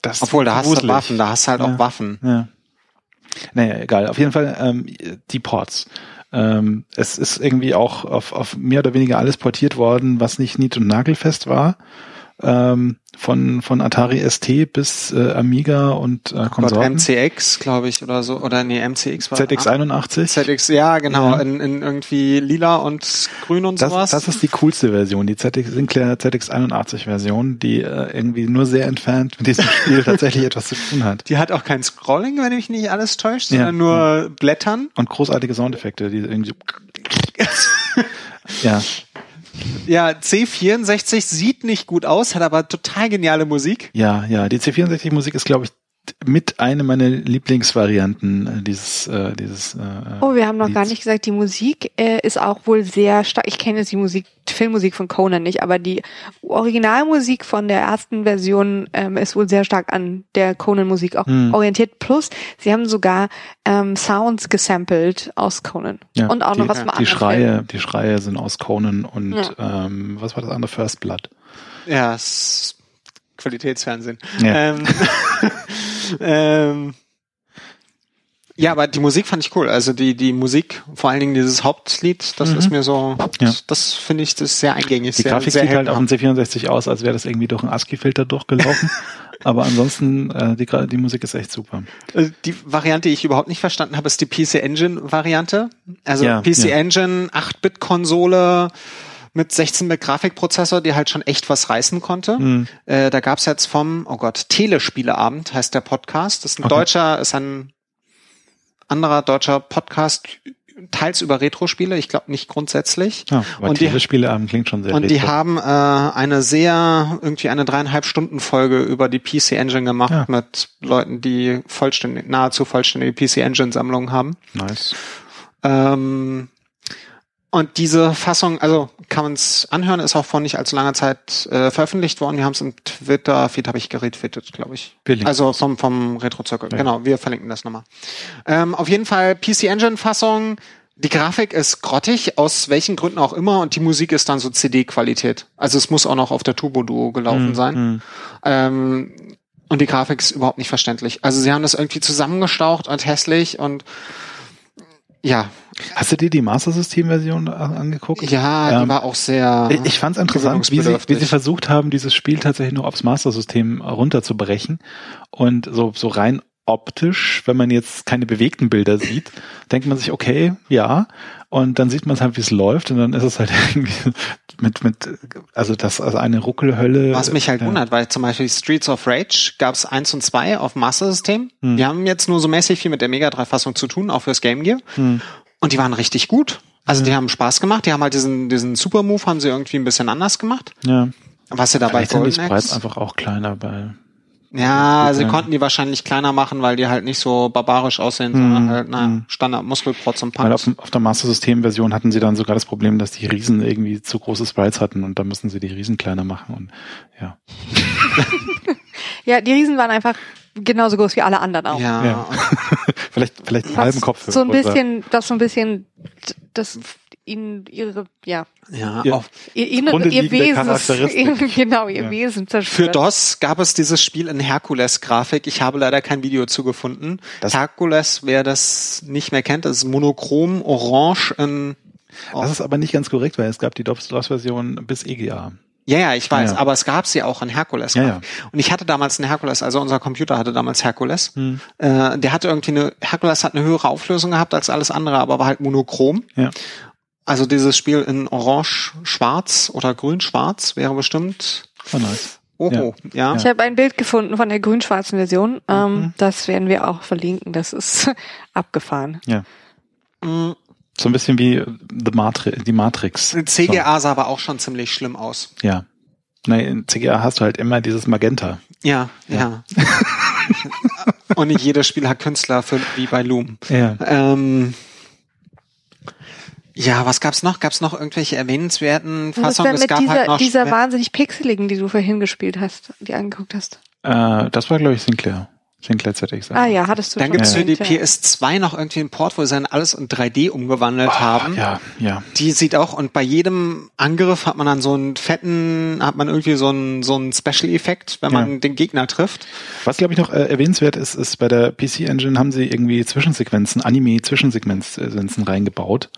das 0.05 0.21
Obwohl, 0.21 0.45
da 0.45 0.55
hast 0.55 0.65
du 0.65 0.69
gruselig. 0.71 0.89
Waffen, 0.91 1.17
da 1.17 1.29
hast 1.29 1.47
du 1.47 1.51
halt 1.51 1.61
Ja. 1.61 1.67
auch 1.67 1.79
Waffen. 1.79 2.19
Ja. 2.23 2.47
Naja, 3.53 3.79
egal. 3.79 4.07
Auf 4.07 4.17
jeden 4.17 4.31
Fall 4.31 4.55
ähm, 4.59 4.85
die 5.31 5.39
Ports. 5.39 5.87
Ähm, 6.31 6.85
es 6.95 7.17
ist 7.17 7.37
irgendwie 7.37 7.75
auch 7.75 8.05
auf, 8.05 8.31
auf 8.33 8.55
mehr 8.57 8.79
oder 8.79 8.93
weniger 8.93 9.17
alles 9.17 9.37
portiert 9.37 9.77
worden, 9.77 10.19
was 10.19 10.39
nicht 10.39 10.57
nied- 10.59 10.77
und 10.77 10.87
nagelfest 10.87 11.47
war. 11.47 11.77
Ähm, 12.43 12.97
von, 13.17 13.61
von 13.61 13.79
Atari 13.79 14.19
ST 14.29 14.73
bis 14.73 15.13
äh, 15.13 15.31
Amiga 15.31 15.91
und 15.91 16.33
äh, 16.33 16.35
Gott, 16.35 16.51
Konsorten. 16.51 16.95
MCX, 16.95 17.59
glaube 17.59 17.87
ich, 17.87 18.03
oder 18.03 18.23
so. 18.23 18.41
Oder 18.41 18.65
nee, 18.65 18.85
MCX 18.85 19.31
war 19.31 19.39
ZX81. 19.39 20.25
ZX, 20.27 20.67
ja, 20.67 20.99
genau, 20.99 21.31
Ja. 21.31 21.39
In, 21.39 21.61
in 21.61 21.81
irgendwie 21.81 22.41
lila 22.41 22.75
und 22.75 23.29
grün 23.47 23.65
und 23.65 23.81
Das, 23.81 23.89
sowas. 23.89 24.11
das 24.11 24.27
ist 24.27 24.43
die 24.43 24.49
coolste 24.49 24.89
Version, 24.91 25.27
die 25.27 25.37
ZX 25.37 25.71
Sinclair 25.71 26.17
ZX81 26.19 27.05
Version, 27.05 27.57
die 27.57 27.81
äh, 27.81 28.11
irgendwie 28.13 28.47
nur 28.47 28.65
sehr 28.65 28.87
entfernt 28.87 29.35
mit 29.37 29.47
diesem 29.47 29.63
Spiel 29.63 30.03
tatsächlich 30.05 30.43
etwas 30.43 30.67
zu 30.67 30.75
tun 30.75 31.05
hat. 31.05 31.29
die 31.29 31.37
hat 31.37 31.53
auch 31.53 31.63
kein 31.63 31.83
Scrolling, 31.83 32.37
wenn 32.43 32.53
mich 32.53 32.69
nicht 32.69 32.91
alles 32.91 33.15
täuscht, 33.15 33.49
Ja. 33.51 33.59
sondern 33.59 33.77
nur 33.77 34.29
Blättern. 34.37 34.89
Und 34.95 35.09
großartige 35.09 35.53
Soundeffekte, 35.53 36.09
die 36.09 36.17
irgendwie 36.17 36.51
ja, 38.61 38.81
Ja, 39.87 40.09
C64 40.09 41.21
sieht 41.21 41.63
nicht 41.63 41.87
gut 41.87 42.05
aus, 42.05 42.35
hat 42.35 42.41
aber 42.41 42.67
total 42.67 43.09
geniale 43.09 43.45
Musik. 43.45 43.91
Ja, 43.93 44.25
ja, 44.25 44.49
die 44.49 44.59
C64 44.59 45.13
Musik 45.13 45.35
ist, 45.35 45.45
glaube 45.45 45.65
ich, 45.65 45.71
mit 46.25 46.59
eine 46.59 46.83
meiner 46.83 47.07
Lieblingsvarianten 47.09 48.47
äh, 48.59 48.61
dieses 48.61 49.07
äh, 49.07 49.33
dieses 49.33 49.75
äh, 49.75 49.79
Oh, 50.21 50.35
wir 50.35 50.47
haben 50.47 50.57
noch 50.57 50.71
gar 50.71 50.83
Lieds. 50.83 50.91
nicht 50.91 51.03
gesagt, 51.03 51.25
die 51.25 51.31
Musik 51.31 51.91
äh, 51.97 52.19
ist 52.25 52.39
auch 52.39 52.59
wohl 52.65 52.83
sehr 52.83 53.23
stark. 53.23 53.45
Ich 53.47 53.57
kenne 53.57 53.79
jetzt 53.79 53.91
die 53.91 53.95
Musik, 53.97 54.25
die 54.49 54.53
Filmmusik 54.53 54.93
von 54.95 55.07
Conan 55.07 55.43
nicht, 55.43 55.63
aber 55.63 55.79
die 55.79 56.01
Originalmusik 56.41 57.43
von 57.45 57.67
der 57.67 57.81
ersten 57.81 58.23
Version 58.23 58.87
ähm, 58.93 59.17
ist 59.17 59.35
wohl 59.35 59.49
sehr 59.49 59.63
stark 59.65 59.91
an 59.93 60.23
der 60.35 60.55
Conan-Musik 60.55 61.15
auch 61.15 61.25
Hm. 61.25 61.53
orientiert. 61.53 61.99
Plus, 61.99 62.29
sie 62.57 62.71
haben 62.71 62.85
sogar 62.87 63.29
ähm, 63.65 63.95
Sounds 63.95 64.49
gesampelt 64.49 65.31
aus 65.35 65.63
Conan. 65.63 65.99
ja, 66.15 66.27
Und 66.27 66.43
auch 66.43 66.53
die, 66.53 66.59
noch 66.59 66.67
was 66.67 66.79
von 66.79 66.91
die 66.99 67.05
Schreie, 67.05 67.63
die 67.63 67.79
Schreie 67.79 68.19
sind 68.19 68.37
aus 68.37 68.57
Conan 68.57 69.05
und 69.05 69.33
Ja. 69.33 69.85
ähm, 69.85 70.17
was 70.19 70.35
war 70.35 70.41
das 70.43 70.51
andere 70.51 70.67
First 70.69 70.99
Blood? 70.99 71.29
Ja, 71.87 72.13
es 72.15 72.75
Qualitätsfernsehen. 73.37 74.17
Ja. 74.41 74.55
Ähm, 74.75 74.83
ähm, 76.19 76.93
ja, 78.57 78.71
aber 78.71 78.87
die 78.87 78.99
Musik 79.01 79.27
fand 79.27 79.45
ich 79.45 79.53
cool. 79.57 79.67
Also 79.67 79.91
die, 79.91 80.15
die 80.15 80.31
Musik, 80.31 80.81
vor 80.95 81.09
allen 81.09 81.19
Dingen 81.19 81.33
dieses 81.33 81.65
Hauptlied, 81.65 82.39
das 82.39 82.51
Mhm. 82.51 82.57
ist 82.57 82.69
mir 82.71 82.83
so, 82.83 83.17
Ja. 83.19 83.27
das, 83.47 83.65
das 83.67 83.93
finde 83.93 84.23
ich, 84.23 84.33
das 84.35 84.51
ist 84.51 84.59
sehr 84.61 84.75
eingängig. 84.75 85.17
Die 85.17 85.23
sehr, 85.23 85.31
Grafik 85.33 85.51
sehr 85.51 85.63
sieht 85.63 85.71
halt 85.75 85.89
auf 85.89 85.97
hellblau. 85.97 86.17
dem 86.17 86.35
C64 86.37 86.67
aus, 86.69 86.87
als 86.87 87.01
wäre 87.01 87.11
das 87.11 87.25
irgendwie 87.25 87.47
durch 87.47 87.63
einen 87.63 87.73
ASCII-Filter 87.73 88.23
durchgelaufen. 88.23 88.89
Aber 89.43 89.65
ansonsten, 89.65 90.31
äh, 90.31 90.55
die, 90.55 90.65
die 90.87 90.97
Musik 90.97 91.23
ist 91.25 91.33
echt 91.33 91.51
super. 91.51 91.83
Äh, 92.13 92.29
Die 92.45 92.55
Variante, 92.63 93.09
die 93.09 93.13
ich 93.13 93.25
überhaupt 93.25 93.49
nicht 93.49 93.59
verstanden 93.59 93.97
habe, 93.97 94.07
ist 94.07 94.21
die 94.21 94.25
PC 94.25 94.55
Engine 94.63 95.01
Variante. 95.11 95.69
Also 96.05 96.23
Ja, 96.23 96.39
PC 96.41 96.69
ja. 96.69 96.77
Engine, 96.77 97.27
8-Bit-Konsole 97.33 98.69
mit 99.35 99.51
16-Bit-Grafikprozessor, 99.51 100.81
die 100.81 100.95
halt 100.95 101.09
schon 101.09 101.21
echt 101.21 101.49
was 101.49 101.69
reißen 101.69 102.01
konnte. 102.01 102.37
Hm. 102.37 102.67
Äh, 102.85 103.09
da 103.09 103.19
gab's 103.19 103.45
jetzt 103.45 103.65
vom, 103.65 104.07
oh 104.09 104.17
Gott, 104.17 104.47
Telespieleabend 104.49 105.53
heißt 105.53 105.73
der 105.75 105.81
Podcast. 105.81 106.43
Das 106.45 106.53
ist 106.53 106.59
ein 106.59 106.63
Okay. 106.65 106.73
deutscher, 106.75 107.19
ist 107.19 107.35
ein 107.35 107.71
anderer 108.87 109.21
deutscher 109.21 109.59
Podcast, 109.59 110.27
teils 110.91 111.21
über 111.21 111.39
Retro-Spiele, 111.41 111.97
ich 111.97 112.07
glaube 112.09 112.31
nicht 112.31 112.47
grundsätzlich. 112.49 113.25
Ja, 113.29 113.43
aber 113.57 113.69
Und 113.69 113.79
die- 113.79 113.99
Spieleabend 113.99 114.49
klingt 114.49 114.69
schon 114.69 114.83
sehr 114.83 114.93
Und 114.93 115.09
die 115.09 115.15
retro. 115.15 115.27
haben 115.27 115.57
äh, 115.57 115.61
eine 115.61 116.41
sehr, 116.41 117.19
irgendwie 117.21 117.49
eine 117.49 117.65
dreieinhalb 117.65 118.05
Stunden 118.05 118.39
Folge 118.39 118.79
über 118.83 119.09
die 119.09 119.19
PC 119.19 119.53
Engine 119.53 119.83
gemacht 119.83 120.11
Ja. 120.11 120.25
mit 120.27 120.69
Leuten, 120.81 121.21
die 121.21 121.61
vollständig, 121.67 122.27
nahezu 122.29 122.65
vollständige 122.65 123.13
PC 123.13 123.37
Engine 123.41 123.71
Sammlungen 123.71 124.11
haben. 124.11 124.35
Nice. 124.53 124.95
Ähm, 125.63 126.49
und 127.55 127.77
diese 127.77 128.13
Fassung, 128.13 128.59
also 128.59 128.89
kann 129.07 129.23
man 129.23 129.31
es 129.31 129.65
anhören, 129.71 130.01
ist 130.01 130.13
auch 130.17 130.25
vor 130.25 130.41
nicht 130.41 130.57
allzu 130.57 130.75
langer 130.75 130.93
Zeit 130.93 131.45
äh, 131.45 131.71
veröffentlicht 131.71 132.19
worden. 132.19 132.35
Wir 132.35 132.43
haben 132.43 132.51
es 132.51 132.59
im 132.59 132.75
Twitter-Feed, 132.83 133.69
habe 133.69 133.77
ich 133.77 133.87
geretweetet, 133.87 134.51
glaube 134.51 134.75
ich. 134.75 134.97
Linken 135.07 135.25
Also 135.25 135.53
vom, 135.53 135.77
vom 135.77 136.17
Retro-Zirkel. 136.17 136.67
Ja. 136.73 136.77
Genau, 136.77 137.05
wir 137.05 137.17
verlinken 137.17 137.47
das 137.47 137.63
nochmal. 137.63 137.83
Ähm, 138.45 138.75
auf 138.75 138.89
jeden 138.89 139.05
Fall 139.05 139.35
PC 139.35 139.63
Engine-Fassung. 139.63 140.57
Die 140.97 141.07
Grafik 141.07 141.53
ist 141.53 141.81
grottig, 141.81 142.37
aus 142.37 142.67
welchen 142.67 142.97
Gründen 142.97 143.19
auch 143.19 143.31
immer, 143.31 143.59
und 143.61 143.75
die 143.77 143.79
Musik 143.79 144.11
ist 144.11 144.27
dann 144.27 144.39
so 144.39 144.49
CD-Qualität. 144.49 145.45
Also 145.55 145.77
es 145.77 145.89
muss 145.89 146.05
auch 146.05 146.15
noch 146.15 146.31
auf 146.31 146.43
der 146.43 146.57
Turbo 146.57 146.83
Duo 146.83 147.13
gelaufen 147.13 147.47
Hm, 147.47 147.55
sein. 147.55 147.75
hm. 147.75 148.01
Ähm, 148.43 149.13
und 149.69 149.79
die 149.79 149.85
Grafik 149.85 150.19
ist 150.19 150.31
überhaupt 150.31 150.57
nicht 150.57 150.67
verständlich. 150.69 151.23
Also 151.23 151.39
sie 151.39 151.53
haben 151.53 151.61
das 151.61 151.73
irgendwie 151.73 152.01
zusammengestaucht 152.01 152.89
und 152.89 153.05
hässlich 153.05 153.59
und 153.59 153.85
ja, 155.25 155.49
Hast 155.93 156.09
du 156.13 156.15
dir 156.15 156.29
die 156.29 156.41
Master 156.41 156.71
System 156.71 157.07
Version 157.07 157.49
angeguckt? 157.49 158.21
ja, 158.31 158.69
die 158.77 158.83
Ähm, 158.83 158.87
war 158.89 159.03
auch 159.03 159.13
sehr. 159.15 159.67
Ich- 159.71 159.81
Ich 159.83 159.99
fand 159.99 160.15
es 160.15 160.21
interessant, 160.21 160.71
wie 160.71 160.79
sie, 160.79 160.97
wie 161.07 161.15
sie 161.15 161.25
versucht 161.25 161.67
haben, 161.67 161.89
dieses 161.89 162.13
Spiel 162.13 162.39
tatsächlich 162.39 162.73
nur 162.73 162.87
aufs 162.87 163.03
Master 163.03 163.33
System 163.33 163.81
runterzubrechen. 163.81 164.79
Und 165.31 165.67
so, 165.69 165.91
so 165.93 166.07
rein 166.07 166.41
optisch, 166.65 167.43
wenn 167.45 167.57
man 167.57 167.69
jetzt 167.69 168.05
keine 168.05 168.25
bewegten 168.25 168.69
Bilder 168.69 168.97
sieht, 168.97 169.31
denkt 169.71 169.87
man 169.87 169.97
sich, 169.97 170.11
okay, 170.11 170.53
ja. 170.67 171.07
Und 171.49 171.79
dann 171.79 171.89
sieht 171.89 172.05
man 172.05 172.15
es 172.15 172.21
halt, 172.21 172.35
wie 172.37 172.41
es 172.41 172.51
läuft. 172.51 172.91
Und 172.91 172.97
dann 172.97 173.13
ist 173.13 173.23
es 173.23 173.39
halt 173.39 173.51
irgendwie 173.75 173.93
mit, 174.59 174.83
mit, 174.83 175.09
also 175.53 175.75
das, 175.75 176.01
also 176.01 176.17
eine 176.17 176.39
Ruckelhölle. 176.39 177.13
Was 177.13 177.31
mich 177.31 177.49
halt 177.49 177.61
Ja. 177.61 177.67
wundert, 177.67 177.91
weil 177.91 178.07
zum 178.09 178.23
Beispiel 178.23 178.49
Streets 178.49 178.89
of 178.89 179.05
Rage 179.07 179.53
gab 179.59 179.75
es 179.75 179.85
eins 179.85 180.13
und 180.13 180.21
zwei 180.21 180.57
auf 180.57 180.73
dem 180.73 180.79
Master 180.81 181.11
System. 181.11 181.51
Hm. 181.61 181.77
Die 181.77 181.85
haben 181.85 182.05
jetzt 182.07 182.27
nur 182.27 182.39
so 182.39 182.47
mäßig 182.47 182.79
viel 182.79 182.91
mit 182.91 183.01
der 183.01 183.09
Mega 183.09 183.29
3 183.29 183.45
Fassung 183.45 183.75
zu 183.75 183.87
tun, 183.87 184.09
auch 184.09 184.23
fürs 184.23 184.41
Game 184.41 184.63
Gear. 184.63 184.79
Hm. 184.95 185.21
Und 185.59 185.71
die 185.71 185.77
waren 185.77 185.93
richtig 185.93 186.27
gut. 186.27 186.59
Also 186.87 187.03
die 187.03 187.15
haben 187.15 187.29
Spaß 187.29 187.61
gemacht. 187.61 187.85
Die 187.85 187.93
haben 187.93 188.03
halt 188.03 188.13
diesen, 188.13 188.49
diesen 188.49 188.75
Super 188.75 189.01
Move 189.01 189.25
haben 189.25 189.39
sie 189.39 189.47
irgendwie 189.47 189.77
ein 189.77 189.83
bisschen 189.83 190.07
anders 190.09 190.37
gemacht. 190.37 190.71
Ja. 190.83 191.09
Was 191.49 191.71
sie 191.71 191.79
dabei 191.79 192.05
Vielleicht 192.05 192.11
sind 192.11 192.25
die 192.25 192.31
Sprites 192.31 192.73
einfach 192.73 192.97
auch 192.97 193.15
kleiner 193.15 193.55
bei. 193.55 193.89
Ja, 194.51 195.11
sie 195.13 195.25
konnten 195.25 195.51
die 195.51 195.59
wahrscheinlich 195.59 196.03
kleiner 196.03 196.31
machen, 196.31 196.61
weil 196.61 196.75
die 196.75 196.87
halt 196.87 197.03
nicht 197.03 197.19
so 197.19 197.49
barbarisch 197.49 197.99
aussehen, 197.99 198.33
sondern 198.33 198.69
halt, 198.69 198.87
na, 198.89 199.05
hm. 199.05 199.25
Standard 199.27 199.65
Muskelprotz 199.65 200.23
und 200.23 200.37
Weil 200.37 200.53
auf, 200.53 200.63
Punks. 200.63 200.79
auf 200.79 200.91
der 200.91 201.01
Master 201.01 201.27
System 201.27 201.61
Version 201.61 201.93
hatten 201.93 202.11
sie 202.11 202.19
dann 202.19 202.35
sogar 202.35 202.53
das 202.53 202.65
Problem, 202.65 202.97
dass 202.99 203.11
die 203.11 203.25
Riesen 203.25 203.61
irgendwie 203.61 204.01
zu 204.01 204.19
große 204.19 204.45
Sprites 204.45 204.79
hatten 204.81 205.03
und 205.03 205.19
da 205.19 205.23
müssen 205.23 205.49
sie 205.49 205.59
die 205.59 205.67
Riesen 205.67 205.97
kleiner 205.97 206.23
machen 206.23 206.55
und 206.55 206.69
ja. 207.19 207.37
Ja, 209.25 209.41
die 209.41 209.51
Riesen 209.53 209.77
waren 209.77 209.91
einfach 209.91 210.15
genauso 210.55 210.97
groß 210.97 211.15
wie 211.15 211.21
alle 211.21 211.39
anderen 211.39 211.65
auch. 211.65 211.79
Ja, 211.79 212.05
Ja. 212.05 212.29
vielleicht, 213.11 213.45
vielleicht 213.45 213.67
einen 213.67 213.77
halben 213.77 214.01
Kopf. 214.01 214.23
So 214.27 214.41
ein 214.41 214.49
bisschen, 214.49 215.03
das 215.09 215.27
so 215.27 215.33
ein 215.33 215.37
bisschen, 215.37 215.87
das 216.53 216.79
ihnen 217.25 217.65
ihre, 217.69 218.05
ja, 218.25 218.45
ja, 218.71 219.01
Ja. 219.03 219.13
auch 219.15 219.23
ihr, 219.53 219.83
Zugrunde 219.83 220.09
ihr 220.09 220.29
Wesen, 220.31 221.49
genau, 221.55 221.87
ihr 221.87 222.03
Ja. 222.03 222.11
Wesen 222.11 222.45
Für 222.45 222.61
zerstört. 222.63 222.95
DOS 222.95 223.39
gab 223.39 223.59
es 223.59 223.73
dieses 223.73 224.01
Spiel 224.03 224.27
in 224.27 224.39
Herkules-Grafik. 224.39 225.47
Ich 225.47 225.61
habe 225.61 225.79
leider 225.79 226.01
kein 226.01 226.23
Video 226.23 226.45
zugefunden. 226.45 227.19
Das- 227.41 227.53
Herkules, 227.55 228.21
wer 228.23 228.43
das 228.43 229.01
nicht 229.07 229.31
mehr 229.31 229.43
kennt, 229.43 229.65
das 229.65 229.77
ist 229.77 229.83
monochrom, 229.85 230.61
orange 230.61 231.33
in 231.37 231.75
Das 232.31 232.51
ist 232.51 232.61
aber 232.61 232.77
nicht 232.77 232.93
ganz 232.93 233.09
korrekt, 233.09 233.37
weil 233.37 233.49
es 233.49 233.59
gab 233.59 233.75
die 233.75 233.83
DOS-Version 233.83 234.85
bis 234.87 235.03
EGA. 235.05 235.51
Ja, 235.87 235.99
ja, 235.99 236.13
ich 236.15 236.31
weiß, 236.31 236.51
Ja. 236.53 236.57
aber 236.57 236.73
es 236.73 236.83
gab 236.85 237.05
sie 237.05 237.21
auch 237.21 237.41
in 237.43 237.49
Herkules. 237.49 237.93
Ja, 237.93 238.03
ja. 238.03 238.21
Und 238.51 238.57
ich 238.57 238.71
hatte 238.71 238.85
damals 238.85 239.19
einen 239.19 239.27
Herkules, 239.27 239.61
also 239.61 239.79
unser 239.81 239.99
Computer 239.99 240.35
hatte 240.37 240.51
damals 240.51 240.83
Herkules. 240.83 241.33
Äh, 241.77 242.17
der 242.17 242.31
hatte 242.33 242.47
irgendwie 242.47 242.71
eine, 242.71 242.93
Herkules 243.01 243.43
hat 243.43 243.53
eine 243.53 243.63
höhere 243.63 243.87
Auflösung 243.89 244.31
gehabt 244.31 244.53
als 244.55 244.69
alles 244.71 244.89
andere, 244.89 245.19
aber 245.19 245.37
war 245.37 245.45
halt 245.45 245.59
monochrom. 245.59 246.23
Ja. 246.35 246.49
Also 247.25 247.45
dieses 247.45 247.75
Spiel 247.75 248.01
in 248.01 248.27
Orange-Schwarz 248.27 249.71
oder 249.73 249.93
Grün-Schwarz 249.95 250.75
wäre 250.75 250.93
bestimmt 250.93 251.63
Oh, 251.91 251.97
nice. 251.97 252.39
Oho, 252.57 252.95
ja. 253.13 253.35
Ich 253.35 253.45
habe 253.45 253.61
ein 253.63 253.75
Bild 253.75 253.97
gefunden 253.97 254.37
von 254.37 254.47
der 254.47 254.59
grün-schwarzen 254.61 255.17
Version. 255.19 255.59
Ähm, 255.67 256.13
Das 256.17 256.47
werden 256.47 256.69
wir 256.69 256.87
auch 256.87 257.01
verlinken. 257.01 257.51
Das 257.51 257.73
ist 257.73 258.09
abgefahren. 258.53 259.19
Ja. 259.25 259.43
Mm, 260.23 260.53
So 260.97 261.09
ein 261.09 261.11
bisschen 261.11 261.37
wie 261.37 261.61
The 261.89 262.11
Matri 262.13 262.51
die 262.63 262.71
Matrix. 262.71 263.35
CGA 263.45 263.99
sah 263.99 264.11
aber 264.11 264.27
auch 264.27 264.39
schon 264.39 264.57
ziemlich 264.59 264.93
schlimm 264.93 265.15
aus. 265.17 265.53
So, 265.61 265.67
ja. 265.67 265.85
Nein, 266.47 266.59
in 266.65 266.87
CGA 266.87 267.21
hast 267.21 267.39
du 267.39 267.43
halt 267.43 267.57
immer 267.57 267.81
dieses 267.81 268.07
Magenta. 268.07 268.59
Ja, 268.83 269.09
ja. 269.27 269.63
Und 271.35 271.47
nicht 271.49 271.61
jedes 271.61 271.87
Spiel 271.87 272.07
hat 272.07 272.19
Künstler 272.19 272.61
für, 272.63 272.79
wie 272.95 273.07
bei 273.07 273.21
Loom. 273.23 273.57
Ja. 273.67 273.97
Ähm, 274.05 274.73
ja, 276.75 277.05
was 277.05 277.21
gab's 277.21 277.41
noch? 277.41 277.59
Gab's 277.59 277.81
noch 277.81 277.93
irgendwelche 277.93 278.35
erwähnenswerten 278.35 279.29
Was 279.29 279.37
ist 279.37 279.43
Fassungen? 279.43 279.67
denn 279.67 279.75
Es 279.75 279.81
mit 279.81 279.89
gab 279.89 279.99
dieser, 279.99 280.13
halt 280.13 280.27
noch 280.27 280.37
dieser 280.37 280.69
wahnsinnig 280.71 281.11
pixeligen, 281.11 281.67
die 281.67 281.77
du 281.77 281.87
vorhin 281.87 282.19
gespielt 282.19 282.59
hast, 282.59 282.93
die 282.99 283.13
angeguckt 283.13 283.53
hast? 283.55 283.79
Äh, 284.03 284.49
das 284.51 284.69
war, 284.69 284.77
glaube 284.77 284.93
ich, 284.93 285.01
Sinclair. 285.01 285.47
Sinclair 285.85 286.13
ZX. 286.15 286.51
Ah 286.51 286.65
ja, 286.65 286.87
hattest 286.87 287.15
du 287.15 287.19
Dann 287.19 287.27
schon 287.27 287.37
gibt's 287.37 287.53
für 287.53 287.63
die 287.65 287.73
erwähnt, 287.79 287.89
ja. 287.99 288.03
PS2 288.03 288.59
noch 288.59 288.73
irgendwie 288.77 289.01
einen 289.01 289.09
Port, 289.09 289.37
wo 289.37 289.45
sie 289.45 289.53
dann 289.53 289.65
alles 289.65 289.93
in 289.93 290.07
3D 290.07 290.49
umgewandelt 290.49 291.19
haben. 291.19 291.53
Ah, 291.57 291.57
Ja, 291.57 291.81
ja. 291.99 292.23
Die 292.37 292.51
sieht 292.51 292.75
auch, 292.75 292.93
und 292.93 293.13
bei 293.13 293.21
jedem 293.21 293.89
Angriff 293.97 294.45
hat 294.45 294.57
man 294.57 294.65
dann 294.65 294.81
so 294.81 294.93
einen 294.93 295.15
fetten, 295.15 295.99
hat 296.01 296.15
man 296.15 296.27
irgendwie 296.27 296.55
so 296.55 296.69
einen, 296.69 297.03
so 297.03 297.15
einen 297.15 297.31
Special-Effekt, 297.33 298.17
wenn 298.21 298.31
man 298.33 298.51
Ja. 298.53 298.57
den 298.59 298.75
Gegner 298.75 299.05
trifft. 299.07 299.45
Was, 299.85 299.97
glaube 299.97 300.13
ich, 300.13 300.19
noch 300.19 300.31
äh, 300.33 300.45
erwähnenswert 300.47 300.95
ist, 300.95 301.15
ist, 301.15 301.37
bei 301.37 301.47
der 301.47 301.71
PC-Engine 301.71 302.37
haben 302.39 302.51
sie 302.51 302.65
irgendwie 302.65 303.05
Zwischensequenzen, 303.05 303.81
Anime-Zwischensequenzen 303.81 305.43
reingebaut. 305.43 306.09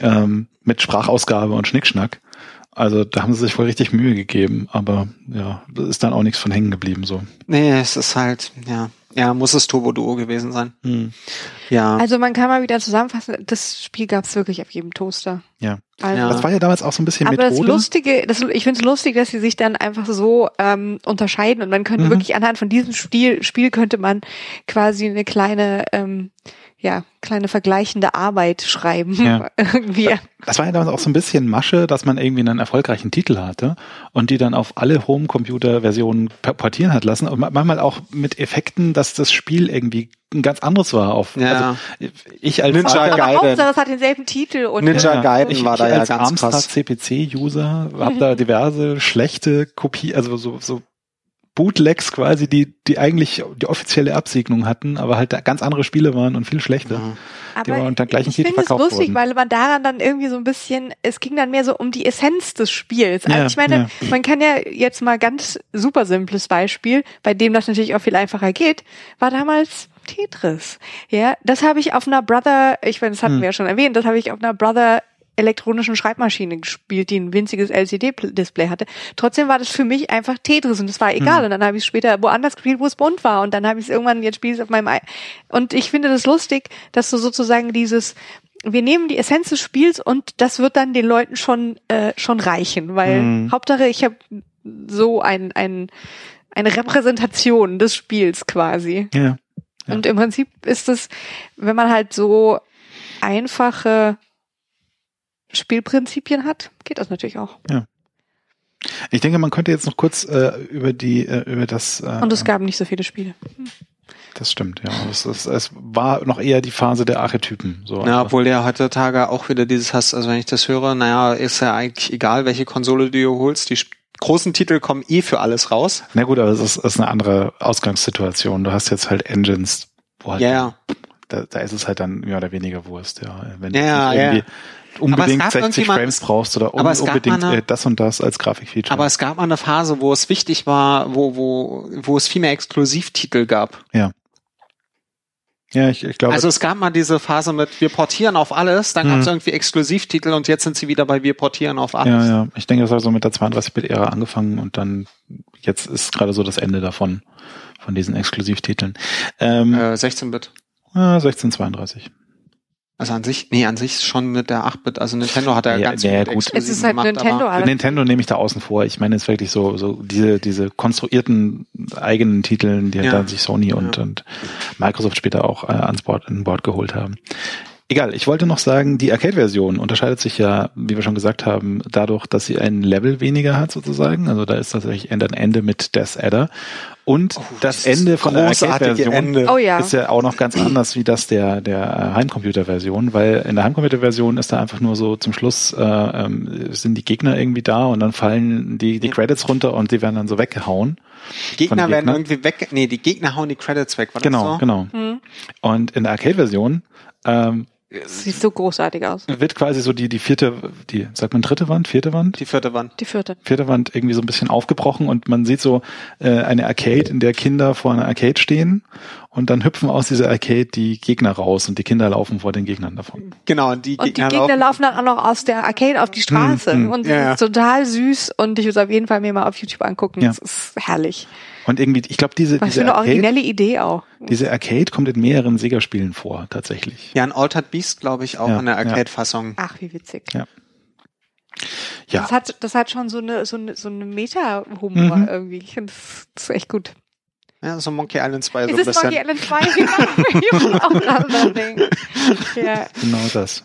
Ähm, 0.00 0.46
mit 0.64 0.80
Sprachausgabe 0.80 1.52
und 1.54 1.66
Schnickschnack. 1.66 2.20
Also 2.74 3.04
da 3.04 3.22
haben 3.22 3.34
sie 3.34 3.40
sich 3.40 3.58
wohl 3.58 3.66
richtig 3.66 3.92
Mühe 3.92 4.14
gegeben, 4.14 4.66
aber 4.72 5.06
ja, 5.28 5.62
da 5.72 5.86
ist 5.86 6.02
dann 6.02 6.12
auch 6.14 6.22
nichts 6.22 6.38
von 6.40 6.50
hängen 6.50 6.70
geblieben 6.70 7.04
so. 7.04 7.22
Nee, 7.46 7.78
es 7.78 7.96
ist 7.96 8.16
halt, 8.16 8.50
ja, 8.66 8.88
ja, 9.14 9.34
muss 9.34 9.52
es 9.52 9.66
Turbo 9.66 9.92
Duo 9.92 10.14
gewesen 10.16 10.52
sein. 10.52 10.72
Hm. 10.82 11.12
Ja. 11.68 11.98
Also 11.98 12.18
man 12.18 12.32
kann 12.32 12.48
mal 12.48 12.62
wieder 12.62 12.80
zusammenfassen, 12.80 13.36
das 13.46 13.84
Spiel 13.84 14.06
gab's 14.06 14.34
wirklich 14.36 14.62
auf 14.62 14.70
jedem 14.70 14.94
Toaster. 14.94 15.42
Ja. 15.58 15.80
Also, 16.00 16.16
Ja. 16.16 16.28
Das 16.30 16.42
war 16.42 16.50
ja 16.50 16.58
damals 16.58 16.82
auch 16.82 16.94
so 16.94 17.02
ein 17.02 17.04
bisschen 17.04 17.26
Aber 17.26 17.36
das 17.36 17.52
Methode. 17.52 17.68
Lustige, 17.72 18.24
das, 18.26 18.40
ich 18.40 18.64
finde 18.64 18.80
es 18.80 18.84
lustig, 18.86 19.16
dass 19.16 19.28
sie 19.30 19.38
sich 19.40 19.56
dann 19.56 19.76
einfach 19.76 20.06
so 20.06 20.48
ähm, 20.58 20.98
unterscheiden 21.04 21.62
und 21.62 21.68
man 21.68 21.84
könnte 21.84 22.04
Mhm. 22.04 22.10
wirklich 22.10 22.34
anhand 22.34 22.56
von 22.56 22.70
diesem 22.70 22.94
Spiel, 22.94 23.42
Spiel 23.42 23.70
könnte 23.70 23.98
man 23.98 24.22
quasi 24.66 25.06
eine 25.10 25.24
kleine, 25.24 25.84
ähm, 25.92 26.30
ja, 26.82 27.04
kleine 27.20 27.48
vergleichende 27.48 28.14
Arbeit 28.14 28.62
schreiben. 28.62 29.14
Ja. 29.14 29.48
Irgendwie. 29.56 30.10
Das 30.44 30.58
war 30.58 30.66
ja 30.66 30.72
damals 30.72 30.90
auch 30.92 30.98
so 30.98 31.08
ein 31.08 31.12
bisschen 31.12 31.48
Masche, 31.48 31.86
dass 31.86 32.04
man 32.04 32.18
irgendwie 32.18 32.40
einen 32.40 32.58
erfolgreichen 32.58 33.10
Titel 33.12 33.38
hatte 33.38 33.76
und 34.12 34.30
die 34.30 34.38
dann 34.38 34.52
auf 34.54 34.72
alle 34.76 35.06
Home-Computer-Versionen 35.06 36.30
portieren 36.42 36.92
hat 36.92 37.04
lassen 37.04 37.28
und 37.28 37.38
ma- 37.38 37.50
manchmal 37.50 37.78
auch 37.78 38.00
mit 38.10 38.38
Effekten, 38.40 38.92
dass 38.92 39.14
das 39.14 39.30
Spiel 39.32 39.68
irgendwie 39.70 40.10
ein 40.34 40.42
ganz 40.42 40.58
anderes 40.60 40.92
war. 40.94 41.14
Auf, 41.14 41.36
Ja. 41.36 41.76
also 42.00 42.12
ich 42.40 42.64
als 42.64 42.74
Ninja 42.74 42.88
Vater- 42.90 43.16
Gaiden. 43.16 43.36
Hauptsache, 43.50 43.70
es 43.70 43.76
hat 43.76 43.88
denselben 43.88 44.26
Titel 44.26 44.66
und 44.66 44.84
Ninja 44.84 45.20
Gaiden 45.20 45.52
ich, 45.52 45.64
war 45.64 45.74
ich 45.74 45.78
da 45.80 45.88
ja 45.88 46.00
als 46.00 46.08
ganz 46.08 46.30
Amstrad. 46.30 46.54
CPC-User 46.62 47.90
habe 47.98 48.16
da 48.18 48.34
diverse 48.34 48.98
schlechte 49.00 49.66
Kopie, 49.66 50.14
also 50.14 50.36
so, 50.36 50.58
so 50.60 50.82
Bootlegs 51.54 52.12
quasi, 52.12 52.48
die, 52.48 52.74
die 52.86 52.98
eigentlich 52.98 53.44
die 53.60 53.66
offizielle 53.66 54.14
Absegnung 54.14 54.66
hatten, 54.66 54.96
aber 54.96 55.16
halt 55.18 55.32
ganz 55.44 55.62
andere 55.62 55.84
Spiele 55.84 56.14
waren 56.14 56.34
und 56.34 56.46
viel 56.46 56.60
schlechter. 56.60 57.00
Aber 57.54 57.64
die 57.64 57.72
aber 57.72 57.82
unter 57.84 58.06
gleichen 58.06 58.30
ich 58.30 58.36
Titel 58.36 58.48
finde 58.48 58.62
es 58.62 58.68
lustig, 58.70 58.98
wurden. 59.08 59.14
weil 59.14 59.34
man 59.34 59.48
daran 59.50 59.82
dann 59.84 60.00
irgendwie 60.00 60.28
so 60.28 60.36
ein 60.36 60.44
bisschen, 60.44 60.94
es 61.02 61.20
ging 61.20 61.36
dann 61.36 61.50
mehr 61.50 61.64
so 61.64 61.76
um 61.76 61.90
die 61.90 62.06
Essenz 62.06 62.54
des 62.54 62.70
Spiels. 62.70 63.26
Also 63.26 63.38
Ja, 63.38 63.46
ich 63.46 63.56
meine, 63.58 63.90
man 64.08 64.22
kann 64.22 64.40
ja 64.40 64.66
jetzt 64.70 65.02
mal 65.02 65.18
ganz 65.18 65.58
super 65.74 66.06
simples 66.06 66.48
Beispiel, 66.48 67.04
bei 67.22 67.34
dem 67.34 67.52
das 67.52 67.68
natürlich 67.68 67.94
auch 67.94 68.00
viel 68.00 68.16
einfacher 68.16 68.54
geht, 68.54 68.82
war 69.18 69.30
damals 69.30 69.88
Tetris. 70.06 70.78
Ja, 71.10 71.34
das 71.44 71.62
habe 71.62 71.80
ich 71.80 71.92
auf 71.92 72.06
einer 72.06 72.22
Brother, 72.22 72.78
ich 72.82 73.00
meine, 73.02 73.14
das 73.14 73.22
hatten 73.22 73.34
Hm. 73.34 73.40
wir 73.42 73.46
ja 73.48 73.52
schon 73.52 73.66
erwähnt, 73.66 73.94
das 73.94 74.04
habe 74.06 74.18
ich 74.18 74.32
auf 74.32 74.42
einer 74.42 74.54
Brother 74.54 75.02
elektronischen 75.36 75.96
Schreibmaschine 75.96 76.58
gespielt, 76.58 77.10
die 77.10 77.18
ein 77.18 77.32
winziges 77.32 77.70
LCD-Display 77.70 78.68
hatte. 78.68 78.86
Trotzdem 79.16 79.48
war 79.48 79.58
das 79.58 79.68
für 79.68 79.84
mich 79.84 80.10
einfach 80.10 80.36
Tetris 80.38 80.80
und 80.80 80.90
es 80.90 81.00
war 81.00 81.14
egal. 81.14 81.38
Hm. 81.38 81.44
Und 81.44 81.50
dann 81.50 81.64
habe 81.64 81.76
ich 81.76 81.82
es 81.82 81.86
später 81.86 82.22
woanders 82.22 82.54
gespielt, 82.56 82.80
wo 82.80 82.86
es 82.86 82.96
bunt 82.96 83.24
war. 83.24 83.42
Und 83.42 83.54
dann 83.54 83.66
habe 83.66 83.80
ich 83.80 83.86
es 83.86 83.90
irgendwann, 83.90 84.22
jetzt 84.22 84.36
spiele 84.36 84.54
ich 84.54 84.60
es 84.60 84.62
auf 84.62 84.70
meinem 84.70 84.88
I 84.88 84.98
Und 85.48 85.72
ich 85.72 85.90
finde 85.90 86.08
das 86.08 86.26
lustig, 86.26 86.68
dass 86.92 87.10
du 87.10 87.16
sozusagen 87.16 87.72
dieses, 87.72 88.14
wir 88.62 88.82
nehmen 88.82 89.08
die 89.08 89.16
Essenz 89.16 89.48
des 89.48 89.60
Spiels 89.60 90.00
und 90.00 90.40
das 90.40 90.58
wird 90.58 90.76
dann 90.76 90.92
den 90.92 91.06
Leuten 91.06 91.36
schon, 91.36 91.78
äh, 91.88 92.12
schon 92.16 92.38
reichen. 92.38 92.94
Weil 92.94 93.20
Hm. 93.20 93.52
Hauptsache, 93.52 93.86
ich 93.86 94.04
habe 94.04 94.16
so 94.88 95.22
ein, 95.22 95.52
ein, 95.52 95.88
eine 96.50 96.76
Repräsentation 96.76 97.78
des 97.78 97.94
Spiels 97.94 98.46
quasi. 98.46 99.08
Ja. 99.14 99.38
Ja. 99.86 99.94
Und 99.94 100.06
im 100.06 100.16
Prinzip 100.16 100.48
ist 100.66 100.88
es, 100.88 101.08
wenn 101.56 101.74
man 101.74 101.90
halt 101.90 102.12
so 102.12 102.60
einfache 103.20 104.18
Spielprinzipien 105.52 106.44
hat, 106.44 106.70
geht 106.84 106.98
das 106.98 107.10
natürlich 107.10 107.38
auch. 107.38 107.58
Ich 109.10 109.20
denke, 109.20 109.38
man 109.38 109.50
könnte 109.50 109.70
jetzt 109.70 109.86
noch 109.86 109.96
kurz 109.96 110.24
äh, 110.24 110.56
über 110.70 110.92
die 110.92 111.26
äh, 111.26 111.42
über 111.50 111.66
das 111.66 112.00
äh, 112.00 112.18
Und 112.20 112.32
es 112.32 112.44
gab 112.44 112.60
nicht 112.62 112.76
so 112.76 112.84
viele 112.84 113.04
Spiele. 113.04 113.34
das 114.34 114.50
stimmt 114.50 114.82
ja 114.84 114.92
es, 115.10 115.24
es, 115.24 115.46
es 115.46 115.70
war 115.74 116.24
noch 116.26 116.40
eher 116.40 116.60
die 116.60 116.72
Phase 116.72 117.04
der 117.04 117.20
Archetypen 117.20 117.82
so 117.86 118.04
Ja, 118.04 118.22
obwohl 118.22 118.42
der 118.44 118.64
heutzutage 118.64 119.28
auch 119.28 119.48
wieder 119.48 119.66
dieses 119.66 119.94
hast, 119.94 120.14
also 120.14 120.28
wenn 120.28 120.38
ich 120.38 120.46
das 120.46 120.66
höre, 120.66 120.94
naja, 120.96 121.32
ist 121.34 121.60
ja 121.60 121.74
eigentlich 121.74 122.12
egal, 122.12 122.44
welche 122.44 122.64
Konsole 122.64 123.04
du 123.04 123.10
dir 123.12 123.30
holst, 123.30 123.70
die 123.70 123.78
großen 124.20 124.52
Titel 124.52 124.80
kommen 124.80 125.04
eh 125.08 125.22
für 125.22 125.38
alles 125.38 125.70
raus. 125.70 126.02
na 126.14 126.24
gut 126.24 126.38
aber 126.40 126.50
es 126.50 126.60
ist, 126.60 126.76
ist 126.78 126.98
eine 126.98 127.08
andere 127.08 127.54
Ausgangssituation 127.60 128.64
du 128.64 128.72
hast 128.72 128.90
jetzt 128.90 129.10
halt 129.10 129.26
Engines 129.26 129.88
wo 130.18 130.32
halt 130.32 130.40
Ja, 130.42 130.50
ja. 130.50 130.74
da, 131.28 131.44
da 131.48 131.60
ist 131.60 131.72
es 131.72 131.86
halt 131.86 132.00
dann 132.00 132.20
mehr 132.20 132.36
oder 132.38 132.50
weniger 132.50 132.84
Wurst 132.86 133.22
ja 133.22 133.46
wenn 133.60 133.72
Ja, 133.74 134.10
du 134.10 134.16
ja, 134.18 134.32
ja. 134.34 134.42
Unbedingt 135.00 135.40
gab 135.40 135.52
60 135.52 135.62
irgendjemand- 135.62 135.98
Frames 136.00 136.20
brauchst 136.20 136.56
oder 136.56 136.74
un 136.74 136.86
unbedingt 136.86 137.44
eine- 137.44 137.56
äh, 137.58 137.62
das 137.66 137.86
und 137.86 137.98
das 138.00 138.20
als 138.20 138.38
Grafikfeature 138.38 138.92
Aber 138.92 139.06
es 139.06 139.18
gab 139.18 139.36
mal 139.36 139.44
eine 139.44 139.56
Phase, 139.56 140.00
wo 140.00 140.12
es 140.12 140.28
wichtig 140.28 140.66
war, 140.66 141.14
wo, 141.14 141.36
wo, 141.36 141.88
wo 142.02 142.16
es 142.16 142.28
viel 142.28 142.40
mehr 142.40 142.52
Exklusivtitel 142.52 143.46
gab. 143.46 143.84
ja 143.92 145.88
ich, 145.88 146.04
ich 146.04 146.18
glaube 146.18 146.34
Also 146.34 146.48
es 146.48 146.60
gab 146.60 146.76
mal 146.76 146.90
diese 146.90 147.18
Phase 147.18 147.52
mit, 147.54 147.80
wir 147.80 147.88
portieren 147.88 148.36
auf 148.36 148.52
alles, 148.52 148.92
dann 148.92 149.06
Mhm. 149.06 149.10
gab 149.12 149.20
es 149.20 149.26
irgendwie 149.26 149.52
Exklusivtitel 149.52 150.30
und 150.32 150.46
jetzt 150.48 150.64
sind 150.64 150.76
sie 150.76 150.86
wieder 150.88 151.06
bei 151.06 151.22
wir 151.22 151.32
portieren 151.34 151.78
auf 151.78 151.94
alles. 151.94 152.26
Ja, 152.26 152.42
ja. 152.44 152.48
Ich 152.56 152.66
denke, 152.66 152.82
das 152.84 152.90
hat 152.90 153.00
so 153.00 153.10
mit 153.10 153.24
der 153.24 153.32
32-Bit-Ära 153.32 154.04
angefangen 154.08 154.58
und 154.58 154.76
dann 154.76 155.06
jetzt 155.60 155.86
ist 155.86 156.12
gerade 156.12 156.34
so 156.34 156.42
das 156.42 156.58
Ende 156.58 156.80
davon, 156.82 157.22
von 157.80 157.94
diesen 157.94 158.14
Exklusivtiteln. 158.14 158.94
Ähm, 159.40 159.72
Äh, 159.72 159.94
16-Bit. 159.96 160.50
ja, 160.94 161.14
1632. 161.18 162.10
Also 163.02 163.14
an 163.14 163.24
sich, 163.24 163.48
nee, 163.50 163.66
an 163.66 163.76
sich 163.76 164.00
schon 164.00 164.26
mit 164.32 164.48
der 164.48 164.64
8-Bit. 164.64 165.00
Also 165.00 165.16
Nintendo 165.16 165.54
hat 165.56 165.66
ja, 165.66 165.76
Ja, 165.76 165.90
ganz 165.90 166.02
ja, 166.04 166.10
viele 166.22 166.34
gut. 166.36 166.46
Es 166.54 166.68
ist 166.68 166.84
halt 166.84 166.92
gemacht, 166.92 167.06
Nintendo, 167.06 167.48
aber- 167.48 167.66
Nintendo 167.66 168.04
nehme 168.04 168.20
ich 168.20 168.26
da 168.26 168.36
außen 168.36 168.60
vor. 168.60 168.84
Ich 168.84 169.00
meine 169.00 169.16
jetzt 169.16 169.26
wirklich 169.26 169.50
so, 169.50 169.76
so 169.76 169.94
diese, 170.04 170.38
diese 170.38 170.70
konstruierten 170.70 171.66
eigenen 171.96 172.42
Titeln, 172.44 172.92
die 172.92 172.98
Ja. 172.98 173.10
dann 173.10 173.26
sich 173.26 173.42
Sony 173.42 173.72
und, 173.72 173.96
Ja. 173.96 174.02
und 174.04 174.24
Microsoft 174.78 175.16
später 175.16 175.44
auch 175.44 175.64
äh, 175.68 175.72
ans 175.72 176.02
Bord, 176.02 176.28
an 176.28 176.44
Bord 176.44 176.62
geholt 176.62 176.94
haben. 176.94 177.16
Egal, 177.92 178.14
ich 178.14 178.26
wollte 178.26 178.46
noch 178.46 178.56
sagen, 178.56 178.96
die 178.96 179.12
Arcade-Version 179.12 179.76
unterscheidet 179.78 180.18
sich 180.18 180.38
ja, 180.38 180.70
wie 180.74 180.96
wir 180.96 181.02
schon 181.02 181.14
gesagt 181.14 181.44
haben, 181.44 181.82
dadurch, 181.90 182.26
dass 182.26 182.46
sie 182.46 182.56
ein 182.58 182.82
Level 182.82 183.20
weniger 183.20 183.60
hat 183.60 183.70
sozusagen. 183.70 184.30
Also 184.30 184.46
da 184.46 184.54
ist 184.54 184.70
tatsächlich 184.70 185.12
ein 185.12 185.20
Ende 185.20 185.60
mit 185.60 185.94
Death 185.94 186.16
Adder. 186.18 186.48
Und 187.04 187.36
Oh, 187.38 187.42
das 187.60 187.84
Ende 187.84 188.16
von 188.16 188.32
der 188.32 188.46
Arcade-Version 188.46 189.12
Ende. 189.12 189.46
Oh 189.52 189.58
ja. 189.58 189.78
ist 189.78 189.92
ja 189.92 190.08
auch 190.08 190.22
noch 190.22 190.38
ganz 190.38 190.56
anders 190.56 190.96
wie 190.96 191.04
das 191.04 191.26
der, 191.26 191.60
der 191.60 191.82
äh, 191.82 192.16
Heimcomputer-Version, 192.16 193.12
weil 193.12 193.44
in 193.46 193.56
der 193.56 193.64
Heimcomputer-Version 193.64 194.38
ist 194.38 194.52
da 194.52 194.58
einfach 194.58 194.80
nur 194.80 194.96
so 194.96 195.16
zum 195.16 195.34
Schluss 195.34 195.74
äh, 195.74 195.82
ähm, 195.82 196.68
sind 196.70 196.94
die 196.94 197.04
Gegner 197.04 197.36
irgendwie 197.36 197.60
da 197.60 197.84
und 197.84 198.00
dann 198.00 198.12
fallen 198.12 198.78
die, 198.78 199.00
die 199.00 199.10
Credits 199.10 199.46
runter 199.50 199.74
und 199.74 199.90
die 199.90 200.00
werden 200.00 200.14
dann 200.14 200.28
so 200.28 200.38
weggehauen. 200.38 200.96
Die 201.58 201.68
Gegner 201.68 201.90
werden 201.90 202.08
irgendwie 202.08 202.42
weg, 202.42 202.68
nee, 202.70 202.86
die 202.86 203.02
Gegner 203.02 203.36
hauen 203.36 203.50
die 203.50 203.56
Credits 203.56 203.98
weg, 203.98 204.14
war 204.14 204.22
Genau, 204.22 204.44
das 204.44 204.52
so? 204.54 204.58
genau. 204.60 204.86
Hm. 204.92 205.20
Und 205.60 205.90
in 205.90 206.04
der 206.04 206.12
Arcade-Version 206.12 206.80
ähm, 207.26 207.66
Sieht 208.06 208.40
so 208.40 208.50
großartig 208.50 209.06
aus. 209.06 209.26
wird 209.28 209.54
quasi 209.54 209.80
so 209.80 209.92
die, 209.92 210.08
die 210.08 210.18
vierte, 210.18 210.54
die, 210.90 211.08
sagt 211.14 211.32
man 211.32 211.42
dritte 211.42 211.68
Wand, 211.68 211.88
vierte 211.88 212.12
Wand? 212.12 212.40
Die 212.40 212.46
vierte 212.46 212.72
Wand. 212.74 212.92
Die 213.00 213.04
vierte. 213.04 213.36
vierte 213.42 213.68
Wand 213.68 213.94
irgendwie 213.94 214.14
so 214.14 214.20
ein 214.20 214.26
bisschen 214.26 214.48
aufgebrochen 214.48 215.08
und 215.08 215.28
man 215.28 215.44
sieht 215.44 215.60
so 215.60 215.82
äh, 216.18 216.30
eine 216.42 216.66
Arcade, 216.66 217.10
in 217.10 217.20
der 217.20 217.32
Kinder 217.32 217.74
vor 217.74 217.92
einer 217.92 218.06
Arcade 218.06 218.40
stehen 218.40 218.82
und 219.30 219.50
dann 219.50 219.64
hüpfen 219.64 219.88
aus 219.90 220.08
dieser 220.08 220.28
Arcade 220.28 220.66
die 220.66 221.00
Gegner 221.00 221.32
raus 221.32 221.68
und 221.68 221.78
die 221.78 221.82
Kinder 221.84 222.08
laufen 222.10 222.40
vor 222.40 222.52
den 222.52 222.64
Gegnern 222.64 222.96
davon. 222.96 223.34
Genau, 223.46 223.72
und 223.72 223.84
die 223.86 223.96
Und 223.96 224.06
die 224.06 224.12
Gegner, 224.12 224.28
Gegner 224.28 224.56
laufen. 224.56 224.60
laufen 224.60 224.82
dann 224.82 224.94
auch 225.08 225.16
noch 225.16 225.24
aus 225.24 225.44
der 225.44 225.64
Arcade 225.64 226.02
auf 226.02 226.10
die 226.10 226.22
Straße. 226.22 226.72
Hm, 226.72 226.84
hm. 226.84 226.90
Und 226.92 227.06
Ja, 227.06 227.16
ja. 227.16 227.36
total 227.36 227.86
süß 227.86 228.32
und 228.36 228.58
ich 228.58 228.64
würde 228.66 228.78
es 228.80 228.84
auf 228.84 228.90
jeden 228.90 229.06
Fall 229.06 229.20
mir 229.20 229.32
mal 229.32 229.48
auf 229.48 229.56
YouTube 229.58 229.82
angucken. 229.82 230.20
Ja. 230.22 230.28
Das 230.28 230.38
ist 230.38 230.72
herrlich. 230.76 231.28
Und 231.66 231.78
irgendwie, 231.80 232.02
ich 232.08 232.16
glaube, 232.16 232.34
diese, 232.36 232.60
Was 232.60 232.68
für 232.68 232.70
diese 232.70 232.80
eine 232.82 232.90
Arcade, 232.94 233.08
originelle 233.08 233.40
Idee 233.40 233.78
auch. 233.80 234.02
diese 234.20 234.50
Arcade 234.50 234.86
kommt 234.86 235.08
in 235.08 235.20
mehreren 235.20 235.58
Sega-Spielen 235.58 236.12
vor, 236.12 236.46
tatsächlich. 236.50 237.12
Ja, 237.14 237.22
ein 237.22 237.32
Altered 237.32 237.70
Beast, 237.70 238.00
glaube 238.00 238.24
ich, 238.24 238.38
auch 238.38 238.48
Ja, 238.48 238.58
in 238.60 238.66
der 238.66 238.74
ja. 238.74 238.80
Arcade-Fassung. 238.80 239.54
Ach, 239.56 239.76
wie 239.80 239.92
witzig. 239.92 240.24
Ja. 240.32 240.46
Ja, 242.08 242.22
Das 242.22 242.32
hat, 242.32 242.56
das 242.60 242.74
hat 242.74 242.90
schon 242.90 243.08
so 243.08 243.18
eine, 243.18 243.46
so 243.46 243.56
eine, 243.56 243.76
so 243.76 243.88
eine 243.88 244.04
Meta-Humor 244.06 245.16
Mhm. 245.16 245.28
irgendwie. 245.28 245.58
Ich 245.58 245.74
finde 245.74 245.92
das, 245.92 246.26
das 246.34 246.44
ist 246.44 246.50
echt 246.50 246.68
gut. 246.68 246.92
Ja, 247.62 247.78
so 247.78 247.90
Monkey 247.92 248.18
Island 248.18 248.42
2 248.42 248.64
so 248.64 248.70
ein 248.70 248.76
bisschen. 248.84 248.94
Monkey 249.02 249.18
Island 249.20 249.40
2, 249.40 249.60
genau. 249.76 250.78
auch. 252.56 252.56
Ja. 252.56 252.86
genau 253.00 253.28
das. 253.32 253.62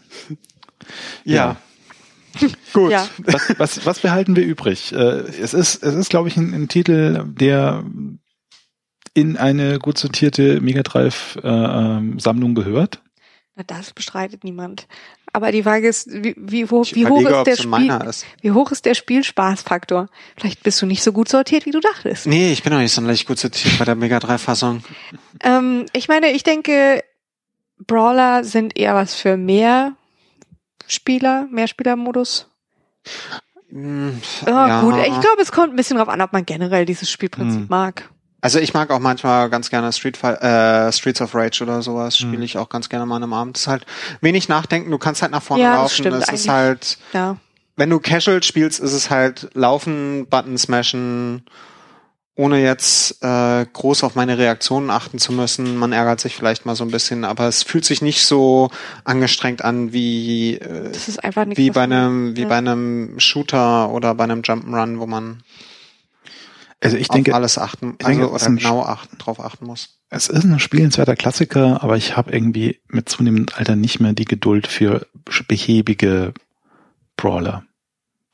ja. 1.24 1.56
Gut. 2.74 2.92
Ja. 2.92 3.08
was, 3.18 3.54
was, 3.58 3.86
was 3.86 4.00
behalten 4.00 4.36
wir 4.36 4.44
übrig? 4.44 4.92
Äh, 4.94 4.98
es 4.98 5.54
ist, 5.54 5.84
es 5.84 5.96
ist, 5.96 6.10
glaube 6.10 6.30
ich, 6.30 6.38
ein, 6.38 6.54
ein 6.54 6.68
Titel, 6.68 7.26
der 7.28 7.84
in 9.14 9.36
eine 9.36 9.80
gut 9.80 9.98
sortierte 9.98 10.62
Mega 10.62 10.84
Drive 10.84 11.40
äh, 11.44 11.48
ähm, 11.48 12.20
Sammlung 12.20 12.54
gehört. 12.54 13.02
Na, 13.56 13.64
das 13.64 13.92
bestreitet 13.92 14.44
niemand. 14.44 14.88
Aber 15.34 15.52
die 15.52 15.64
Frage 15.64 15.88
ist, 15.88 16.08
wie, 16.12 16.36
wie 16.38 16.66
hoch, 16.66 16.86
Ich 16.86 16.96
wie 16.96 17.08
hoch 17.08 17.22
überlege, 17.22 17.30
ist 17.30 17.40
ob 17.40 17.46
der 17.46 17.56
Spiel, 17.56 18.10
ist. 18.10 18.26
wie 18.42 18.52
hoch 18.52 18.72
ist 18.72 18.86
der 18.86 18.94
Spielspaßfaktor? 18.94 20.08
Vielleicht 20.38 20.62
bist 20.64 20.82
du 20.82 20.86
nicht 20.86 21.02
so 21.04 21.12
gut 21.12 21.30
sortiert, 21.30 21.66
wie 21.66 21.72
du 21.72 21.80
dachtest. 21.80 22.28
Nee, 22.28 22.52
ich 22.52 22.62
bin 22.64 22.72
noch 22.72 22.80
nicht 22.80 22.94
sonderlich 22.94 23.26
gut 23.26 23.40
sortiert 23.40 23.80
bei 23.80 23.86
der 23.86 23.96
Mega 23.96 24.20
3 24.20 24.38
Fassung. 24.38 24.84
Ähm, 25.42 25.86
ich 25.94 26.08
meine, 26.08 26.32
ich 26.32 26.44
denke, 26.44 27.04
Brawler 27.86 28.44
sind 28.44 28.78
eher 28.78 28.94
was 28.96 29.16
für 29.16 29.36
mehr 29.38 29.97
Spieler, 30.88 31.48
Mehrspielermodus. 31.52 32.48
Hm, 33.70 34.22
Ja, 34.46 34.82
gut. 34.82 34.96
Ich 34.98 35.20
glaube, 35.20 35.42
es 35.42 35.52
kommt 35.52 35.74
ein 35.74 35.76
bisschen 35.76 35.98
drauf 35.98 36.10
an, 36.10 36.22
ob 36.22 36.34
man 36.34 36.46
generell 36.46 36.86
dieses 36.86 37.10
Spielprinzip 37.12 37.62
Hm. 37.62 37.68
mag. 37.70 38.10
Also 38.40 38.60
ich 38.60 38.74
mag 38.74 38.92
auch 38.92 39.00
manchmal 39.00 39.50
ganz 39.50 39.70
gerne 39.70 39.92
Street 39.92 40.24
äh, 40.24 40.92
Streets 40.92 41.22
of 41.22 41.34
Rage 41.36 41.64
oder 41.64 41.82
sowas, 41.82 42.18
Hm. 42.20 42.28
spiele 42.30 42.46
ich 42.46 42.58
auch 42.58 42.70
ganz 42.70 42.88
gerne 42.88 43.06
mal 43.06 43.18
an 43.18 43.24
einem 43.24 43.34
Abend. 43.34 43.58
Das 43.58 43.64
ist 43.64 43.68
halt 43.68 43.86
wenig 44.22 44.48
nachdenken, 44.48 44.92
du 44.92 44.98
kannst 44.98 45.22
halt 45.22 45.32
nach 45.32 45.42
vorne 45.44 45.64
Ja, 45.64 45.72
das 45.72 45.78
laufen. 45.82 45.94
stimmt 45.96 46.16
es 46.24 46.30
ist 46.30 46.48
halt, 46.50 46.98
Ja. 47.14 47.38
wenn 47.76 47.90
du 47.90 48.00
casual 48.00 48.42
spielst, 48.44 48.80
ist 48.80 48.94
es 48.94 49.10
halt 49.10 49.50
laufen, 49.54 50.28
Button 50.30 50.58
smashen, 50.58 51.44
ohne 52.38 52.62
jetzt 52.64 53.24
äh, 53.24 53.66
groß 53.66 54.04
auf 54.04 54.16
meine 54.16 54.38
Reaktionen 54.38 54.90
achten 54.92 55.18
zu 55.20 55.34
müssen. 55.34 55.76
Man 55.76 55.92
ärgert 55.92 56.20
sich 56.20 56.36
vielleicht 56.36 56.66
mal 56.66 56.76
so 56.76 56.84
ein 56.86 56.92
bisschen, 56.92 57.26
aber 57.26 57.48
es 57.48 57.64
fühlt 57.64 57.84
sich 57.84 58.02
nicht 58.02 58.24
so 58.24 58.70
angestrengt 59.04 59.64
an 59.66 59.92
wie 59.92 60.54
äh, 60.56 60.92
Das 60.92 61.08
ist 61.10 61.24
einfach 61.24 61.46
nichts. 61.46 61.58
wie 61.58 61.72
bei 61.72 61.84
einem 61.84 62.36
wie 62.38 62.44
ja. 62.44 62.48
bei 62.48 62.58
einem 62.58 63.20
Shooter 63.20 63.90
oder 63.90 64.14
bei 64.16 64.24
einem 64.26 64.42
Jump'n'Run, 64.42 65.00
wo 65.00 65.08
man 65.08 65.42
Also 66.80 66.96
ich 66.96 67.10
auf 67.10 67.16
denke, 67.16 67.34
alles 67.34 67.58
achten, 67.58 67.96
ich 68.00 68.06
also 68.06 68.20
denke, 68.20 68.34
oder 68.34 68.46
genau 68.56 68.84
achten, 68.84 69.18
drauf 69.18 69.40
achten 69.40 69.66
muss. 69.66 69.98
es 70.12 70.30
ist 70.30 70.44
ein 70.44 70.60
spielenswerter 70.60 71.16
Klassiker, 71.16 71.82
aber 71.84 71.98
ich 71.98 72.16
habe 72.18 72.32
irgendwie 72.32 72.80
mit 72.88 73.10
zunehmendem 73.10 73.56
Alter 73.58 73.76
nicht 73.76 74.00
mehr 74.00 74.14
die 74.14 74.26
Geduld 74.26 74.68
für 74.68 75.08
behäbige 75.48 76.34
Brawler. 77.18 77.64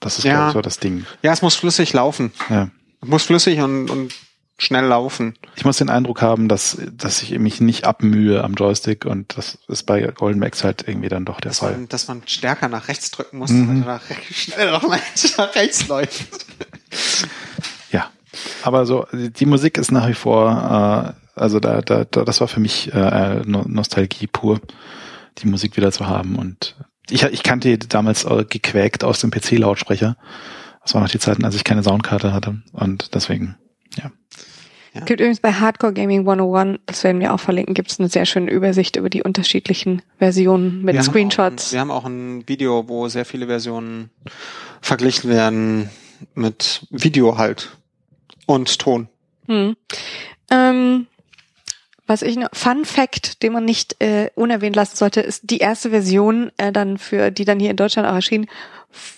Das 0.01 0.17
ist 0.17 0.25
Ja. 0.25 0.47
ich, 0.49 0.53
so 0.53 0.61
das 0.61 0.77
Ding. 0.79 1.05
Ja, 1.21 1.31
es 1.31 1.41
muss 1.41 1.55
flüssig 1.55 1.93
laufen. 1.93 2.33
Ja. 2.49 2.69
Muss 3.05 3.23
flüssig 3.23 3.59
und, 3.59 3.89
und 3.89 4.13
schnell 4.57 4.85
laufen. 4.85 5.35
Ich 5.55 5.65
muss 5.65 5.77
den 5.77 5.89
Eindruck 5.89 6.21
haben, 6.21 6.47
dass, 6.47 6.77
dass 6.91 7.21
ich 7.23 7.37
mich 7.39 7.59
nicht 7.59 7.85
abmühe 7.85 8.43
am 8.43 8.53
Joystick 8.53 9.05
und 9.05 9.35
das 9.37 9.57
ist 9.67 9.83
bei 9.83 9.99
Golden 10.01 10.39
Max 10.39 10.63
halt 10.63 10.87
irgendwie 10.87 11.09
dann 11.09 11.25
doch 11.25 11.41
der 11.41 11.49
Dass 11.51 11.59
Fall. 11.59 11.71
man, 11.73 11.89
dass 11.89 12.07
man 12.07 12.21
stärker 12.27 12.69
nach 12.69 12.87
rechts 12.87 13.11
drücken 13.11 13.39
muss, 13.39 13.49
Mhm. 13.49 13.81
er 13.81 13.85
nach, 13.85 14.01
schnell 14.31 14.71
nach, 15.37 15.55
rechts 15.55 15.87
läuft. 15.87 16.45
Ja. 17.91 18.09
Aber 18.63 18.85
so, 18.85 19.05
die 19.11 19.45
Musik 19.45 19.77
ist 19.77 19.91
nach 19.91 20.07
wie 20.07 20.13
vor, 20.13 21.15
äh, 21.35 21.39
also 21.39 21.59
da, 21.59 21.81
da, 21.81 22.05
da, 22.05 22.23
das 22.23 22.39
war 22.41 22.47
für 22.47 22.59
mich 22.59 22.93
äh, 22.93 23.41
No- 23.45 23.65
Nostalgie 23.67 24.27
pur, 24.27 24.59
die 25.39 25.47
Musik 25.47 25.77
wieder 25.77 25.91
zu 25.91 26.07
haben. 26.07 26.35
Und 26.35 26.75
ich, 27.09 27.23
ich 27.23 27.43
kannte 27.43 27.77
die 27.77 27.87
damals 27.87 28.25
gequäkt 28.49 29.03
aus 29.03 29.19
dem 29.19 29.31
PC-Lautsprecher. 29.31 30.15
Das 30.83 30.93
waren 30.93 31.03
noch 31.03 31.09
die 31.09 31.19
Zeiten, 31.19 31.45
als 31.45 31.55
ich 31.55 31.63
keine 31.63 31.83
Soundkarte 31.83 32.33
hatte. 32.33 32.61
Und 32.71 33.15
deswegen, 33.15 33.55
ja. 33.97 34.11
Es 34.95 35.05
gibt 35.05 35.21
übrigens 35.21 35.39
bei 35.39 35.51
Hardcore 35.51 35.93
Gaming 35.93 36.19
101, 36.19 36.79
das 36.85 37.03
werden 37.03 37.19
wir 37.19 37.33
auch 37.33 37.39
verlinken, 37.39 37.73
gibt 37.73 37.91
es 37.91 37.99
eine 37.99 38.09
sehr 38.09 38.27
schöne 38.27 38.51
Übersicht 38.51 38.95
über 38.95 39.09
die 39.09 39.23
unterschiedlichen 39.23 40.03
Versionen 40.19 40.83
mit 40.83 40.93
Wir 40.93 40.99
haben 40.99 41.09
Screenshots. 41.09 41.63
Auch 41.63 41.69
ein, 41.69 41.73
wir 41.73 41.79
haben 41.79 41.91
auch 41.91 42.05
ein 42.05 42.47
Video, 42.47 42.87
wo 42.87 43.07
sehr 43.07 43.25
viele 43.25 43.47
Versionen 43.47 44.11
verglichen 44.81 45.31
werden 45.31 45.89
mit 46.35 46.85
Video 46.91 47.39
halt 47.39 47.75
und 48.45 48.77
Ton. 48.77 49.07
Hm. 49.47 49.75
Ähm, 50.51 51.07
was 52.05 52.21
ich 52.21 52.35
noch, 52.35 52.49
Fun 52.53 52.85
Fact, 52.85 53.41
den 53.41 53.53
man 53.53 53.65
nicht 53.65 53.95
äh, 53.99 54.29
unerwähnt 54.35 54.75
lassen 54.75 54.95
sollte, 54.95 55.21
ist 55.21 55.49
die 55.49 55.57
erste 55.57 55.89
Version 55.89 56.51
äh, 56.57 56.71
dann 56.71 56.97
für, 56.97 57.31
die 57.31 57.45
dann 57.45 57.59
hier 57.59 57.71
in 57.71 57.77
Deutschland 57.77 58.07
auch 58.07 58.13
erschien, 58.13 58.47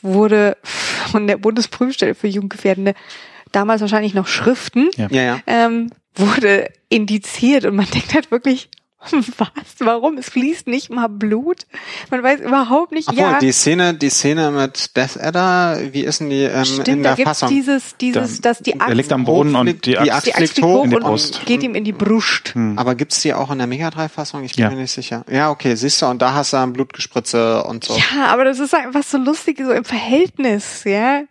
wurde 0.01 0.57
von 1.11 1.28
der 1.28 1.38
Bundesprüfstelle 1.38 2.15
für 2.15 2.28
Jugendgefährdende, 2.28 2.93
damals 3.51 3.82
wahrscheinlich 3.82 4.13
noch 4.13 4.28
Schriften, 4.28 4.89
Ja. 4.97 5.07
Ja, 5.09 5.21
ja. 5.21 5.39
ähm, 5.47 5.89
wurde 6.15 6.69
indiziert 6.89 7.65
und 7.65 7.76
man 7.76 7.86
denkt 7.93 8.13
halt 8.13 8.32
wirklich, 8.32 8.69
was? 9.38 9.49
Warum? 9.80 10.18
Es 10.18 10.30
fließt 10.30 10.68
nicht 10.68 10.89
mal 10.89 11.08
Blut. 11.08 11.66
Man 12.12 12.24
weiß 12.24 12.41
überhaupt 12.41 12.91
nicht. 12.91 13.08
Obwohl, 13.10 13.22
ja, 13.24 13.39
die 13.39 13.51
Szene, 13.51 13.93
die 13.93 14.10
Szene 14.10 14.51
mit 14.51 14.95
Death 14.95 15.18
Adder, 15.20 15.80
wie 15.91 16.01
ist 16.01 16.20
denn 16.20 16.30
die 16.30 16.43
ähm, 16.43 16.66
stimmt, 16.66 16.88
in 16.88 17.03
da 17.03 17.10
der 17.10 17.16
gibt's 17.18 17.39
Fassung? 17.39 17.49
dieses, 17.49 17.97
dieses, 17.97 18.41
dass 18.41 18.60
die 18.60 18.72
Er 18.80 18.89
liegt 18.95 19.08
Axt, 19.08 19.14
am 19.14 19.26
Boden 19.26 19.56
und 19.56 19.68
die 19.68 19.74
die 19.91 19.97
Axt, 19.97 20.12
Axt 20.12 20.28
die 20.28 20.32
Axt 20.34 20.38
fliegt 20.38 20.53
fliegt 20.53 20.66
hoch 20.68 20.78
hoch 20.80 20.84
in 20.86 20.89
die 20.89 20.95
und, 20.97 21.03
Brust. 21.03 21.39
und 21.39 21.45
geht 21.45 21.64
ihm 21.64 21.76
in 21.76 21.84
die 21.84 21.91
Brust. 21.91 22.53
Hm. 22.56 22.78
Aber 22.78 22.95
gibt's 22.95 23.22
die 23.22 23.34
auch 23.34 23.51
in 23.51 23.58
der 23.58 23.68
Mega 23.68 23.89
3 23.89 24.10
Fassung? 24.10 24.43
Ich 24.43 24.56
bin 24.56 24.64
Ja. 24.64 24.70
mir 24.72 24.78
nicht 24.78 24.91
sicher. 24.91 25.24
Ja, 25.30 25.49
okay, 25.51 25.76
siehst 25.76 26.01
du, 26.01 26.06
und 26.08 26.22
da 26.22 26.34
hast 26.34 26.53
du 26.53 26.58
dann 26.58 26.74
Blutgespritze 26.74 27.64
und 27.64 27.84
so. 27.84 27.95
Ja, 27.95 28.28
aber 28.28 28.43
das 28.45 28.60
ist 28.60 28.74
einfach 28.74 29.03
so 29.03 29.18
lustig, 29.18 29.60
so 29.64 29.72
im 29.72 29.86
Verhältnis, 29.86 30.84
ja. 30.86 31.24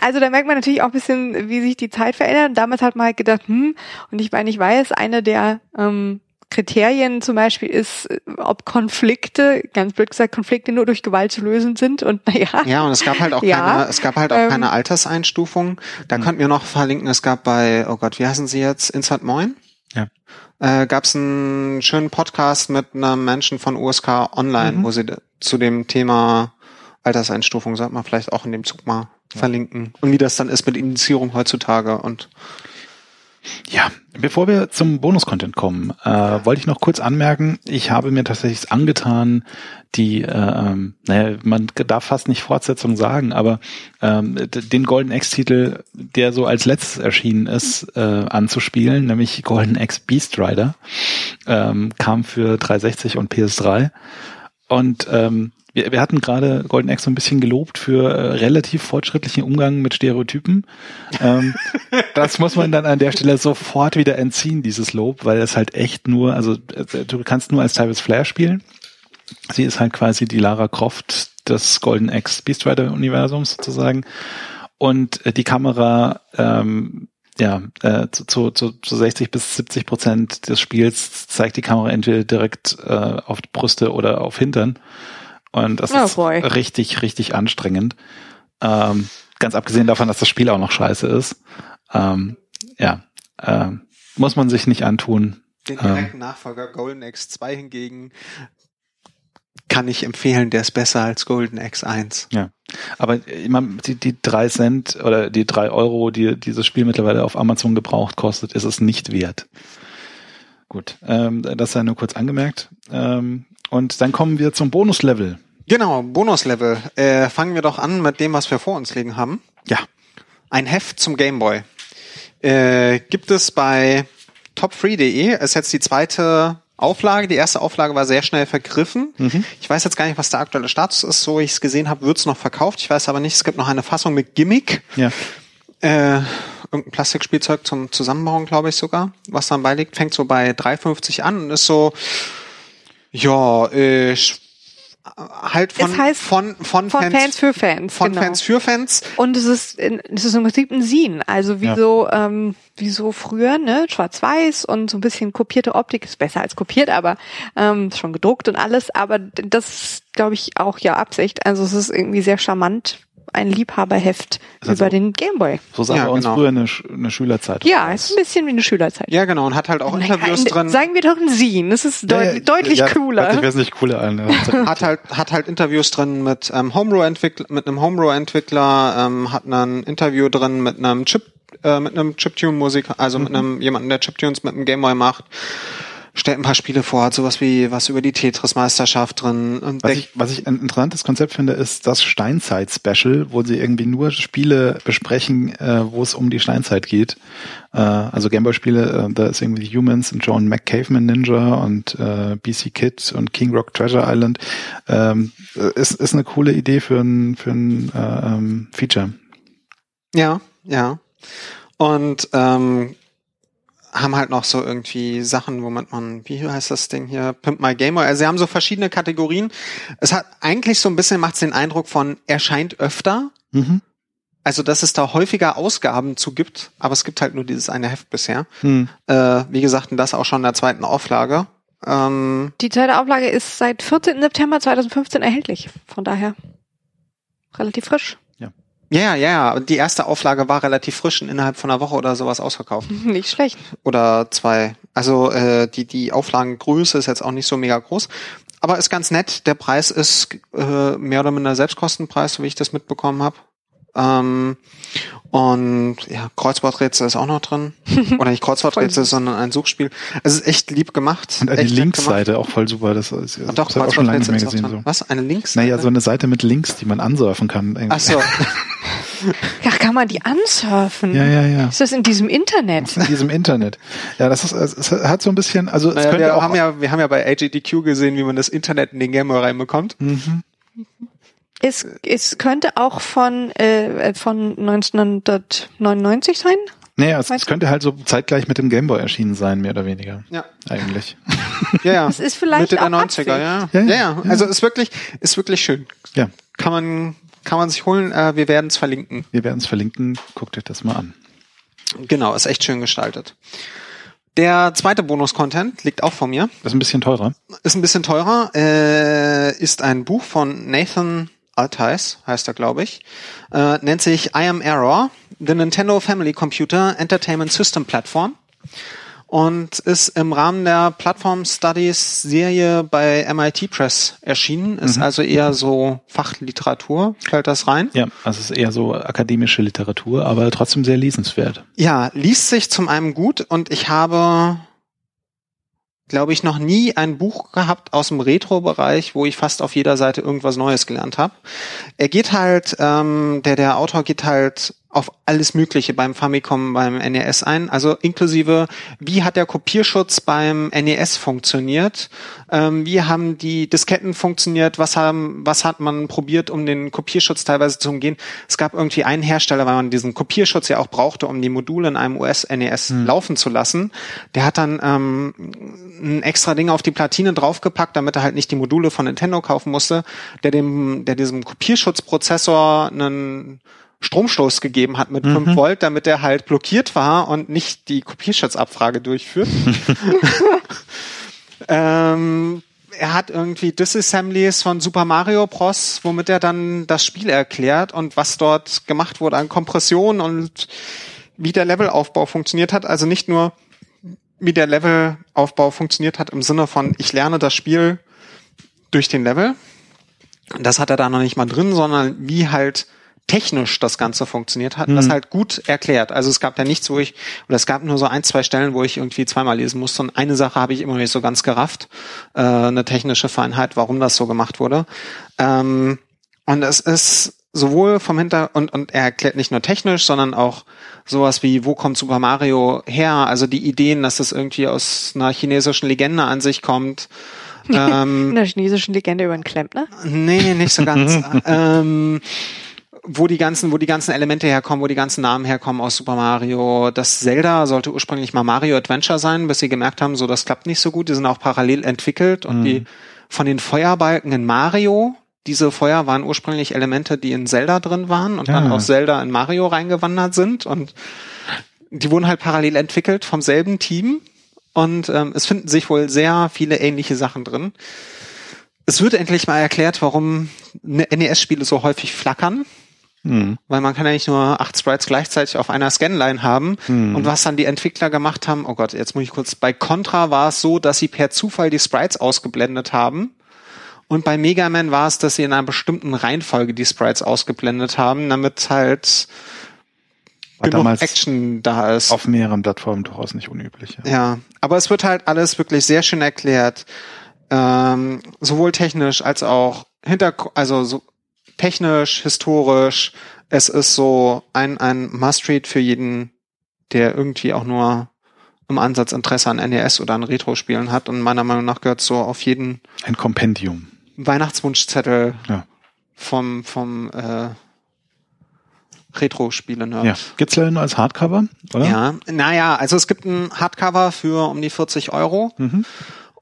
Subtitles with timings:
[0.00, 2.56] Also da merkt man natürlich auch ein bisschen, wie sich die Zeit verändert.
[2.56, 3.74] Damals hat man halt gedacht, hm,
[4.10, 6.20] und ich meine, ich weiß, eine der ähm,
[6.54, 11.40] Kriterien zum Beispiel ist, äh, ob Konflikte, ganz blöd gesagt, Konflikte nur durch Gewalt zu
[11.42, 12.02] lösen sind.
[12.04, 14.48] Und naja, Ja, und es gab halt auch Ja, keine, es gab halt auch ähm,
[14.48, 15.80] keine Alterseinstufung.
[16.08, 18.90] Da könnten wir noch verlinken, es gab bei, oh Gott, wie heißen sie jetzt?
[18.90, 19.56] Insert Moin?
[19.94, 20.06] Ja.
[20.60, 24.84] Äh, gab es einen schönen Podcast mit einem Menschen von USK Online, Mhm.
[24.84, 25.04] wo sie
[25.40, 26.54] zu dem Thema
[27.02, 29.92] Alterseinstufung, sollte man vielleicht auch in dem Zug mal verlinken.
[30.00, 32.28] Und wie das dann ist mit Indizierung heutzutage und
[33.68, 36.10] Ja, bevor wir zum Bonus-Content kommen, äh,
[36.44, 39.44] wollte ich noch kurz anmerken, ich habe mir tatsächlich angetan,
[39.94, 43.60] die, äh, ähm, naja, man darf fast nicht Fortsetzung sagen, aber
[44.02, 50.00] d- den Golden X-Titel, der so als letztes erschienen ist, äh, anzuspielen, nämlich Golden X
[50.00, 50.74] Beast Rider,
[51.46, 53.90] ähm, kam für 360 und PS3.
[54.74, 58.82] Und ähm, wir, wir hatten gerade Golden X so ein bisschen gelobt für äh, relativ
[58.82, 60.66] fortschrittlichen Umgang mit Stereotypen.
[61.20, 61.54] Ähm,
[62.14, 65.74] das muss man dann an der Stelle sofort wieder entziehen, dieses Lob, weil es halt
[65.76, 68.64] echt nur, also äh, du kannst nur als Tyrus Flair spielen.
[69.52, 74.04] Sie ist halt quasi die Lara Croft des Golden X Beast Rider Universums sozusagen.
[74.76, 77.06] Und äh, die Kamera, ähm,
[77.38, 81.90] ja, äh, zu, zu, zu, zu 60 bis 70 Prozent des Spiels zeigt die Kamera
[81.90, 84.78] entweder direkt äh, auf die Brüste oder auf Hintern.
[85.50, 86.38] Und das Oh ist boy.
[86.40, 87.96] richtig, richtig anstrengend.
[88.60, 89.08] Ähm,
[89.38, 91.42] ganz abgesehen davon, dass das Spiel auch noch scheiße ist.
[91.92, 92.36] Ähm,
[92.78, 93.04] ja,
[93.42, 93.82] ähm,
[94.16, 95.42] muss man sich nicht antun.
[95.68, 98.12] Den direkten Nachfolger Golden Axe 2 hingegen
[99.68, 102.28] kann ich empfehlen, der ist besser als Golden Axe 1.
[102.32, 102.50] Ja.
[102.98, 107.36] Aber immer die, die drei Cent oder die drei Euro, die dieses Spiel mittlerweile auf
[107.36, 109.46] Amazon gebraucht kostet, ist es nicht wert.
[110.68, 112.68] Gut, ähm, das sei nur kurz angemerkt.
[112.90, 115.38] Ähm, und dann kommen wir zum Bonuslevel.
[115.66, 116.78] Genau, Bonuslevel.
[116.96, 119.42] Äh, fangen wir doch an mit dem, was wir vor uns liegen haben.
[119.66, 119.78] Ja.
[120.50, 121.62] Ein Heft zum Gameboy.
[122.42, 124.04] Äh, gibt es bei
[124.56, 125.42] top3.de.
[125.42, 127.28] Ist jetzt die zweite Auflage.
[127.28, 129.14] Die erste Auflage war sehr schnell vergriffen.
[129.16, 129.44] Mhm.
[129.60, 131.22] Ich weiß jetzt gar nicht, was der aktuelle Status ist.
[131.22, 132.80] So ich es gesehen habe, wird es noch verkauft.
[132.80, 134.82] Ich weiß aber nicht, es gibt noch eine Fassung mit Gimmick.
[134.96, 135.10] Ja.
[135.80, 136.20] Äh,
[136.72, 139.96] irgendein Plastikspielzeug zum Zusammenbauen, glaube ich sogar, was dann beiliegt.
[139.96, 141.92] Fängt so bei 3,50 an und ist so,
[143.12, 144.16] ja, äh,
[145.16, 147.94] halt von, Es heißt von, von, Von Fans für Fans.
[147.94, 148.22] von genau.
[148.22, 149.02] Fans für Fans.
[149.16, 151.20] Und es ist, in- es ist im Prinzip ein Scene.
[151.28, 151.76] Also wie Ja.
[151.76, 156.40] so, ähm, wie so früher, ne, schwarz-weiß und so ein bisschen kopierte Optik ist besser
[156.40, 157.16] als kopiert, aber
[157.54, 158.90] ähm, schon gedruckt und alles.
[158.94, 161.44] Aber das ist, glaube ich, auch ja Absicht.
[161.46, 163.00] Also es ist irgendwie sehr charmant,
[163.34, 165.60] ein Liebhaberheft Also- über den Gameboy.
[165.74, 166.36] So sah Ja, bei uns genau.
[166.36, 167.70] früher eine, Sch- eine Schülerzeitung.
[167.70, 167.94] Ja, aus.
[168.06, 169.10] ist ein bisschen wie eine Schülerzeit.
[169.10, 170.68] Ja, genau, und hat halt auch Interviews Ein- drin.
[170.70, 171.68] Sagen wir doch ein Scene.
[171.70, 173.22] Das ist deut ja, deutlich ja, cooler.
[173.24, 174.22] Hört sich wesentlich cooler an.
[174.66, 179.82] Hat halt hat halt Interviews drin mit ähm, Homebrew-Entwickler, mit einem Homebrew-Entwickler, ähm, hat ein
[179.82, 181.22] Interview drin mit einem Chip,
[181.62, 185.24] äh, mit einem Chiptune-Musiker, also mit einem jemanden, der Chiptunes mit einem Gameboy macht.
[186.16, 189.58] Stellt ein paar Spiele vor, hat sowas wie was über die Tetris-Meisterschaft drin.
[189.58, 193.86] Und Was ich, was ich ein interessantes Konzept finde, ist das Steinzeit-Special, wo sie irgendwie
[193.86, 197.16] nur Spiele besprechen, äh, wo es um die Steinzeit geht.
[197.72, 202.72] Äh, also Gameboy-Spiele, äh, da ist irgendwie Humans und John McCaveman Ninja und äh, BC
[202.72, 204.38] Kid und King Rock Treasure Island.
[204.86, 209.12] Ähm, äh, ist, ist eine coole Idee für ein, für ein äh, ähm, Feature.
[210.14, 211.00] Ja, ja.
[211.76, 212.94] Und ähm,
[213.94, 217.74] haben halt noch so irgendwie Sachen, womit man, wie heißt das Ding hier, Pimp My
[217.74, 218.02] Gamer.
[218.02, 219.50] Also sie haben so verschiedene Kategorien.
[220.00, 223.30] Es hat eigentlich so ein bisschen macht's den Eindruck von erscheint öfter.
[223.52, 223.80] Mhm.
[224.42, 227.88] Also dass es da häufiger Ausgaben zu gibt, aber es gibt halt nur dieses eine
[227.88, 228.46] Heft bisher.
[228.60, 228.90] Hm.
[229.06, 231.46] Äh, wie gesagt, und das auch schon in der zweiten Auflage.
[231.86, 234.20] Ähm, Die zweite Auflage ist seit 14.
[234.20, 235.70] September 2015 erhältlich.
[235.86, 236.34] Von daher
[237.56, 238.18] relativ frisch.
[238.94, 239.60] Ja, ja, ja.
[239.60, 242.90] Die erste Auflage war relativ frisch und innerhalb von einer Woche oder sowas ausverkauft.
[243.04, 243.58] Nicht schlecht.
[243.82, 244.76] oder zwei.
[244.94, 248.08] Also äh, die die Auflagengröße ist jetzt auch nicht so mega groß,
[248.60, 249.46] aber ist ganz nett.
[249.48, 253.36] Der Preis ist äh, mehr oder minder Selbstkostenpreis, so wie ich das mitbekommen habe.
[253.96, 254.56] Ähm,
[255.30, 257.72] und ja, Kreuzworträtsel ist auch noch drin.
[258.18, 259.90] Oder nicht Kreuzworträtsel, sondern ein Suchspiel.
[260.22, 261.38] Es ist echt lieb gemacht.
[261.40, 261.76] Und eine gemacht.
[261.76, 262.94] Linksseite auch voll super.
[262.94, 264.66] Das ist, das doch, ich auch schon lange nicht mehr gesehen.
[264.68, 264.80] So.
[264.84, 265.08] Was?
[265.08, 265.56] Eine Links?
[265.56, 267.76] Naja, so eine Seite mit Links, die man ansurfen kann.
[267.76, 267.90] irgendwie.
[267.90, 268.20] Ach so.
[269.66, 271.14] Ach, kann man die ansurfen?
[271.14, 271.68] Ja, ja, ja.
[271.68, 272.96] Ist das in diesem Internet?
[272.96, 273.78] in diesem Internet.
[274.18, 276.54] Ja, das ist, es hat so ein bisschen, also es Naja, könnte wir auch, haben
[276.54, 279.96] ja, wir haben ja bei AGDQ gesehen, wie man das Internet in den Gameboy reinbekommt.
[280.00, 280.42] Mhm.
[281.62, 286.56] Es, es könnte auch von, äh, von 1999 sein.
[286.96, 290.24] naja, es, es könnte halt so zeitgleich mit dem Gameboy erschienen sein, mehr oder weniger.
[290.30, 290.44] Ja.
[290.68, 291.16] Eigentlich.
[291.82, 292.06] Ja, ja.
[292.06, 293.38] Das ist vielleicht Mitte der auch 90er, ja.
[293.38, 293.94] Ja, Ja, ja.
[293.94, 294.22] ja.
[294.30, 295.86] Also ist wirklich, ist wirklich schön.
[296.14, 298.12] Ja, Kann man, kann man sich holen.
[298.12, 299.24] Äh, wir werden es verlinken.
[299.30, 300.18] wir werden es verlinken.
[300.34, 301.14] Guckt euch das mal an.
[302.08, 303.36] Genau, ist echt schön gestaltet.
[304.36, 306.48] Der zweite Bonus-Content liegt auch vor mir.
[306.62, 307.34] Das ist ein bisschen teurer.
[307.62, 308.50] Ist ein bisschen teurer.
[308.54, 313.00] Äh, ist ein Buch von Nathan Altice, heißt er, glaube ich.
[313.52, 318.34] Äh, nennt sich I Am Error, The Nintendo Family Computer Entertainment System Platform.
[319.34, 324.78] Und ist im Rahmen der Plattform Studies Serie bei MIT Press erschienen.
[324.78, 327.90] Ist also eher so Fachliteratur, fällt das rein.
[327.94, 331.64] Ja, also es ist eher so akademische Literatur, aber trotzdem sehr lesenswert.
[331.74, 334.60] Ja, liest sich zum einen gut und ich habe,
[336.06, 339.96] glaube ich, noch nie ein Buch gehabt aus dem Retro-Bereich, wo ich fast auf jeder
[339.96, 341.34] Seite irgendwas Neues gelernt habe.
[341.96, 346.98] Er geht halt, ähm, der, der Autor geht halt auf alles Mögliche beim Famicom, beim
[346.98, 348.68] NES ein, also inklusive,
[349.00, 352.10] wie hat der Kopierschutz beim NES funktioniert,
[352.50, 357.44] ähm, wie haben die Disketten funktioniert, was haben, was hat man probiert, um den Kopierschutz
[357.44, 358.16] teilweise zu umgehen.
[358.48, 361.88] Es gab irgendwie einen Hersteller, weil man diesen Kopierschutz ja auch brauchte, um die Module
[361.88, 363.90] in einem US-NES laufen zu lassen.
[364.34, 365.34] Der hat dann ähm,
[366.00, 369.40] ein extra Ding auf die Platine draufgepackt, damit er halt nicht die Module von Nintendo
[369.40, 370.04] kaufen musste,
[370.42, 373.60] der dem, der diesem Kopierschutzprozessor einen
[374.04, 379.00] Stromstoß gegeben hat mit 5 Volt, damit er halt blockiert war und nicht die Kopierschutzabfrage
[379.00, 379.48] durchführt.
[381.68, 382.62] ähm,
[382.98, 388.16] er hat irgendwie Disassemblies von Super Mario Bros., womit er dann das Spiel erklärt und
[388.16, 390.68] was dort gemacht wurde an Kompression und
[391.36, 392.86] wie der Levelaufbau funktioniert hat.
[392.86, 393.52] Also nicht nur
[394.38, 397.98] wie der Levelaufbau funktioniert hat im Sinne von, ich lerne das Spiel
[398.90, 399.54] durch den Level.
[400.58, 402.86] Das hat er da noch nicht mal drin, sondern wie halt
[403.26, 404.96] technisch das Ganze funktioniert hat, mhm.
[404.96, 406.12] das halt gut erklärt.
[406.12, 407.14] Also es gab da nichts, wo ich,
[407.48, 410.02] oder es gab nur so ein, zwei Stellen, wo ich irgendwie zweimal lesen musste.
[410.02, 411.88] Und eine Sache habe ich immer nicht so ganz gerafft,
[412.34, 414.86] äh, eine technische Feinheit, warum das so gemacht wurde.
[415.38, 415.98] Ähm,
[416.46, 420.64] und es ist sowohl vom Hintergrund, und, und er erklärt nicht nur technisch, sondern auch
[421.06, 423.12] sowas wie, wo kommt Super Mario her?
[423.12, 427.08] Also die Ideen, dass das irgendwie aus einer chinesischen Legende an sich kommt.
[427.70, 429.86] Ähm, In der chinesischen Legende über einen Klempner?
[430.04, 431.18] Nee, nicht so ganz.
[431.46, 432.20] ähm,
[433.06, 436.16] wo die ganzen, wo die ganzen Elemente herkommen, wo die ganzen Namen herkommen aus Super
[436.16, 436.90] Mario.
[436.90, 440.66] Das Zelda sollte ursprünglich mal Mario Adventure sein, bis sie gemerkt haben, so das klappt
[440.66, 441.08] nicht so gut.
[441.08, 442.64] Die sind auch parallel entwickelt und mhm.
[442.64, 442.84] die
[443.28, 448.38] von den Feuerbalken in Mario, diese Feuer waren ursprünglich Elemente, die in Zelda drin waren
[448.38, 448.54] und ja.
[448.54, 450.94] dann aus Zelda in Mario reingewandert sind und
[451.90, 454.20] die wurden halt parallel entwickelt vom selben Team
[454.72, 457.72] und ähm, es finden sich wohl sehr viele ähnliche Sachen drin.
[458.86, 460.48] Es wird endlich mal erklärt, warum
[460.82, 462.66] NES-Spiele so häufig flackern.
[463.24, 463.58] Mhm.
[463.68, 466.76] Weil man kann ja nicht nur acht Sprites gleichzeitig auf einer Scanline haben.
[466.86, 467.16] Mhm.
[467.16, 470.30] Und was dann die Entwickler gemacht haben, oh Gott, jetzt muss ich kurz, bei Contra
[470.30, 473.34] war es so, dass sie per Zufall die Sprites ausgeblendet haben.
[474.06, 477.96] Und bei Mega Man war es, dass sie in einer bestimmten Reihenfolge die Sprites ausgeblendet
[477.96, 479.26] haben, damit halt
[480.58, 482.12] war genug Action da ist.
[482.12, 483.98] Auf mehreren Plattformen durchaus nicht unüblich.
[484.04, 484.10] Ja.
[484.10, 486.84] ja, aber es wird halt alles wirklich sehr schön erklärt.
[487.50, 491.02] Ähm, sowohl technisch als auch hinter, also so
[491.56, 493.12] technisch, historisch.
[493.48, 496.30] Es ist so ein, ein Must-Read für jeden,
[496.92, 498.08] der irgendwie auch nur
[498.68, 501.08] im Ansatz Interesse an NES oder an Retro-Spielen hat.
[501.08, 503.88] Und meiner Meinung nach gehört so auf jeden ein Kompendium.
[504.16, 505.66] Weihnachtswunschzettel ja.
[506.14, 507.50] vom, vom äh,
[509.14, 510.04] Retro-Spiele-Nerd.
[510.04, 510.14] Ja.
[510.36, 511.86] Gibt's leider nur als Hardcover, oder?
[511.86, 515.52] Ja, naja, also es gibt ein Hardcover für um die 40 Euro.
[515.58, 515.84] Mhm.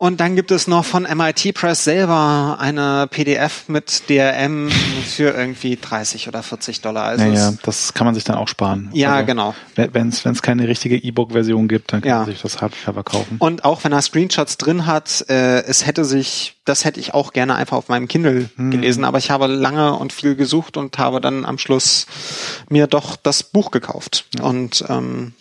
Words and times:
Und 0.03 0.18
dann 0.18 0.34
gibt 0.34 0.50
es 0.50 0.66
noch 0.66 0.84
von 0.84 1.05
MIT 1.05 1.55
Press 1.55 1.84
selber 1.84 2.57
eine 2.59 3.07
PDF 3.09 3.68
mit 3.68 4.11
DRM 4.11 4.68
für 4.68 5.30
irgendwie 5.30 5.78
30 5.80 6.26
oder 6.26 6.42
40 6.42 6.80
Dollar. 6.80 7.05
Also 7.05 7.24
ja, 7.24 7.53
das 7.62 7.94
kann 7.94 8.07
man 8.07 8.16
sich 8.16 8.24
dann 8.24 8.34
auch 8.34 8.48
sparen. 8.48 8.90
Ja, 8.92 9.14
also, 9.14 9.26
genau. 9.26 9.55
Wenn 9.76 10.09
es 10.09 10.42
keine 10.42 10.66
richtige 10.66 10.96
E-Book-Version 10.96 11.68
gibt, 11.68 11.92
dann 11.92 12.00
kann 12.00 12.09
ja. 12.09 12.16
man 12.16 12.26
sich 12.26 12.42
das 12.42 12.61
Hardcover 12.61 13.05
kaufen. 13.05 13.36
Und 13.38 13.64
auch 13.64 13.84
wenn 13.84 13.92
er 13.92 14.03
Screenshots 14.03 14.59
drin 14.59 14.86
hat, 14.86 15.24
äh, 15.28 15.62
es 15.62 15.86
hätte 15.86 16.05
sich, 16.05 16.57
das 16.64 16.84
hätte 16.84 16.98
ich 16.98 17.14
auch 17.14 17.32
gerne 17.32 17.55
einfach 17.55 17.76
auf 17.76 17.88
meinem 17.88 18.09
Kindle 18.09 18.50
hm. 18.57 18.72
gelesen, 18.72 19.05
aber 19.05 19.18
ich 19.18 19.30
habe 19.30 19.46
lange 19.46 19.94
und 19.94 20.12
viel 20.12 20.34
gesucht 20.34 20.76
und 20.76 20.98
habe 20.98 21.20
dann 21.20 21.44
am 21.44 21.59
Schluss 21.59 22.09
mir 22.68 22.88
doch 22.88 23.14
das 23.14 23.44
Buch 23.44 23.70
gekauft. 23.70 24.24
Ja. 24.36 24.42
Und 24.42 24.84
ähm, 24.88 25.34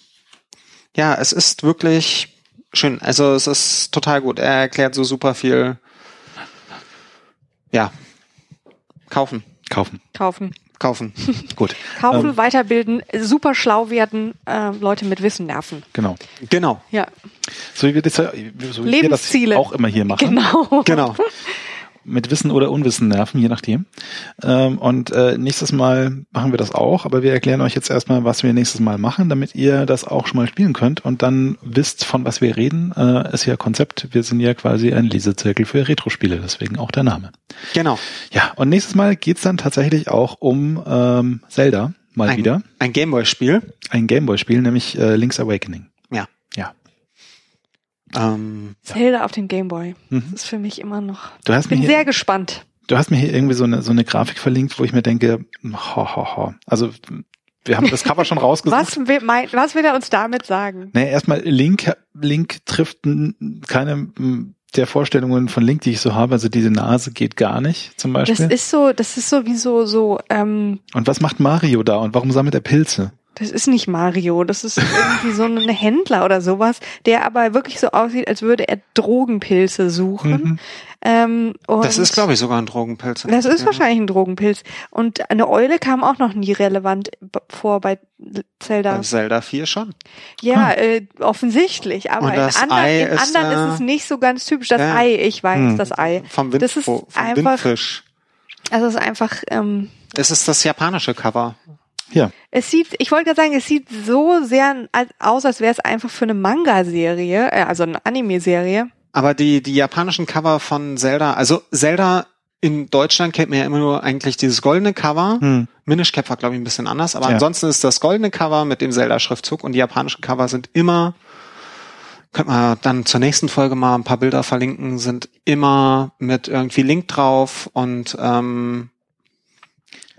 ja, 0.95 1.15
es 1.15 1.31
ist 1.33 1.63
wirklich 1.63 2.27
schön. 2.73 3.01
Also 3.01 3.33
es 3.33 3.47
ist 3.47 3.91
total 3.91 4.21
gut. 4.21 4.39
Er 4.39 4.61
erklärt 4.61 4.95
so 4.95 5.03
super 5.03 5.33
viel. 5.33 5.77
Ja. 7.71 7.91
Kaufen. 9.09 9.43
Kaufen. 9.69 10.01
Kaufen. 10.13 10.53
Kaufen. 10.79 11.13
Gut. 11.55 11.75
Kaufen, 11.99 12.29
ähm, 12.31 12.37
weiterbilden, 12.37 13.03
super 13.19 13.53
schlau 13.53 13.91
werden, 13.91 14.33
äh, 14.47 14.71
Leute 14.71 15.05
mit 15.05 15.21
Wissen 15.21 15.45
nerven. 15.45 15.83
Genau. 15.93 16.15
Genau. 16.49 16.81
Ja. 16.89 17.05
So 17.75 17.87
wie 17.87 17.93
wir 17.93 18.01
das, 18.01 18.15
so 18.15 18.23
wie 18.33 18.89
Lebensziele. 18.89 19.51
Wir 19.51 19.57
das 19.57 19.67
auch 19.67 19.73
immer 19.73 19.89
hier 19.89 20.05
machen. 20.05 20.27
Genau. 20.27 20.81
Genau 20.83 21.15
mit 22.03 22.31
Wissen 22.31 22.51
oder 22.51 22.71
Unwissen 22.71 23.07
nerven, 23.07 23.41
je 23.41 23.47
nachdem. 23.47 23.85
Ähm, 24.43 24.77
und 24.77 25.11
äh, 25.11 25.37
nächstes 25.37 25.71
Mal 25.71 26.25
machen 26.31 26.51
wir 26.51 26.57
das 26.57 26.73
auch, 26.73 27.05
aber 27.05 27.23
wir 27.23 27.31
erklären 27.31 27.61
euch 27.61 27.75
jetzt 27.75 27.89
erstmal, 27.89 28.23
was 28.23 28.43
wir 28.43 28.53
nächstes 28.53 28.79
Mal 28.79 28.97
machen, 28.97 29.29
damit 29.29 29.55
ihr 29.55 29.85
das 29.85 30.03
auch 30.03 30.27
schon 30.27 30.37
mal 30.37 30.47
spielen 30.47 30.73
könnt 30.73 31.03
und 31.03 31.21
dann 31.21 31.57
wisst, 31.61 32.05
von 32.05 32.25
was 32.25 32.41
wir 32.41 32.57
reden. 32.57 32.91
Äh, 32.95 33.33
ist 33.33 33.45
ja 33.45 33.55
Konzept. 33.57 34.09
Wir 34.11 34.23
sind 34.23 34.39
ja 34.39 34.53
quasi 34.53 34.93
ein 34.93 35.05
Lesezirkel 35.05 35.65
für 35.65 35.87
Retro-Spiele, 35.87 36.39
deswegen 36.41 36.77
auch 36.77 36.91
der 36.91 37.03
Name. 37.03 37.31
Genau. 37.73 37.99
Ja, 38.31 38.51
und 38.55 38.69
nächstes 38.69 38.95
Mal 38.95 39.15
geht's 39.15 39.41
dann 39.41 39.57
tatsächlich 39.57 40.09
auch 40.09 40.37
um 40.39 40.81
ähm, 40.85 41.41
Zelda, 41.49 41.93
mal 42.15 42.29
ein, 42.29 42.37
wieder. 42.37 42.61
Ein 42.79 42.93
Gameboy-Spiel. 42.93 43.61
Ein 43.89 44.07
Gameboy-Spiel, 44.07 44.61
nämlich 44.61 44.97
äh, 44.97 45.15
Link's 45.15 45.39
Awakening. 45.39 45.87
Ja. 46.11 46.27
Ja. 46.55 46.73
Ähm, 48.15 48.75
Zelda 48.83 49.25
auf 49.25 49.31
dem 49.31 49.47
Gameboy. 49.47 49.95
Mhm. 50.09 50.23
Das 50.31 50.43
ist 50.43 50.49
für 50.49 50.59
mich 50.59 50.79
immer 50.79 51.01
noch. 51.01 51.31
Du 51.45 51.53
hast 51.53 51.69
bin 51.69 51.79
mir 51.79 51.87
sehr 51.87 51.97
hier, 51.97 52.05
gespannt. 52.05 52.65
Du 52.87 52.97
hast 52.97 53.11
mir 53.11 53.17
hier 53.17 53.33
irgendwie 53.33 53.53
so 53.53 53.63
eine, 53.63 53.81
so 53.81 53.91
eine 53.91 54.03
Grafik 54.03 54.37
verlinkt, 54.37 54.77
wo 54.79 54.83
ich 54.83 54.93
mir 54.93 55.01
denke, 55.01 55.45
ho, 55.63 56.15
ho, 56.15 56.35
ho. 56.35 56.53
Also 56.65 56.91
wir 57.63 57.77
haben 57.77 57.89
das 57.89 58.03
Cover 58.03 58.25
schon 58.25 58.37
rausgesucht. 58.39 58.79
was, 58.79 59.07
will, 59.07 59.21
mein, 59.21 59.47
was 59.51 59.75
will 59.75 59.85
er 59.85 59.95
uns 59.95 60.09
damit 60.09 60.45
sagen? 60.45 60.89
Nee, 60.93 61.09
erstmal 61.09 61.41
Link, 61.41 61.93
Link 62.13 62.65
trifft 62.65 62.99
keine 63.67 64.09
der 64.75 64.87
Vorstellungen 64.87 65.49
von 65.49 65.63
Link, 65.63 65.81
die 65.81 65.91
ich 65.91 65.99
so 65.99 66.15
habe. 66.15 66.33
Also 66.33 66.49
diese 66.49 66.71
Nase 66.71 67.11
geht 67.11 67.35
gar 67.35 67.61
nicht, 67.61 67.99
zum 67.99 68.13
Beispiel. 68.13 68.35
Das 68.35 68.53
ist 68.53 68.69
so, 68.69 68.93
das 68.93 69.17
ist 69.17 69.29
so 69.29 69.45
wie 69.45 69.55
so, 69.55 69.85
so. 69.85 70.19
Ähm, 70.29 70.79
und 70.93 71.07
was 71.07 71.19
macht 71.19 71.39
Mario 71.39 71.83
da? 71.83 71.97
Und 71.97 72.13
warum 72.13 72.31
sammelt 72.31 72.55
er 72.55 72.61
Pilze? 72.61 73.11
Das 73.35 73.49
ist 73.49 73.67
nicht 73.67 73.87
Mario, 73.87 74.43
das 74.43 74.63
ist 74.63 74.77
irgendwie 74.77 75.31
so 75.31 75.45
ein 75.45 75.57
Händler 75.69 76.25
oder 76.25 76.41
sowas, 76.41 76.79
der 77.05 77.25
aber 77.25 77.53
wirklich 77.53 77.79
so 77.79 77.87
aussieht, 77.91 78.27
als 78.27 78.41
würde 78.41 78.67
er 78.67 78.79
Drogenpilze 78.93 79.89
suchen. 79.89 80.31
Mhm. 80.31 80.59
Ähm, 81.03 81.53
das 81.67 81.97
ist, 81.97 82.13
glaube 82.13 82.33
ich, 82.33 82.39
sogar 82.39 82.59
ein 82.59 82.67
Drogenpilz. 82.67 83.25
Das 83.27 83.45
ist 83.45 83.61
ja. 83.61 83.65
wahrscheinlich 83.65 84.01
ein 84.01 84.07
Drogenpilz. 84.07 84.63
Und 84.91 85.31
eine 85.31 85.49
Eule 85.49 85.79
kam 85.79 86.03
auch 86.03 86.19
noch 86.19 86.33
nie 86.33 86.51
relevant 86.51 87.09
vor 87.49 87.81
bei 87.81 87.97
Zelda. 88.59 88.97
Bei 88.97 89.01
Zelda 89.01 89.41
4 89.41 89.65
schon. 89.65 89.95
Ja, 90.41 90.69
hm. 90.69 90.77
äh, 90.77 91.07
offensichtlich. 91.23 92.11
Aber 92.11 92.31
in 92.33 92.39
anderen, 92.39 92.85
in 92.85 93.17
anderen 93.17 93.17
ist, 93.17 93.35
äh, 93.35 93.67
ist, 93.67 93.73
es 93.73 93.79
nicht 93.79 94.07
so 94.07 94.19
ganz 94.19 94.45
typisch. 94.45 94.67
Das 94.67 94.79
ja. 94.79 94.95
Ei, 94.95 95.15
ich 95.15 95.43
weiß, 95.43 95.57
hm. 95.57 95.77
das 95.77 95.97
Ei. 95.97 96.21
Vom, 96.29 96.51
Wind, 96.51 96.61
das 96.61 96.77
ist 96.77 96.85
vom 96.85 97.03
einfach, 97.15 97.63
Windfisch. 97.63 98.03
Also 98.69 98.85
es 98.85 98.93
ist 98.93 99.01
einfach. 99.01 99.37
Ähm, 99.49 99.89
es 100.15 100.29
ist 100.29 100.47
das 100.47 100.63
japanische 100.63 101.15
Cover. 101.15 101.55
Ja. 102.13 102.31
Es 102.51 102.69
sieht, 102.69 102.95
ich 102.99 103.11
wollte 103.11 103.25
gerade 103.25 103.41
sagen, 103.41 103.53
es 103.53 103.65
sieht 103.65 103.87
so 104.05 104.43
sehr 104.43 104.87
aus, 105.19 105.45
als 105.45 105.59
wäre 105.61 105.71
es 105.71 105.79
einfach 105.79 106.09
für 106.09 106.25
eine 106.25 106.33
Manga-Serie, 106.33 107.51
äh, 107.51 107.63
also 107.63 107.83
eine 107.83 108.05
Anime-Serie. 108.05 108.89
Aber 109.13 109.33
die, 109.33 109.61
die 109.61 109.75
japanischen 109.75 110.25
Cover 110.25 110.59
von 110.59 110.97
Zelda, 110.97 111.33
also 111.33 111.61
Zelda 111.71 112.25
in 112.61 112.89
Deutschland 112.89 113.33
kennt 113.33 113.49
man 113.49 113.59
ja 113.59 113.65
immer 113.65 113.79
nur 113.79 114.03
eigentlich 114.03 114.37
dieses 114.37 114.61
goldene 114.61 114.93
Cover. 114.93 115.39
Hm. 115.41 115.67
Minish 115.85 116.11
Cap 116.11 116.29
war, 116.29 116.37
glaube 116.37 116.55
ich, 116.55 116.61
ein 116.61 116.63
bisschen 116.63 116.87
anders, 116.87 117.15
aber 117.15 117.27
ja. 117.27 117.33
ansonsten 117.33 117.67
ist 117.67 117.83
das 117.83 117.99
goldene 117.99 118.29
Cover 118.29 118.65
mit 118.65 118.81
dem 118.81 118.91
Zelda-Schriftzug 118.91 119.63
und 119.63 119.73
die 119.73 119.79
japanischen 119.79 120.21
Cover 120.21 120.47
sind 120.47 120.69
immer, 120.73 121.15
könnte 122.31 122.51
man 122.51 122.77
dann 122.81 123.05
zur 123.05 123.19
nächsten 123.19 123.49
Folge 123.49 123.75
mal 123.75 123.95
ein 123.95 124.03
paar 124.03 124.17
Bilder 124.17 124.43
verlinken, 124.43 124.99
sind 124.99 125.27
immer 125.43 126.13
mit 126.19 126.47
irgendwie 126.47 126.83
Link 126.83 127.07
drauf 127.07 127.69
und 127.73 128.15
ähm, 128.21 128.91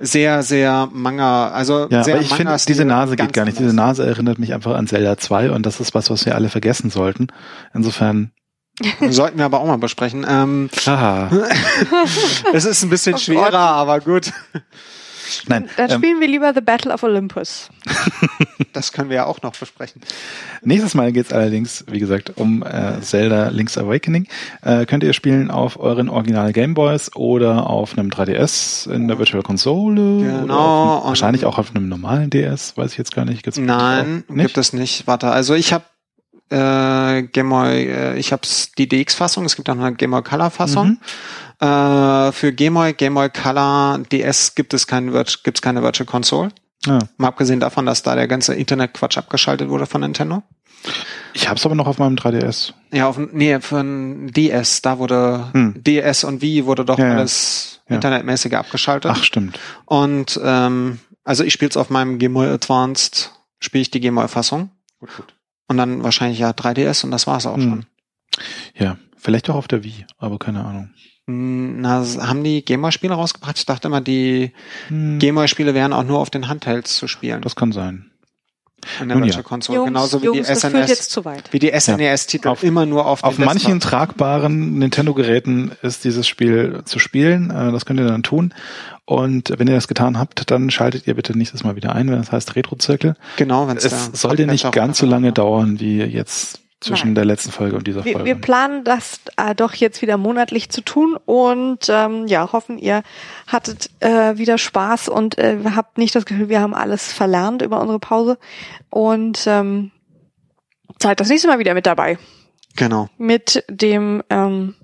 sehr, 0.02 0.42
sehr 0.42 0.88
Manga, 0.92 1.48
also 1.50 1.88
ja, 1.88 2.02
sehr 2.02 2.14
aber 2.14 2.22
ich 2.22 2.34
finde, 2.34 2.56
diese 2.66 2.84
Nase 2.84 3.16
geht 3.16 3.32
gar 3.32 3.44
nicht. 3.44 3.58
Diese 3.58 3.74
Nase 3.74 4.04
erinnert 4.04 4.38
mich 4.38 4.52
einfach 4.52 4.74
an 4.74 4.86
Zelda 4.86 5.16
2 5.16 5.52
und 5.52 5.64
das 5.64 5.80
ist 5.80 5.94
was, 5.94 6.10
was 6.10 6.26
wir 6.26 6.34
alle 6.34 6.48
vergessen 6.48 6.90
sollten. 6.90 7.28
Insofern 7.72 8.32
Sollten 9.10 9.38
wir 9.38 9.44
aber 9.44 9.60
auch 9.60 9.66
mal 9.66 9.78
besprechen. 9.78 10.26
Ähm, 10.28 10.70
Aha. 10.86 11.30
es 12.52 12.64
ist 12.64 12.82
ein 12.82 12.90
bisschen 12.90 13.14
oh 13.14 13.18
schwerer, 13.18 13.58
aber 13.58 14.00
gut. 14.00 14.32
Nein, 15.46 15.68
Dann 15.76 15.90
ähm, 15.90 15.98
spielen 15.98 16.20
wir 16.20 16.28
lieber 16.28 16.52
The 16.54 16.60
Battle 16.60 16.92
of 16.92 17.02
Olympus. 17.02 17.68
Das 18.72 18.92
können 18.92 19.10
wir 19.10 19.16
ja 19.16 19.26
auch 19.26 19.42
noch 19.42 19.54
besprechen. 19.54 20.00
Nächstes 20.62 20.94
Mal 20.94 21.12
geht's 21.12 21.30
allerdings, 21.30 21.84
wie 21.90 21.98
gesagt, 21.98 22.32
um 22.36 22.62
äh, 22.62 23.02
Zelda 23.02 23.48
Link's 23.48 23.76
Awakening. 23.76 24.28
Äh, 24.62 24.86
könnt 24.86 25.04
ihr 25.04 25.12
spielen 25.12 25.50
auf 25.50 25.78
euren 25.78 26.08
Original 26.08 26.52
Gameboys 26.54 27.14
oder 27.14 27.68
auf 27.68 27.98
einem 27.98 28.08
3DS 28.08 28.90
in 28.90 29.08
der 29.08 29.18
Virtual 29.18 29.42
Console. 29.42 29.94
Genau, 29.94 30.44
Oder 30.44 30.54
auf, 30.54 31.04
wahrscheinlich 31.08 31.44
auch 31.44 31.58
auf 31.58 31.74
einem 31.74 31.88
normalen 31.88 32.30
DS, 32.30 32.76
weiß 32.76 32.92
ich 32.92 32.98
jetzt 32.98 33.14
gar 33.14 33.26
nicht. 33.26 33.42
Gibt's 33.42 33.58
Nein, 33.58 34.24
nicht? 34.28 34.46
gibt 34.46 34.58
es 34.58 34.72
nicht. 34.72 35.06
Warte, 35.06 35.30
also 35.30 35.54
ich 35.54 35.74
habe 35.74 35.84
äh, 36.52 37.22
Game 37.22 37.48
Boy, 37.48 37.86
äh, 37.86 38.18
ich 38.18 38.32
habe 38.32 38.42
die 38.78 38.88
DX-Fassung, 38.88 39.44
es 39.44 39.56
gibt 39.56 39.68
auch 39.70 39.78
eine 39.78 39.94
Game 39.94 40.10
Boy 40.10 40.22
Color-Fassung. 40.22 40.88
Mhm. 40.88 40.98
Äh, 41.62 42.32
für 42.32 42.52
Game 42.52 42.74
Boy, 42.74 42.92
Game 42.92 43.14
Boy 43.14 43.30
Color, 43.30 44.00
DS 44.10 44.54
gibt 44.54 44.74
es 44.74 44.86
keine, 44.86 45.12
Virt- 45.12 45.42
gibt's 45.44 45.62
keine 45.62 45.82
Virtual 45.82 46.06
Console. 46.06 46.50
Ja. 46.86 46.98
Mal 47.16 47.28
abgesehen 47.28 47.60
davon, 47.60 47.86
dass 47.86 48.02
da 48.02 48.16
der 48.16 48.26
ganze 48.26 48.54
Internetquatsch 48.54 49.16
abgeschaltet 49.16 49.68
wurde 49.68 49.86
von 49.86 50.00
Nintendo. 50.00 50.42
Ich 51.32 51.48
hab's 51.48 51.64
aber 51.64 51.76
noch 51.76 51.86
auf 51.86 51.98
meinem 51.98 52.16
3DS. 52.16 52.72
Ja, 52.92 53.06
auf 53.06 53.16
nee, 53.16 53.60
für 53.60 53.78
ein 53.78 54.32
DS, 54.32 54.82
da 54.82 54.98
wurde 54.98 55.50
Hm. 55.52 55.74
DS 55.84 56.24
und 56.24 56.42
Wii 56.42 56.66
wurde 56.66 56.84
doch 56.84 56.98
Ja, 56.98 57.12
alles 57.12 57.80
Ja. 57.88 57.94
internetmäßig 57.94 58.56
abgeschaltet. 58.56 59.12
Ach, 59.14 59.22
stimmt. 59.22 59.60
Und 59.84 60.40
ähm, 60.42 60.98
also 61.22 61.44
ich 61.44 61.52
spiele 61.52 61.68
es 61.70 61.76
auf 61.76 61.88
meinem 61.90 62.18
Game 62.18 62.34
Boy 62.34 62.48
Advanced, 62.48 63.30
spiele 63.60 63.82
ich 63.82 63.92
die 63.92 64.00
Game 64.00 64.16
Boy 64.16 64.26
Fassung. 64.26 64.70
Gut, 64.98 65.10
gut. 65.16 65.34
Und 65.68 65.76
dann 65.76 66.02
wahrscheinlich 66.02 66.40
ja 66.40 66.50
3DS 66.50 67.04
und 67.04 67.12
das 67.12 67.28
war's 67.28 67.46
auch 67.46 67.54
Hm. 67.56 67.62
schon. 67.62 67.86
Ja, 68.74 68.96
vielleicht 69.16 69.48
auch 69.48 69.54
auf 69.54 69.68
der 69.68 69.84
Wii, 69.84 70.04
aber 70.18 70.40
keine 70.40 70.64
Ahnung. 70.64 70.90
Na, 71.26 72.04
haben 72.20 72.42
die 72.42 72.64
Game 72.64 72.82
Boy 72.82 72.90
Spiele 72.92 73.14
rausgebracht? 73.14 73.56
Ich 73.58 73.66
dachte 73.66 73.88
immer, 73.88 74.00
die 74.00 74.52
Hm, 74.88 75.18
Game 75.18 75.36
Boy 75.36 75.46
Spiele 75.48 75.72
wären 75.74 75.92
auch 75.92 76.02
nur 76.04 76.18
auf 76.18 76.30
den 76.30 76.48
Handhelds 76.48 76.96
zu 76.96 77.06
spielen. 77.08 77.40
das 77.42 77.54
kann 77.56 77.70
sein. 77.72 78.06
in 79.00 79.06
der 79.08 79.16
nun 79.16 79.28
ja. 79.28 79.40
Console. 79.42 79.76
Jungs, 79.78 79.88
Genauso 79.90 80.20
wie 80.22 80.26
Jungs, 80.26 80.38
die 80.48 80.52
das 80.54 80.60
führt 80.62 80.72
SNS. 80.72 80.88
jetzt 80.90 81.10
zu 81.12 81.24
weit. 81.24 81.52
Wie 81.52 81.60
die 81.60 81.70
SNES-Titel 81.70 82.48
Auf- 82.48 82.64
immer 82.64 82.84
nur 82.84 83.06
auf, 83.06 83.22
Auf 83.22 83.36
den 83.36 83.44
manchen 83.44 83.74
Desktop. 83.74 83.90
tragbaren 84.08 84.76
Nintendo-Geräten 84.80 85.70
ist 85.82 86.02
dieses 86.02 86.26
Spiel 86.26 86.82
zu 86.84 86.98
spielen. 86.98 87.50
Äh, 87.50 87.70
Das 87.70 87.86
könnt 87.86 88.00
ihr 88.00 88.06
dann 88.08 88.24
tun. 88.24 88.52
Und 89.04 89.54
wenn 89.56 89.68
ihr 89.68 89.74
das 89.76 89.86
getan 89.86 90.18
habt, 90.18 90.50
dann 90.50 90.68
schaltet 90.70 91.06
ihr 91.06 91.14
bitte 91.14 91.38
nächstes 91.38 91.62
Mal 91.62 91.76
wieder 91.76 91.94
ein, 91.94 92.10
wenn 92.10 92.18
das 92.18 92.32
heißt 92.32 92.56
Retro-Zirkel. 92.56 93.14
Genau, 93.36 93.68
wenn 93.68 93.76
Es 93.76 94.10
sollte 94.14 94.46
nicht 94.48 94.72
ganz 94.72 94.98
so 94.98 95.06
lange 95.06 95.32
dauern 95.32 95.78
wie 95.78 95.98
jetzt 96.02 96.61
zwischen 96.82 97.08
Nein. 97.08 97.14
der 97.14 97.24
letzten 97.24 97.52
Folge 97.52 97.76
und 97.76 97.86
dieser 97.86 98.04
Wir, 98.04 98.12
Folge. 98.12 98.26
wir 98.26 98.34
planen 98.34 98.84
das 98.84 99.20
äh, 99.36 99.54
doch 99.54 99.74
jetzt 99.74 100.02
wieder 100.02 100.16
monatlich 100.16 100.70
zu 100.70 100.82
tun 100.82 101.16
und 101.24 101.88
ähm, 101.88 102.26
ja, 102.26 102.52
hoffen, 102.52 102.78
ihr 102.78 103.02
hattet 103.46 103.90
äh, 104.00 104.36
wieder 104.36 104.58
Spaß 104.58 105.08
und 105.08 105.38
äh, 105.38 105.58
habt 105.74 105.98
nicht 105.98 106.14
das 106.14 106.26
Gefühl, 106.26 106.48
wir 106.48 106.60
haben 106.60 106.74
alles 106.74 107.12
verlernt 107.12 107.62
über 107.62 107.80
unsere 107.80 107.98
Pause. 107.98 108.38
Und 108.90 109.44
ähm, 109.46 109.90
seid 111.00 111.20
das 111.20 111.28
nächste 111.28 111.48
Mal 111.48 111.58
wieder 111.58 111.74
mit 111.74 111.86
dabei. 111.86 112.18
Genau. 112.76 113.08
Mit 113.18 113.64
dem 113.68 114.22
ähm, 114.30 114.74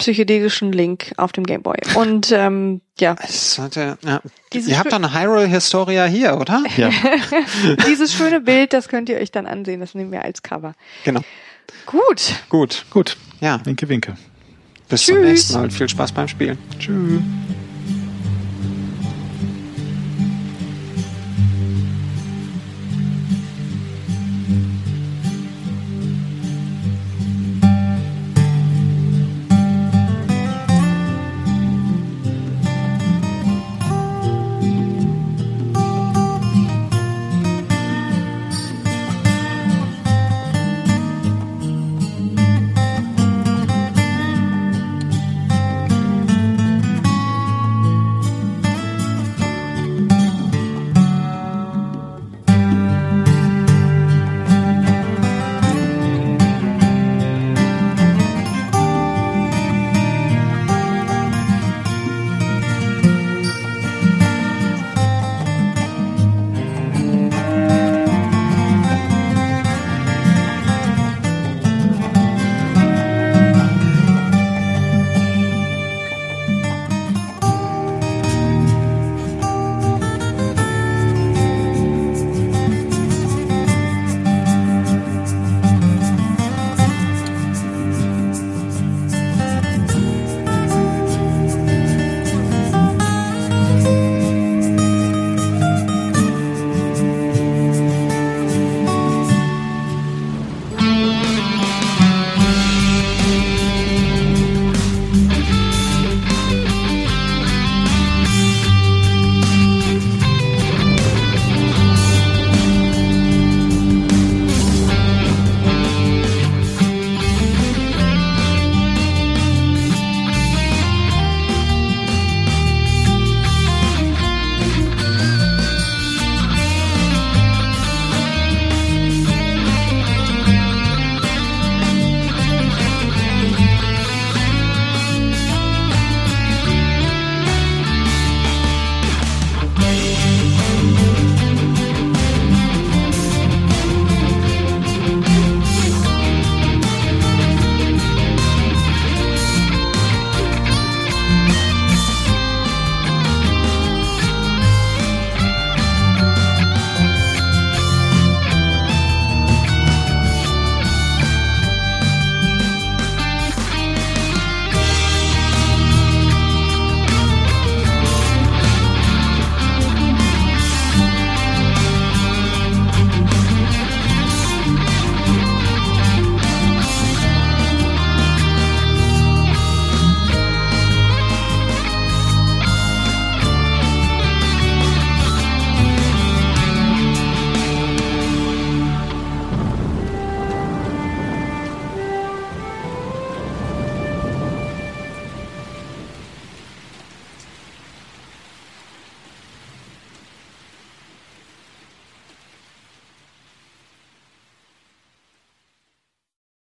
psychedelischen 0.00 0.72
Link 0.72 1.12
auf 1.16 1.32
dem 1.32 1.44
Gameboy. 1.44 1.76
Und 1.94 2.32
ähm, 2.32 2.80
ja, 2.98 3.14
Es 3.22 3.54
sollte, 3.54 3.98
ja. 4.02 4.20
Ihr 4.52 4.78
habt 4.78 4.92
eine 4.92 5.12
Hyrule 5.14 5.46
Historia 5.46 6.06
hier, 6.06 6.36
oder? 6.38 6.64
ja, 6.76 6.90
dieses 7.86 8.12
schöne 8.12 8.40
Bild, 8.40 8.72
das 8.72 8.88
könnt 8.88 9.08
ihr 9.08 9.18
euch 9.18 9.30
dann 9.30 9.46
ansehen. 9.46 9.80
Das 9.80 9.94
nehmen 9.94 10.10
wir 10.10 10.24
als 10.24 10.42
Cover. 10.42 10.74
Genau. 11.04 11.20
Gut. 11.86 12.34
Gut. 12.48 12.84
gut. 12.90 13.16
Ja. 13.40 13.60
Winke, 13.64 13.88
winke. 13.88 14.16
Bis 14.88 15.04
zum 15.04 15.16
Tschüss. 15.16 15.24
nächsten 15.24 15.54
Mal. 15.54 15.70
Viel 15.70 15.88
Spaß 15.88 16.12
beim 16.12 16.28
Spielen. 16.28 16.58
Tschüss. 16.78 17.20